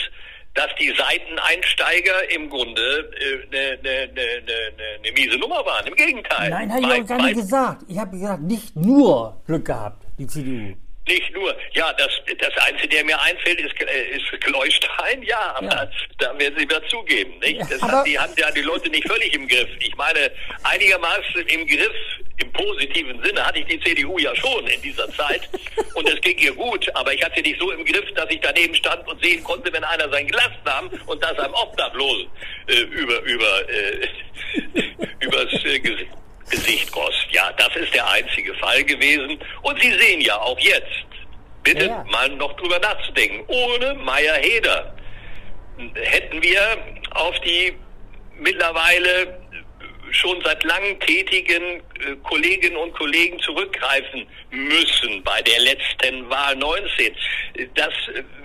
dass 0.55 0.69
die 0.79 0.93
Seiteneinsteiger 0.97 2.31
im 2.35 2.51
Grunde 2.51 3.11
eine 3.51 3.59
äh, 3.59 3.77
ne, 3.83 4.09
ne, 4.15 4.43
ne, 4.47 5.01
ne, 5.03 5.13
miese 5.13 5.39
Nummer 5.39 5.65
waren. 5.65 5.87
Im 5.87 5.95
Gegenteil. 5.95 6.51
Nein, 6.51 6.73
habe 6.73 6.83
ich 6.83 7.03
auch 7.03 7.07
gar 7.07 7.23
nicht 7.23 7.35
gesagt. 7.35 7.83
Ich 7.89 7.99
habe 7.99 8.11
gesagt, 8.13 8.43
nicht 8.43 8.77
nur 8.77 9.41
Glück 9.47 9.67
gehabt, 9.67 10.07
die 10.19 10.27
CDU. 10.27 10.75
Nicht 11.09 11.33
nur, 11.33 11.55
ja, 11.73 11.93
das, 11.95 12.11
das 12.39 12.57
Einzige, 12.65 12.89
der 12.89 13.05
mir 13.05 13.21
einfällt, 13.21 13.61
ist, 13.61 13.75
äh, 13.81 14.17
ist 14.17 14.41
Kleustein, 14.41 15.23
ja, 15.25 15.55
aber 15.57 15.67
ja. 15.67 15.91
da 16.19 16.39
werden 16.39 16.55
Sie 16.57 16.67
mir 16.67 16.81
zugeben, 16.87 17.39
nicht? 17.41 17.61
Das 17.63 17.83
hat, 17.83 18.07
die 18.07 18.17
haben 18.17 18.33
ja 18.37 18.49
die 18.53 18.61
Leute 18.61 18.89
nicht 18.89 19.09
völlig 19.09 19.35
im 19.35 19.49
Griff. 19.49 19.69
Ich 19.81 19.97
meine, 19.97 20.31
einigermaßen 20.63 21.45
im 21.49 21.67
Griff, 21.67 21.93
im 22.37 22.53
positiven 22.53 23.21
Sinne, 23.25 23.45
hatte 23.45 23.59
ich 23.59 23.67
die 23.67 23.81
CDU 23.81 24.17
ja 24.19 24.35
schon 24.37 24.65
in 24.69 24.81
dieser 24.81 25.11
Zeit 25.15 25.49
und 25.95 26.09
es 26.09 26.21
ging 26.21 26.39
ihr 26.39 26.55
gut, 26.55 26.89
aber 26.95 27.13
ich 27.13 27.25
hatte 27.25 27.35
sie 27.37 27.51
nicht 27.51 27.61
so 27.61 27.73
im 27.73 27.85
Griff, 27.85 28.09
dass 28.15 28.31
ich 28.31 28.41
daneben 28.41 28.75
stand 28.77 29.07
und 29.09 29.21
sehen 29.25 29.43
konnte, 29.43 29.73
wenn 29.73 29.83
einer 29.83 30.09
sein 30.09 30.29
Glas 30.29 30.53
nahm 30.65 30.89
und 31.07 31.23
das 31.23 31.37
einem 31.37 31.55
Obdachlosen 31.55 32.29
äh, 32.69 32.81
über, 32.81 33.21
über, 33.23 33.69
äh, 33.69 34.09
übers 35.21 35.65
äh, 35.65 35.81
Gesicht 35.81 36.13
Gesicht 36.51 36.91
goss. 36.93 37.15
Ja, 37.31 37.53
das 37.53 37.75
ist 37.77 37.95
der 37.95 38.09
einzige 38.09 38.55
Fall 38.55 38.85
gewesen. 38.85 39.39
Und 39.63 39.81
Sie 39.81 39.93
sehen 39.93 40.21
ja 40.21 40.37
auch 40.37 40.59
jetzt, 40.59 41.07
bitte 41.63 41.87
ja. 41.87 42.05
mal 42.11 42.29
noch 42.31 42.55
drüber 42.57 42.79
nachzudenken, 42.79 43.45
ohne 43.47 43.95
Meier-Heder 43.95 44.95
hätten 45.95 46.43
wir 46.43 46.61
auf 47.13 47.39
die 47.41 47.75
mittlerweile 48.39 49.41
schon 50.11 50.41
seit 50.43 50.63
langem 50.65 50.99
tätigen 51.01 51.63
äh, 51.63 52.17
Kolleginnen 52.23 52.77
und 52.77 52.93
Kollegen 52.93 53.39
zurückgreifen 53.41 54.27
müssen 54.51 55.23
bei 55.23 55.41
der 55.41 55.59
letzten 55.61 56.29
Wahl 56.29 56.55
19. 56.57 57.15
Das 57.75 57.95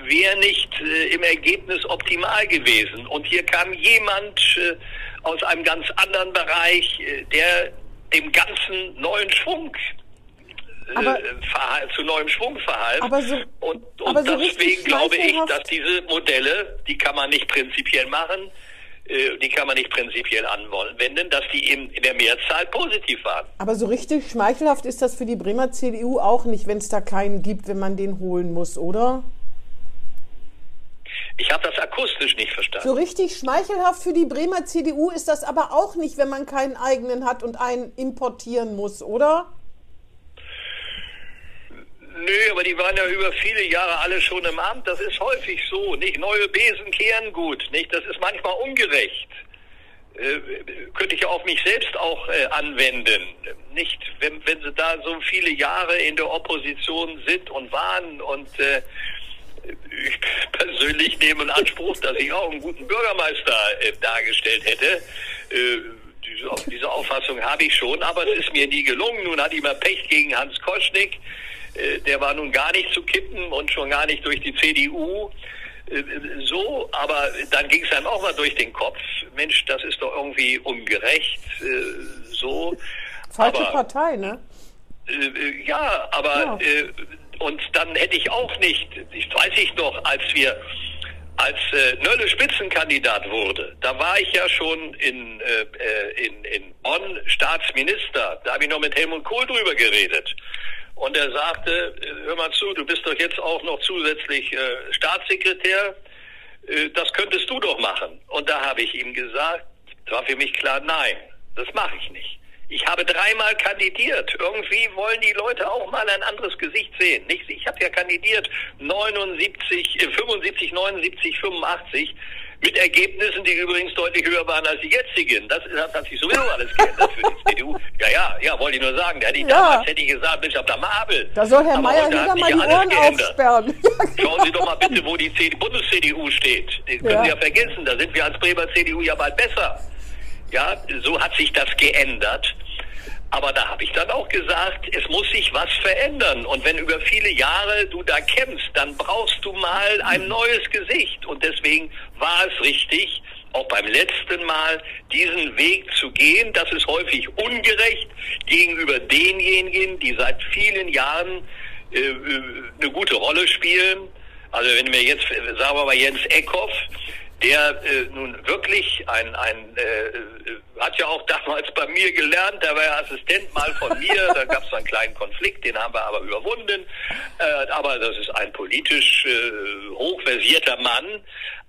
wäre 0.06 0.38
nicht 0.40 0.70
äh, 0.80 1.08
im 1.08 1.24
Ergebnis 1.24 1.84
optimal 1.90 2.48
gewesen. 2.48 3.06
Und 3.08 3.26
hier 3.28 3.44
kam 3.44 3.74
jemand 3.74 4.40
äh, 4.58 4.76
aus 5.24 5.44
einem 5.44 5.64
ganz 5.66 5.86
anderen 5.98 6.32
Bereich, 6.32 7.00
der 7.34 7.74
dem 8.14 8.32
ganzen 8.32 9.00
neuen 9.00 9.30
Schwung 9.32 9.76
äh, 10.90 10.96
aber, 10.96 11.20
zu 11.96 12.04
neuem 12.04 12.30
Schwung 12.30 12.58
verhalten. 12.60 13.04
Aber 13.04 13.22
so, 13.22 13.36
und, 13.60 13.84
und 14.02 14.08
aber 14.08 14.24
so 14.24 14.38
deswegen 14.38 14.84
glaube 14.84 15.18
ich, 15.18 15.36
dass 15.48 15.64
diese 15.70 16.02
Modelle, 16.04 16.80
die 16.88 16.98
kann 16.98 17.16
man 17.16 17.30
nicht 17.30 17.48
prinzipiell 17.48 18.06
machen, 18.08 18.52
äh, 19.06 19.38
die 19.38 19.50
kann 19.50 19.68
man 19.68 19.76
nicht 19.76 19.90
prinzipiell 19.90 20.46
anwenden, 20.46 21.30
dass 21.30 21.44
die 21.52 21.72
in, 21.72 21.90
in 21.92 22.04
der 22.04 22.14
Mehrzahl 22.14 22.66
positiv 22.68 23.24
waren. 23.26 23.46
Aber 23.58 23.76
so 23.76 23.86
richtig 23.88 24.30
schmeichelhaft 24.30 24.86
ist 24.86 25.02
das 25.02 25.16
für 25.16 25.26
die 25.26 25.36
Bremer 25.36 25.72
CDU 25.72 26.20
auch 26.20 26.46
nicht, 26.46 26.68
wenn 26.68 26.78
es 26.78 26.90
da 26.90 27.02
keinen 27.02 27.42
gibt, 27.42 27.68
wenn 27.68 27.80
man 27.80 27.98
den 27.98 28.20
holen 28.20 28.54
muss, 28.54 28.78
oder? 28.78 29.24
Ich 31.40 31.52
habe 31.52 31.70
das 31.70 31.78
akustisch 31.78 32.36
nicht 32.36 32.52
verstanden. 32.52 32.88
So 32.88 32.94
richtig 32.94 33.38
schmeichelhaft 33.38 34.02
für 34.02 34.14
die 34.14 34.26
Bremer 34.26 34.66
CDU 34.66 35.12
ist 35.12 35.28
das 35.28 35.44
aber 35.44 35.72
auch 35.72 35.96
nicht, 35.96 36.18
wenn 36.18 36.30
man 36.30 36.48
keinen 36.48 36.76
eigenen 36.76 37.26
hat 37.26 37.44
und 37.44 37.60
einen 37.60 37.94
importieren 37.96 38.76
muss, 38.76 39.04
oder? 39.04 39.54
Nö, 42.18 42.52
aber 42.52 42.64
die 42.64 42.76
waren 42.76 42.98
ja 42.98 43.06
über 43.06 43.32
viele 43.34 43.64
Jahre 43.70 44.00
alle 44.00 44.20
schon 44.20 44.44
im 44.44 44.58
Amt. 44.58 44.88
Das 44.88 45.00
ist 45.00 45.20
häufig 45.20 45.62
so. 45.70 45.96
Nicht 45.96 46.18
neue 46.18 46.48
Besen 46.48 46.90
kehren 46.90 47.32
gut. 47.32 47.64
Nicht, 47.72 47.94
das 47.94 48.04
ist 48.06 48.20
manchmal 48.20 48.54
ungerecht. 48.64 49.30
Äh, 50.16 50.40
könnte 50.96 51.14
ich 51.14 51.24
auf 51.28 51.46
mich 51.46 51.62
selbst 51.64 51.96
auch 51.96 52.28
äh, 52.30 52.46
anwenden. 52.48 53.22
Nicht, 53.74 54.00
wenn, 54.20 54.44
wenn 54.48 54.60
sie 54.64 54.74
da 54.74 54.96
so 55.04 55.22
viele 55.22 55.52
Jahre 55.52 55.96
in 56.00 56.16
der 56.16 56.28
Opposition 56.30 57.22
sind 57.28 57.48
und 57.52 57.72
waren 57.72 58.20
und 58.22 58.60
äh, 58.60 58.82
ich 59.64 60.20
persönlich 60.52 61.20
nehme 61.20 61.44
in 61.44 61.50
Anspruch, 61.50 61.98
dass 61.98 62.16
ich 62.18 62.32
auch 62.32 62.52
einen 62.52 62.62
guten 62.62 62.88
Bürgermeister 62.88 63.58
äh, 63.82 63.92
dargestellt 64.02 64.66
hätte. 64.66 65.02
Äh, 65.50 65.80
diese, 66.26 66.50
diese, 66.70 66.90
Auffassung 66.90 67.42
habe 67.42 67.64
ich 67.64 67.76
schon, 67.76 68.02
aber 68.04 68.28
es 68.28 68.40
ist 68.40 68.54
mir 68.54 68.68
nie 68.68 68.84
gelungen. 68.84 69.24
Nun 69.24 69.42
hat 69.42 69.54
immer 69.54 69.74
Pech 69.76 70.08
gegen 70.10 70.36
Hans 70.36 70.60
Koschnick. 70.62 71.20
Äh, 71.74 72.00
der 72.00 72.20
war 72.20 72.34
nun 72.34 72.52
gar 72.52 72.72
nicht 72.72 72.92
zu 72.94 73.02
kippen 73.04 73.52
und 73.52 73.72
schon 73.72 73.90
gar 73.90 74.06
nicht 74.06 74.26
durch 74.26 74.40
die 74.42 74.56
CDU. 74.56 75.30
Äh, 75.90 76.04
so, 76.44 76.90
aber 76.92 77.30
dann 77.52 77.68
ging 77.70 77.84
es 77.84 77.92
einem 77.92 78.08
auch 78.08 78.22
mal 78.22 78.34
durch 78.34 78.56
den 78.56 78.74
Kopf. 78.74 78.98
Mensch, 79.36 79.64
das 79.66 79.84
ist 79.84 80.02
doch 80.02 80.16
irgendwie 80.16 80.60
ungerecht. 80.60 81.40
Äh, 81.62 82.26
so. 82.32 82.76
Falsche 83.32 83.68
aber, 83.68 83.84
Partei, 83.84 84.16
ne? 84.16 84.40
ja, 85.66 86.10
aber 86.12 86.60
ja. 86.62 86.84
Und 87.40 87.62
dann 87.74 87.96
hätte 87.96 88.18
ich 88.18 88.30
auch 88.32 88.58
nicht, 88.60 88.88
ich 89.12 89.34
weiß 89.34 89.52
ich 89.56 89.74
noch, 89.76 90.04
als 90.06 90.22
wir 90.34 90.60
als 91.38 91.58
äh, 91.72 91.96
Nölle 92.04 92.28
Spitzenkandidat 92.28 93.30
wurde, 93.30 93.76
da 93.82 93.98
war 94.00 94.20
ich 94.20 94.32
ja 94.34 94.50
schon 94.50 94.94
in, 94.96 95.40
äh, 95.42 95.62
äh, 95.62 96.26
in, 96.26 96.44
in 96.46 96.74
Bonn 96.82 97.22
Staatsminister. 97.28 98.42
Da 98.44 98.54
habe 98.54 98.64
ich 98.64 98.70
noch 98.70 98.80
mit 98.80 98.96
Helmut 98.96 99.24
Kohl 99.24 99.46
drüber 99.46 99.76
geredet. 99.76 100.36
Und 100.96 101.16
er 101.16 101.32
sagte, 101.32 101.96
äh, 102.02 102.26
hör 102.26 102.36
mal 102.36 102.52
zu, 102.54 102.74
du 102.74 102.84
bist 102.84 103.06
doch 103.06 103.14
jetzt 103.20 103.40
auch 103.40 103.62
noch 103.64 103.80
zusätzlich 103.82 104.52
äh, 104.52 104.94
Staatssekretär. 104.94 105.96
Äh, 106.68 106.90
das 106.90 107.14
könntest 107.14 107.48
du 107.50 107.60
doch 107.60 107.78
machen. 107.80 108.20
Und 108.30 108.50
da 108.50 108.60
habe 108.60 108.82
ich 108.82 108.96
ihm 108.96 109.14
gesagt, 109.14 109.66
war 110.10 110.26
für 110.26 110.36
mich 110.36 110.54
klar, 110.54 110.80
nein, 110.80 111.18
das 111.56 111.68
mache 111.74 111.96
ich 112.02 112.10
nicht. 112.12 112.40
Ich 112.70 112.86
habe 112.86 113.06
dreimal 113.06 113.56
kandidiert. 113.56 114.36
Irgendwie 114.40 114.90
wollen 114.96 115.22
die 115.22 115.32
Leute 115.34 115.70
auch 115.70 115.90
mal 115.90 116.08
ein 116.08 116.24
anderes 116.24 116.58
Gesicht 116.58 116.92
sehen. 117.00 117.26
Nicht? 117.28 117.50
Ich 117.50 117.66
habe 117.66 117.78
ja 117.82 117.90
kandidiert 117.90 118.50
79, 118.80 119.98
75, 120.16 120.74
79, 120.74 121.40
85 121.40 122.16
mit 122.60 122.76
Ergebnissen, 122.78 123.44
die 123.44 123.54
übrigens 123.54 123.94
deutlich 123.94 124.26
höher 124.26 124.46
waren 124.48 124.66
als 124.66 124.82
die 124.82 124.90
jetzigen. 124.90 125.48
Das, 125.48 125.62
hat 125.94 126.10
sich 126.10 126.20
sowieso 126.20 126.42
alles 126.42 126.76
geändert 126.76 127.12
für 127.14 127.22
die 127.22 127.44
CDU. 127.50 127.78
Ja, 128.00 128.10
ja, 128.10 128.38
ja, 128.42 128.60
wollte 128.60 128.78
ich 128.78 128.84
nur 128.84 128.98
sagen. 128.98 129.20
Da 129.22 129.28
hätte 129.28 129.40
ich 129.40 129.48
ja. 129.48 129.50
damals 129.50 129.88
hätte 129.88 130.02
ich 130.02 130.08
gesagt, 130.08 130.42
Mensch, 130.42 130.56
hab 130.56 130.68
da 130.68 130.76
mal 130.78 130.90
Abel. 130.90 131.30
Da 131.36 131.46
soll 131.46 131.64
Herr 131.64 131.80
Mayer 131.80 132.10
wieder 132.10 132.36
mal 132.36 132.52
die 132.52 132.60
Ohren 132.60 132.94
aufsperren. 132.94 133.82
Schauen 134.22 134.42
Sie 134.44 134.52
doch 134.52 134.66
mal 134.66 134.76
bitte, 134.76 135.06
wo 135.06 135.16
die 135.16 135.30
Bundes-CDU 135.30 136.30
steht. 136.32 136.70
Das 136.86 136.98
können 136.98 137.12
ja. 137.12 137.24
Sie 137.24 137.30
ja 137.30 137.38
vergessen. 137.38 137.86
Da 137.86 137.98
sind 137.98 138.14
wir 138.14 138.26
als 138.26 138.38
Bremer 138.40 138.68
CDU 138.74 139.02
ja 139.02 139.16
bald 139.16 139.38
besser. 139.38 139.80
Ja, 140.52 140.82
so 141.04 141.20
hat 141.20 141.36
sich 141.36 141.52
das 141.54 141.70
geändert. 141.78 142.56
Aber 143.30 143.52
da 143.52 143.68
habe 143.68 143.84
ich 143.84 143.92
dann 143.92 144.10
auch 144.10 144.28
gesagt, 144.30 144.88
es 144.96 145.08
muss 145.10 145.30
sich 145.32 145.54
was 145.54 145.72
verändern. 145.82 146.46
Und 146.46 146.64
wenn 146.64 146.78
über 146.78 147.00
viele 147.02 147.30
Jahre 147.32 147.86
du 147.88 148.02
da 148.04 148.22
kämpfst, 148.22 148.70
dann 148.74 148.96
brauchst 148.96 149.44
du 149.44 149.52
mal 149.52 150.02
ein 150.04 150.28
neues 150.28 150.70
Gesicht. 150.70 151.26
Und 151.26 151.44
deswegen 151.44 151.92
war 152.18 152.48
es 152.48 152.62
richtig, 152.62 153.22
auch 153.52 153.68
beim 153.68 153.86
letzten 153.88 154.44
Mal 154.46 154.82
diesen 155.12 155.58
Weg 155.58 155.94
zu 155.96 156.10
gehen. 156.12 156.54
Das 156.54 156.72
ist 156.72 156.88
häufig 156.88 157.28
ungerecht 157.38 158.08
gegenüber 158.46 159.00
denjenigen, 159.00 160.00
die 160.00 160.16
seit 160.18 160.42
vielen 160.52 160.88
Jahren 160.90 161.44
äh, 161.92 162.00
äh 162.00 162.42
eine 162.80 162.92
gute 162.92 163.16
Rolle 163.16 163.46
spielen. 163.48 164.08
Also 164.52 164.70
wenn 164.76 164.94
wir 164.94 165.04
jetzt, 165.04 165.28
sagen 165.60 165.78
wir 165.78 165.86
mal 165.86 165.96
Jens 165.96 166.24
Eckhoff, 166.28 166.72
der 167.44 167.84
äh, 167.84 168.06
nun 168.14 168.36
wirklich 168.48 169.04
ein, 169.08 169.36
ein 169.36 169.78
äh, 169.78 170.80
hat 170.80 170.98
ja 170.98 171.08
auch 171.08 171.24
damals 171.26 171.68
bei 171.74 171.88
mir 171.88 172.12
gelernt, 172.12 172.62
der 172.64 172.76
war 172.76 172.84
ja 172.84 173.00
Assistent 173.00 173.54
mal 173.54 173.74
von 173.76 173.98
mir, 174.00 174.16
da 174.34 174.46
gab 174.46 174.64
es 174.66 174.74
einen 174.74 174.86
kleinen 174.86 175.14
Konflikt, 175.14 175.64
den 175.66 175.78
haben 175.78 175.94
wir 175.94 176.04
aber 176.04 176.22
überwunden. 176.22 176.86
Äh, 177.40 177.72
aber 177.72 178.00
das 178.00 178.18
ist 178.18 178.30
ein 178.36 178.52
politisch 178.54 179.26
äh, 179.26 179.96
hochversierter 179.96 180.78
Mann, 180.82 181.22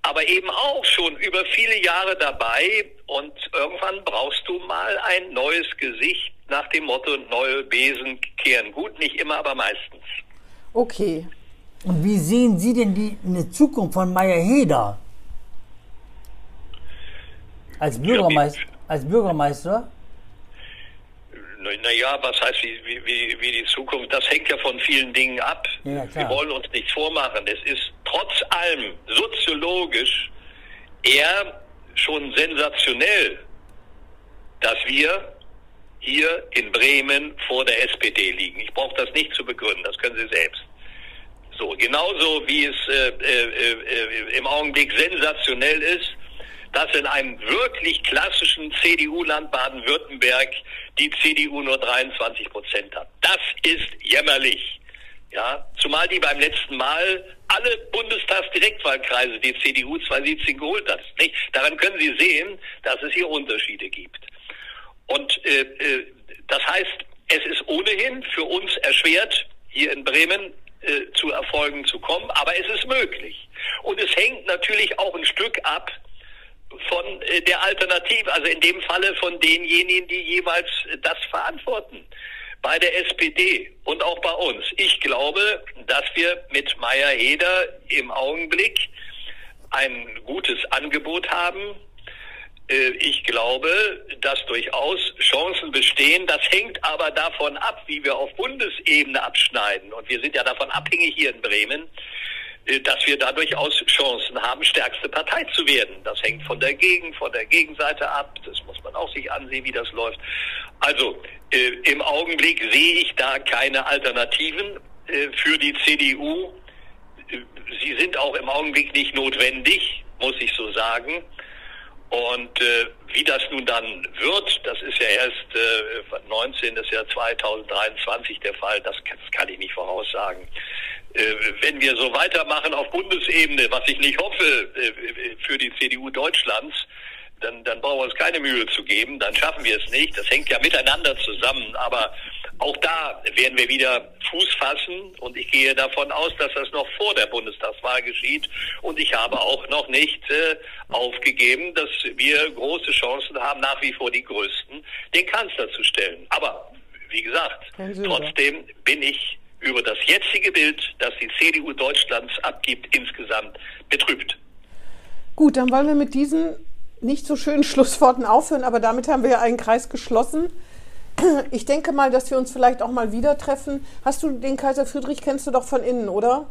aber 0.03 0.27
eben 0.27 0.49
auch 0.49 0.85
schon 0.85 1.17
über 1.17 1.45
viele 1.55 1.83
Jahre 1.85 2.17
dabei 2.17 2.87
und 3.07 3.33
irgendwann 3.53 4.03
brauchst 4.05 4.43
du 4.47 4.59
mal 4.61 4.99
ein 5.05 5.33
neues 5.33 5.67
Gesicht 5.77 6.33
nach 6.49 6.67
dem 6.69 6.85
Motto, 6.85 7.17
neue 7.31 7.63
Besen 7.65 8.19
kehren 8.43 8.73
gut, 8.73 8.99
nicht 8.99 9.17
immer, 9.17 9.39
aber 9.39 9.55
meistens. 9.55 10.03
Okay, 10.73 11.27
Und 11.85 12.05
wie 12.05 12.19
sehen 12.19 12.59
Sie 12.59 12.73
denn 12.73 12.95
die 12.95 13.17
eine 13.25 13.51
Zukunft 13.51 13.95
von 13.95 14.13
Meyer 14.13 14.41
Heder? 14.41 14.99
Als 17.79 18.01
Bürgermeister? 18.01 18.61
Als 18.89 19.09
Bürgermeister? 19.09 19.91
Naja, 21.61 22.19
was 22.23 22.41
heißt 22.41 22.63
wie, 22.63 23.05
wie, 23.05 23.37
wie 23.41 23.53
die 23.53 23.65
Zukunft? 23.67 24.13
Das 24.13 24.29
hängt 24.31 24.49
ja 24.49 24.57
von 24.59 24.79
vielen 24.81 25.13
Dingen 25.13 25.41
ab. 25.41 25.67
Ja. 25.85 26.07
Wir 26.15 26.29
wollen 26.29 26.51
uns 26.53 26.67
nichts 26.73 26.93
vormachen. 26.93 27.47
Es 27.47 27.71
ist 27.71 27.93
trotz 28.05 28.43
allem 28.51 28.95
soziologisch 29.07 30.31
eher 31.03 31.61
schon 31.95 32.33
sensationell, 32.37 33.39
dass 34.61 34.77
wir 34.87 35.33
hier 36.01 36.45
in 36.53 36.71
Bremen 36.73 37.35
vor 37.49 37.65
der 37.65 37.85
SPD 37.85 38.31
liegen. 38.33 38.61
Ich 38.61 38.73
brauche 38.73 38.95
das 38.95 39.13
nicht 39.15 39.35
zu 39.35 39.45
begründen, 39.45 39.83
das 39.83 39.99
können 39.99 40.17
Sie 40.17 40.29
selbst. 40.35 40.63
So, 41.59 41.71
genauso 41.77 42.47
wie 42.47 42.67
es 42.67 42.77
äh, 42.89 43.09
äh, 43.09 44.33
äh, 44.33 44.39
im 44.39 44.47
Augenblick 44.47 44.93
sensationell 44.97 45.83
ist, 45.83 46.17
dass 46.73 46.95
in 46.95 47.07
einem 47.07 47.41
wirklich 47.41 48.03
klassischen 48.03 48.73
CDU-Land 48.83 49.51
Baden-Württemberg 49.51 50.51
die 50.99 51.11
CDU 51.23 51.63
nur 51.63 51.79
23 51.79 52.49
Prozent 52.51 52.95
hat. 52.95 53.09
Das 53.21 53.39
ist 53.63 53.89
jämmerlich. 54.03 54.81
Ja, 55.31 55.67
zumal 55.79 56.09
die 56.09 56.19
beim 56.19 56.41
letzten 56.41 56.77
Mal 56.77 57.37
alle 57.49 57.77
Bundestagsdirektwahlkreise 57.93 59.39
die 59.41 59.55
CDU 59.61 59.99
zwei 59.99 60.23
Sitze 60.23 60.55
geholt 60.55 60.91
hat. 60.91 61.01
Nicht? 61.19 61.35
Daran 61.53 61.77
können 61.77 62.01
Sie 62.01 62.15
sehen, 62.19 62.59
dass 62.83 62.97
es 63.03 63.13
hier 63.13 63.29
Unterschiede 63.29 63.89
gibt. 63.91 64.21
Und 65.07 65.45
äh, 65.45 65.61
äh, 65.61 66.07
das 66.47 66.67
heißt, 66.67 67.05
es 67.29 67.45
ist 67.45 67.69
ohnehin 67.69 68.23
für 68.35 68.45
uns 68.45 68.75
erschwert, 68.79 69.47
hier 69.69 69.93
in 69.93 70.03
Bremen 70.03 70.53
äh, 70.81 71.13
zu 71.15 71.31
Erfolgen 71.31 71.85
zu 71.87 71.99
kommen, 71.99 72.31
aber 72.31 72.59
es 72.59 72.67
ist 72.75 72.87
möglich. 72.87 73.49
Und 73.83 74.01
es 74.01 74.15
hängt 74.17 74.47
natürlich 74.47 74.99
auch 74.99 75.15
ein 75.15 75.27
Stück 75.27 75.59
ab 75.65 75.91
von 76.89 77.23
äh, 77.23 77.41
der 77.43 77.63
Alternative, 77.63 78.33
also 78.33 78.47
in 78.47 78.61
dem 78.61 78.81
Falle 78.83 79.15
von 79.17 79.39
denjenigen, 79.41 80.09
die 80.09 80.23
jeweils 80.23 80.71
das 81.03 81.17
verantworten 81.31 82.05
bei 82.63 82.79
der 82.79 82.97
SPD 83.07 83.73
und 83.85 84.03
auch 84.03 84.19
bei 84.21 84.33
uns. 84.33 84.65
Ich 84.77 85.01
glaube, 85.01 85.65
dass 85.87 86.05
wir 86.15 86.45
mit 86.51 86.77
Meyer 86.79 87.11
Heder 87.11 87.69
im 87.89 88.11
Augenblick 88.11 88.89
ein 89.71 90.07
gutes 90.25 90.59
Angebot 90.71 91.29
haben. 91.29 91.77
Äh, 92.69 92.91
ich 92.99 93.25
glaube, 93.25 94.05
dass 94.21 94.45
durchaus 94.47 94.99
Chancen 95.21 95.71
bestehen. 95.71 96.27
Das 96.27 96.41
hängt 96.51 96.83
aber 96.83 97.11
davon 97.11 97.57
ab, 97.59 97.83
wie 97.87 98.03
wir 98.03 98.17
auf 98.17 98.35
Bundesebene 98.35 99.23
abschneiden. 99.23 99.93
Und 99.93 100.09
wir 100.09 100.21
sind 100.21 100.35
ja 100.35 100.43
davon 100.43 100.71
abhängig 100.71 101.15
hier 101.17 101.35
in 101.35 101.41
Bremen, 101.41 101.83
äh, 101.83 101.87
dass 102.85 103.07
wir 103.07 103.19
da 103.19 103.33
durchaus 103.33 103.75
Chancen 103.87 104.41
haben, 104.41 104.63
stärkste 104.63 105.09
Partei 105.09 105.45
zu 105.55 105.67
werden. 105.67 105.97
Das 106.05 106.23
hängt 106.23 106.43
von 106.45 106.61
der 106.61 106.75
Gegend, 106.75 107.17
von 107.17 107.33
der 107.33 107.47
Gegenseite 107.47 108.09
ab. 108.11 108.39
Das 108.45 108.63
muss 108.67 108.83
man 108.85 108.95
auch 108.95 109.11
sich 109.15 109.31
ansehen, 109.33 109.65
wie 109.65 109.73
das 109.73 109.91
läuft. 109.93 110.19
Also 110.81 111.21
äh, 111.51 111.69
im 111.91 112.03
Augenblick 112.03 112.61
sehe 112.73 113.01
ich 113.01 113.15
da 113.17 113.39
keine 113.39 113.87
Alternativen 113.87 114.79
äh, 115.07 115.29
für 115.37 115.57
die 115.59 115.75
CDU. 115.85 116.53
Äh, 117.31 117.39
sie 117.83 117.97
sind 117.97 118.17
auch 118.19 118.35
im 118.35 118.49
Augenblick 118.49 118.95
nicht 118.95 119.15
notwendig, 119.15 120.05
muss 120.21 120.35
ich 120.39 120.53
so 120.53 120.71
sagen. 120.73 121.25
Und 122.11 122.61
äh, 122.61 122.87
wie 123.13 123.25
das 123.25 123.43
nun 123.51 123.67
dann 123.67 124.07
wird, 124.19 124.61
das 124.65 124.81
ist 124.83 124.99
ja 124.99 125.09
erst 125.09 125.55
äh, 125.55 126.29
19, 126.29 126.75
das 126.75 126.85
ist 126.87 126.93
ja 126.93 127.07
2023 127.07 128.41
der 128.41 128.55
Fall, 128.55 128.81
das, 128.81 128.97
das 129.05 129.31
kann 129.33 129.49
ich 129.49 129.59
nicht 129.59 129.73
voraussagen. 129.73 130.49
Äh, 131.15 131.35
wenn 131.63 131.81
wir 131.81 131.97
so 131.97 132.13
weitermachen 132.13 132.75
auf 132.75 132.91
Bundesebene, 132.91 133.67
was 133.71 133.83
ich 133.87 133.99
nicht 133.99 134.21
hoffe 134.21 134.69
äh, 134.77 135.37
für 135.47 135.59
die 135.59 135.73
CDU 135.79 136.11
Deutschlands, 136.11 136.75
dann, 137.41 137.63
dann 137.65 137.81
brauchen 137.81 137.99
wir 138.01 138.05
uns 138.05 138.15
keine 138.15 138.41
Mühe 138.41 138.67
zu 138.67 138.83
geben, 138.85 139.19
dann 139.19 139.35
schaffen 139.35 139.65
wir 139.65 139.77
es 139.77 139.91
nicht. 139.91 140.17
Das 140.17 140.29
hängt 140.31 140.49
ja 140.49 140.59
miteinander 140.61 141.17
zusammen, 141.19 141.75
aber 141.77 142.13
auch 142.59 142.77
da 142.79 143.23
werden 143.35 143.57
wir 143.57 143.69
wieder 143.69 144.13
Fuß 144.31 144.55
fassen 144.55 145.15
und 145.21 145.37
ich 145.37 145.51
gehe 145.51 145.75
davon 145.75 146.11
aus, 146.11 146.33
dass 146.39 146.53
das 146.55 146.71
noch 146.73 146.87
vor 146.97 147.15
der 147.15 147.27
Bundestagswahl 147.27 148.03
geschieht 148.03 148.49
und 148.83 148.99
ich 148.99 149.15
habe 149.15 149.41
auch 149.41 149.67
noch 149.69 149.89
nicht 149.89 150.21
äh, 150.31 150.57
aufgegeben, 150.89 151.73
dass 151.75 151.89
wir 152.17 152.51
große 152.51 152.91
Chancen 152.91 153.39
haben, 153.39 153.61
nach 153.61 153.81
wie 153.81 153.93
vor 153.93 154.11
die 154.11 154.25
größten, 154.25 154.85
den 155.15 155.27
Kanzler 155.27 155.71
zu 155.71 155.85
stellen. 155.85 156.27
Aber 156.31 156.73
wie 157.11 157.23
gesagt, 157.23 157.65
trotzdem 158.05 158.65
bin 158.85 159.03
ich 159.03 159.38
über 159.61 159.83
das 159.83 159.99
jetzige 160.07 160.53
Bild, 160.53 160.81
das 160.99 161.13
die 161.21 161.29
CDU 161.39 161.73
Deutschlands 161.73 162.33
abgibt, 162.43 162.95
insgesamt 162.95 163.59
betrübt. 163.89 164.39
Gut, 165.37 165.57
dann 165.57 165.71
wollen 165.71 165.87
wir 165.87 165.95
mit 165.95 166.15
diesen 166.15 166.57
nicht 167.01 167.27
so 167.27 167.37
schönen 167.37 167.63
Schlussworten 167.65 168.25
aufhören, 168.25 168.65
aber 168.65 168.81
damit 168.81 169.09
haben 169.09 169.23
wir 169.23 169.31
ja 169.31 169.41
einen 169.41 169.57
Kreis 169.57 169.89
geschlossen. 169.89 170.51
Ich 171.51 171.65
denke 171.65 171.91
mal, 171.93 172.11
dass 172.11 172.31
wir 172.31 172.39
uns 172.39 172.53
vielleicht 172.53 172.81
auch 172.81 172.93
mal 172.93 173.11
wieder 173.11 173.37
treffen. 173.39 173.85
Hast 174.05 174.23
du 174.23 174.31
den 174.39 174.57
Kaiser 174.57 174.87
Friedrich 174.87 175.21
kennst 175.21 175.49
du 175.49 175.51
doch 175.51 175.65
von 175.65 175.83
innen, 175.83 176.09
oder? 176.09 176.49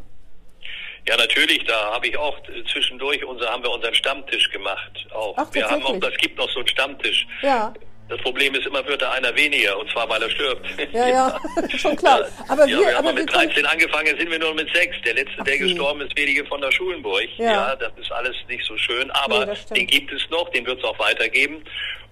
Ja, 1.08 1.16
natürlich, 1.16 1.64
da 1.64 1.94
habe 1.94 2.08
ich 2.08 2.18
auch 2.18 2.38
zwischendurch 2.72 3.24
unser, 3.24 3.50
haben 3.50 3.64
wir 3.64 3.72
unseren 3.72 3.96
Stammtisch 3.96 4.50
gemacht. 4.50 5.08
Auch. 5.14 5.36
Ach, 5.38 5.48
wir 5.54 5.66
haben 5.66 5.84
auch, 5.84 5.98
das 6.00 6.14
gibt 6.18 6.38
noch 6.38 6.50
so 6.50 6.60
einen 6.60 6.68
Stammtisch. 6.68 7.26
Ja. 7.42 7.74
Das 8.10 8.22
Problem 8.22 8.56
ist 8.56 8.66
immer, 8.66 8.86
wird 8.88 9.02
da 9.02 9.12
einer 9.12 9.36
weniger, 9.36 9.78
und 9.78 9.90
zwar 9.92 10.08
weil 10.10 10.22
er 10.24 10.30
stirbt. 10.30 10.66
Ja, 10.94 11.08
ja, 11.10 11.40
schon 11.78 11.96
klar. 11.98 12.26
Aber 12.48 12.66
ja, 12.66 12.78
wir, 12.78 12.86
wir 12.88 12.98
aber 12.98 13.10
haben 13.10 13.16
mit 13.16 13.28
wir 13.30 13.34
13 13.40 13.66
angefangen, 13.66 14.18
sind 14.18 14.32
wir 14.32 14.40
nur 14.40 14.54
mit 14.54 14.74
sechs. 14.74 14.96
Der 15.06 15.14
letzte, 15.16 15.36
der 15.44 15.44
Ach, 15.44 15.48
je. 15.48 15.58
gestorben 15.60 16.02
ist, 16.02 16.18
wenige 16.18 16.46
von 16.46 16.62
der 16.62 16.72
Schulenburg. 16.72 17.28
Ja. 17.38 17.52
Ja. 17.52 17.76
das 17.76 17.92
ist 18.00 18.12
alles 18.12 18.36
nicht 18.48 18.66
so 18.66 18.78
schön, 18.78 19.12
aber 19.12 19.46
Nee, 19.46 19.56
den 19.76 19.88
gibt 19.88 20.12
es 20.14 20.22
noch, 20.30 20.48
den 20.52 20.66
wird 20.66 20.80
es 20.80 20.86
auch 20.86 20.98
weitergeben. 21.00 21.64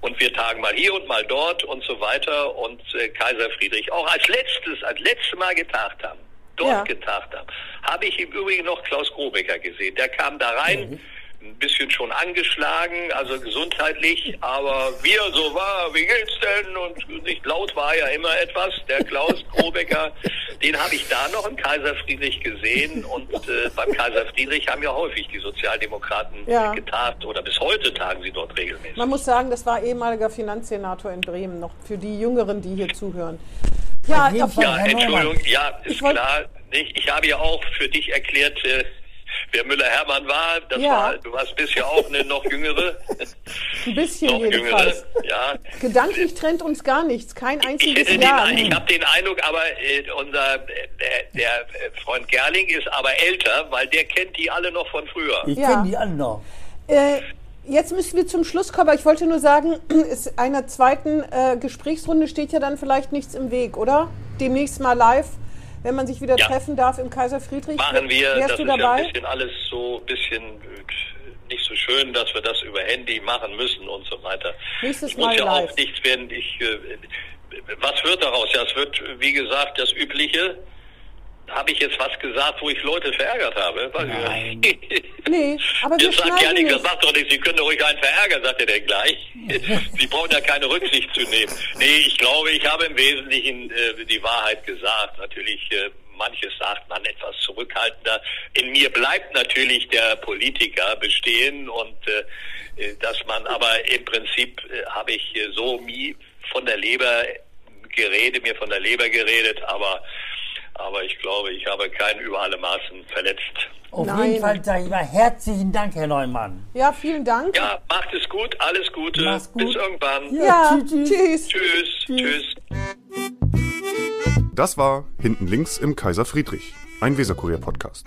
Und 0.02 0.20
wir 0.20 0.32
tagen 0.34 0.62
mal 0.62 0.74
hier 0.76 0.94
und 0.94 1.08
mal 1.08 1.24
dort 1.24 1.64
und 1.64 1.84
so 1.86 2.00
weiter. 2.02 2.56
Und 2.58 2.82
äh, 2.96 3.08
Kaiser 3.10 3.50
Friedrich 3.58 3.90
auch 3.92 4.06
als 4.12 4.28
letztes, 4.28 4.84
als 4.84 5.00
letztes 5.00 5.40
Mal 5.40 5.56
getagt 5.56 6.04
haben. 6.04 6.20
Dort 6.58 6.70
Ja. 6.72 6.84
getagt 6.84 7.34
haben. 7.34 7.48
Habe 7.84 8.06
ich 8.06 8.20
im 8.20 8.30
Übrigen 8.32 8.66
noch 8.66 8.84
Klaus 8.84 9.10
Grobecker 9.14 9.58
gesehen. 9.60 9.96
Der 9.96 10.10
kam 10.10 10.38
da 10.40 10.50
rein. 10.52 10.90
Mhm. 10.92 11.00
Ein 11.46 11.60
bisschen 11.60 11.90
schon 11.92 12.12
angeschlagen, 12.12 13.12
also 13.14 13.40
gesundheitlich, 13.40 14.36
aber 14.42 14.92
wie 15.04 15.14
er 15.16 15.32
so 15.32 15.54
war, 15.54 15.94
wie 15.94 16.06
geht's 16.06 16.34
denn? 16.42 16.76
Und 16.76 17.24
nicht 17.24 17.46
laut 17.46 17.74
war 17.76 17.96
ja 17.96 18.08
immer 18.08 18.38
etwas. 18.40 18.74
Der 18.90 19.04
Klaus 19.04 19.44
Grobecker, 19.56 20.12
den 20.62 20.76
habe 20.78 20.96
ich 20.96 21.08
da 21.08 21.28
noch 21.30 21.48
im 21.48 21.56
Kaiser 21.56 21.96
Friedrich 22.04 22.40
gesehen. 22.42 23.06
Und 23.06 23.32
äh, 23.34 23.70
beim 23.76 23.92
Kaiser 23.94 24.26
Friedrich 24.28 24.68
haben 24.68 24.84
ja 24.84 24.94
häufig 24.94 25.28
die 25.32 25.40
Sozialdemokraten 25.40 26.38
Ja. 26.48 26.74
getagt 26.74 27.24
oder 27.26 27.42
bis 27.42 27.60
heute 27.60 27.94
tagen 27.94 28.22
sie 28.24 28.32
dort 28.32 28.58
regelmäßig. 28.58 28.98
Man 28.98 29.10
muss 29.10 29.24
sagen, 29.24 29.50
das 29.50 29.66
war 29.66 29.82
ehemaliger 29.82 30.30
Finanzsenator 30.30 31.12
in 31.12 31.22
Bremen, 31.22 31.60
noch 31.60 31.72
für 31.86 31.98
die 31.98 32.20
Jüngeren, 32.20 32.62
die 32.62 32.76
hier 32.76 32.90
zuhören. 32.90 33.40
Ja. 34.08 34.30
Ja, 34.30 34.78
Entschuldigung, 34.86 35.40
ja, 35.46 35.70
ist 35.84 35.94
Ich 35.94 36.00
klar. 36.00 36.46
Nicht? 36.72 36.98
Ich 37.00 37.10
habe 37.12 37.26
ja 37.28 37.38
auch 37.38 37.64
für 37.78 37.88
dich 37.88 38.12
erklärt, 38.12 38.64
äh, 38.66 38.84
wer 39.52 39.66
Müller-Hermann 39.66 40.28
war. 40.28 40.60
Das 40.70 40.82
Ja. 40.82 40.90
war, 40.92 41.18
du 41.18 41.32
warst 41.32 41.56
bisher 41.56 41.86
auch 41.88 42.06
eine 42.08 42.24
noch 42.26 42.44
jüngere. 42.46 42.96
ein 43.86 43.96
bisschen 43.96 44.28
noch 44.32 44.40
jüngere, 44.40 44.58
jedenfalls. 44.60 45.06
ja. 45.24 45.56
Gedanklich 45.80 46.34
trennt 46.34 46.62
uns 46.62 46.84
gar 46.84 47.04
nichts, 47.04 47.34
kein 47.36 47.60
Ich, 47.60 47.66
einziges 47.68 48.00
hätte 48.00 48.12
den, 48.14 48.22
Jahr. 48.22 48.50
ich 48.52 48.72
habe 48.74 48.86
den 48.86 49.04
Eindruck, 49.04 49.44
aber 49.44 49.62
äh, 49.82 50.04
unser 50.20 50.56
äh, 50.56 50.88
der, 51.34 51.62
äh, 51.62 51.66
Freund 52.04 52.28
Gerling 52.28 52.68
ist 52.68 52.88
aber 52.92 53.10
älter, 53.22 53.68
weil 53.70 53.88
der 53.88 54.04
kennt 54.06 54.36
die 54.38 54.50
alle 54.50 54.72
noch 54.72 54.88
von 54.90 55.08
früher. 55.08 55.44
Ich 55.48 55.58
Ja. 55.58 55.70
kenne 55.70 55.90
die 55.90 55.98
alle 55.98 56.12
noch. 56.12 56.42
Äh, 56.88 57.22
jetzt 57.68 57.92
müssen 57.94 58.16
wir 58.18 58.28
zum 58.28 58.44
Schluss 58.44 58.72
kommen, 58.72 58.90
aber 58.90 58.98
ich 58.98 59.06
wollte 59.06 59.26
nur 59.26 59.40
sagen, 59.40 59.80
einer 60.38 60.68
zweiten 60.68 61.22
äh, 61.32 61.58
Gesprächsrunde 61.58 62.28
steht 62.28 62.52
ja 62.52 62.60
dann 62.60 62.78
vielleicht 62.78 63.12
nichts 63.12 63.34
im 63.36 63.50
Weg, 63.52 63.78
oder? 63.78 64.10
Demnächst 64.40 64.80
mal 64.82 64.94
live, 64.94 65.28
wenn 65.86 65.96
man 65.96 66.08
sich 66.08 66.20
wieder 66.20 66.36
Ja. 66.38 66.48
treffen 66.48 66.76
darf 66.76 66.98
im 66.98 67.10
Kaiser 67.10 67.40
Friedrich. 67.40 67.78
Machen 67.78 68.10
wir, 68.10 68.36
Wärst 68.36 68.50
das 68.52 68.58
du 68.58 68.64
ist 68.64 68.70
ja 68.70 68.78
dabei? 68.78 68.96
ein 69.02 69.08
bisschen 69.08 69.26
alles 69.26 69.52
so 69.70 70.00
ein 70.00 70.06
bisschen 70.08 70.44
äh, 70.44 71.54
nicht 71.54 71.64
so 71.64 71.76
schön, 71.76 72.12
dass 72.12 72.34
wir 72.34 72.42
das 72.42 72.60
über 72.64 72.82
Handy 72.82 73.20
machen 73.20 73.56
müssen 73.56 73.88
und 73.88 74.04
so 74.08 74.22
weiter. 74.24 74.54
Nächstes 74.82 75.12
es 75.12 75.18
muss 75.18 75.28
Mal 75.28 75.38
ja 75.38 75.46
live. 75.46 75.70
auch 75.72 75.78
nichts 75.78 76.04
werden. 76.04 76.30
Ich, 76.32 76.60
äh, 76.60 76.98
was 77.80 78.04
wird 78.04 78.22
daraus? 78.24 78.50
Ja, 78.54 78.64
es 78.64 78.76
wird, 78.76 79.00
wie 79.20 79.32
gesagt, 79.32 79.80
das 79.80 79.92
Übliche. 79.94 80.58
Habe 81.50 81.72
ich 81.72 81.80
jetzt 81.80 81.98
was 82.00 82.18
gesagt, 82.20 82.62
wo 82.62 82.70
ich 82.70 82.82
Leute 82.84 83.14
verärgert 83.14 83.56
habe? 83.56 83.92
Nein. 83.94 84.62
Nee, 85.28 85.58
aber 85.82 85.98
wir 85.98 86.06
Jetzt 86.06 86.18
sagt 86.18 86.28
schneiden 86.28 86.48
Gerling, 86.50 86.68
das 86.68 86.84
nicht. 86.84 86.92
macht 86.92 87.04
doch 87.04 87.12
nichts, 87.14 87.32
Sie 87.34 87.40
können 87.40 87.58
doch 87.58 87.66
ruhig 87.66 87.84
einen 87.84 87.98
verärgern, 87.98 88.44
sagt 88.44 88.62
er 88.62 88.68
denn 88.68 88.86
gleich. 88.86 89.18
Sie 90.00 90.06
brauchen 90.06 90.30
ja 90.30 90.40
keine 90.40 90.70
Rücksicht 90.70 91.12
zu 91.16 91.22
nehmen. 91.22 91.52
Nee, 91.80 91.98
ich 92.06 92.16
glaube, 92.20 92.52
ich 92.52 92.64
habe 92.64 92.86
im 92.86 92.96
Wesentlichen 92.96 93.72
äh, 93.72 94.06
die 94.06 94.22
Wahrheit 94.22 94.64
gesagt. 94.68 95.18
Natürlich, 95.18 95.68
äh, 95.72 95.90
manches 96.16 96.54
sagt 96.60 96.88
man 96.90 97.04
etwas 97.06 97.36
zurückhaltender. 97.40 98.22
In 98.54 98.72
mir 98.72 98.88
bleibt 98.92 99.34
natürlich 99.34 99.88
der 99.88 100.16
Politiker 100.18 100.96
bestehen 100.98 101.68
und 101.70 101.98
äh, 102.08 102.24
äh, 102.78 102.96
dass 103.00 103.26
man, 103.26 103.46
aber 103.48 103.84
im 103.90 104.04
Prinzip 104.06 104.62
äh, 104.72 104.86
habe 104.92 105.14
ich 105.14 105.36
äh, 105.36 105.50
so 105.54 105.80
nie 105.82 106.16
von 106.52 106.66
der 106.66 106.78
Leber 106.78 107.24
geredet, 107.96 108.44
mir 108.44 108.56
von 108.56 108.70
der 108.70 108.80
Leber 108.80 109.10
geredet, 109.10 109.62
aber 109.64 110.04
aber 110.76 111.04
ich 111.04 111.18
glaube, 111.20 111.52
ich 111.52 111.66
habe 111.66 111.90
keinen 111.90 112.20
über 112.22 112.42
alle 112.42 112.58
Maßen 112.58 113.04
verletzt. 113.12 113.70
Auf 113.92 114.08
Nein. 114.08 114.32
jeden 114.32 114.42
Fall 114.42 114.64
sage 114.64 114.84
ich 114.84 114.90
mal 114.90 115.06
herzlichen 115.06 115.72
Dank, 115.72 115.96
Herr 115.96 116.08
Neumann. 116.08 116.68
Ja, 116.74 116.92
vielen 116.92 117.24
Dank. 117.24 117.56
Ja, 117.56 117.80
macht 117.90 118.14
es 118.14 118.28
gut, 118.30 118.56
alles 118.60 118.92
Gute. 118.92 119.24
Mach's 119.24 119.52
gut. 119.52 119.66
Bis 119.66 119.76
irgendwann. 119.76 120.36
Ja, 120.36 120.78
tschüss, 120.88 121.48
tschüss. 121.48 121.48
Tschüss, 121.48 122.06
tschüss. 122.06 122.56
Das 124.54 124.78
war 124.78 125.06
Hinten 125.20 125.48
links 125.48 125.78
im 125.78 125.96
Kaiser 125.96 126.26
Friedrich, 126.26 126.74
ein 127.02 127.18
Weserkurier-Podcast. 127.18 128.06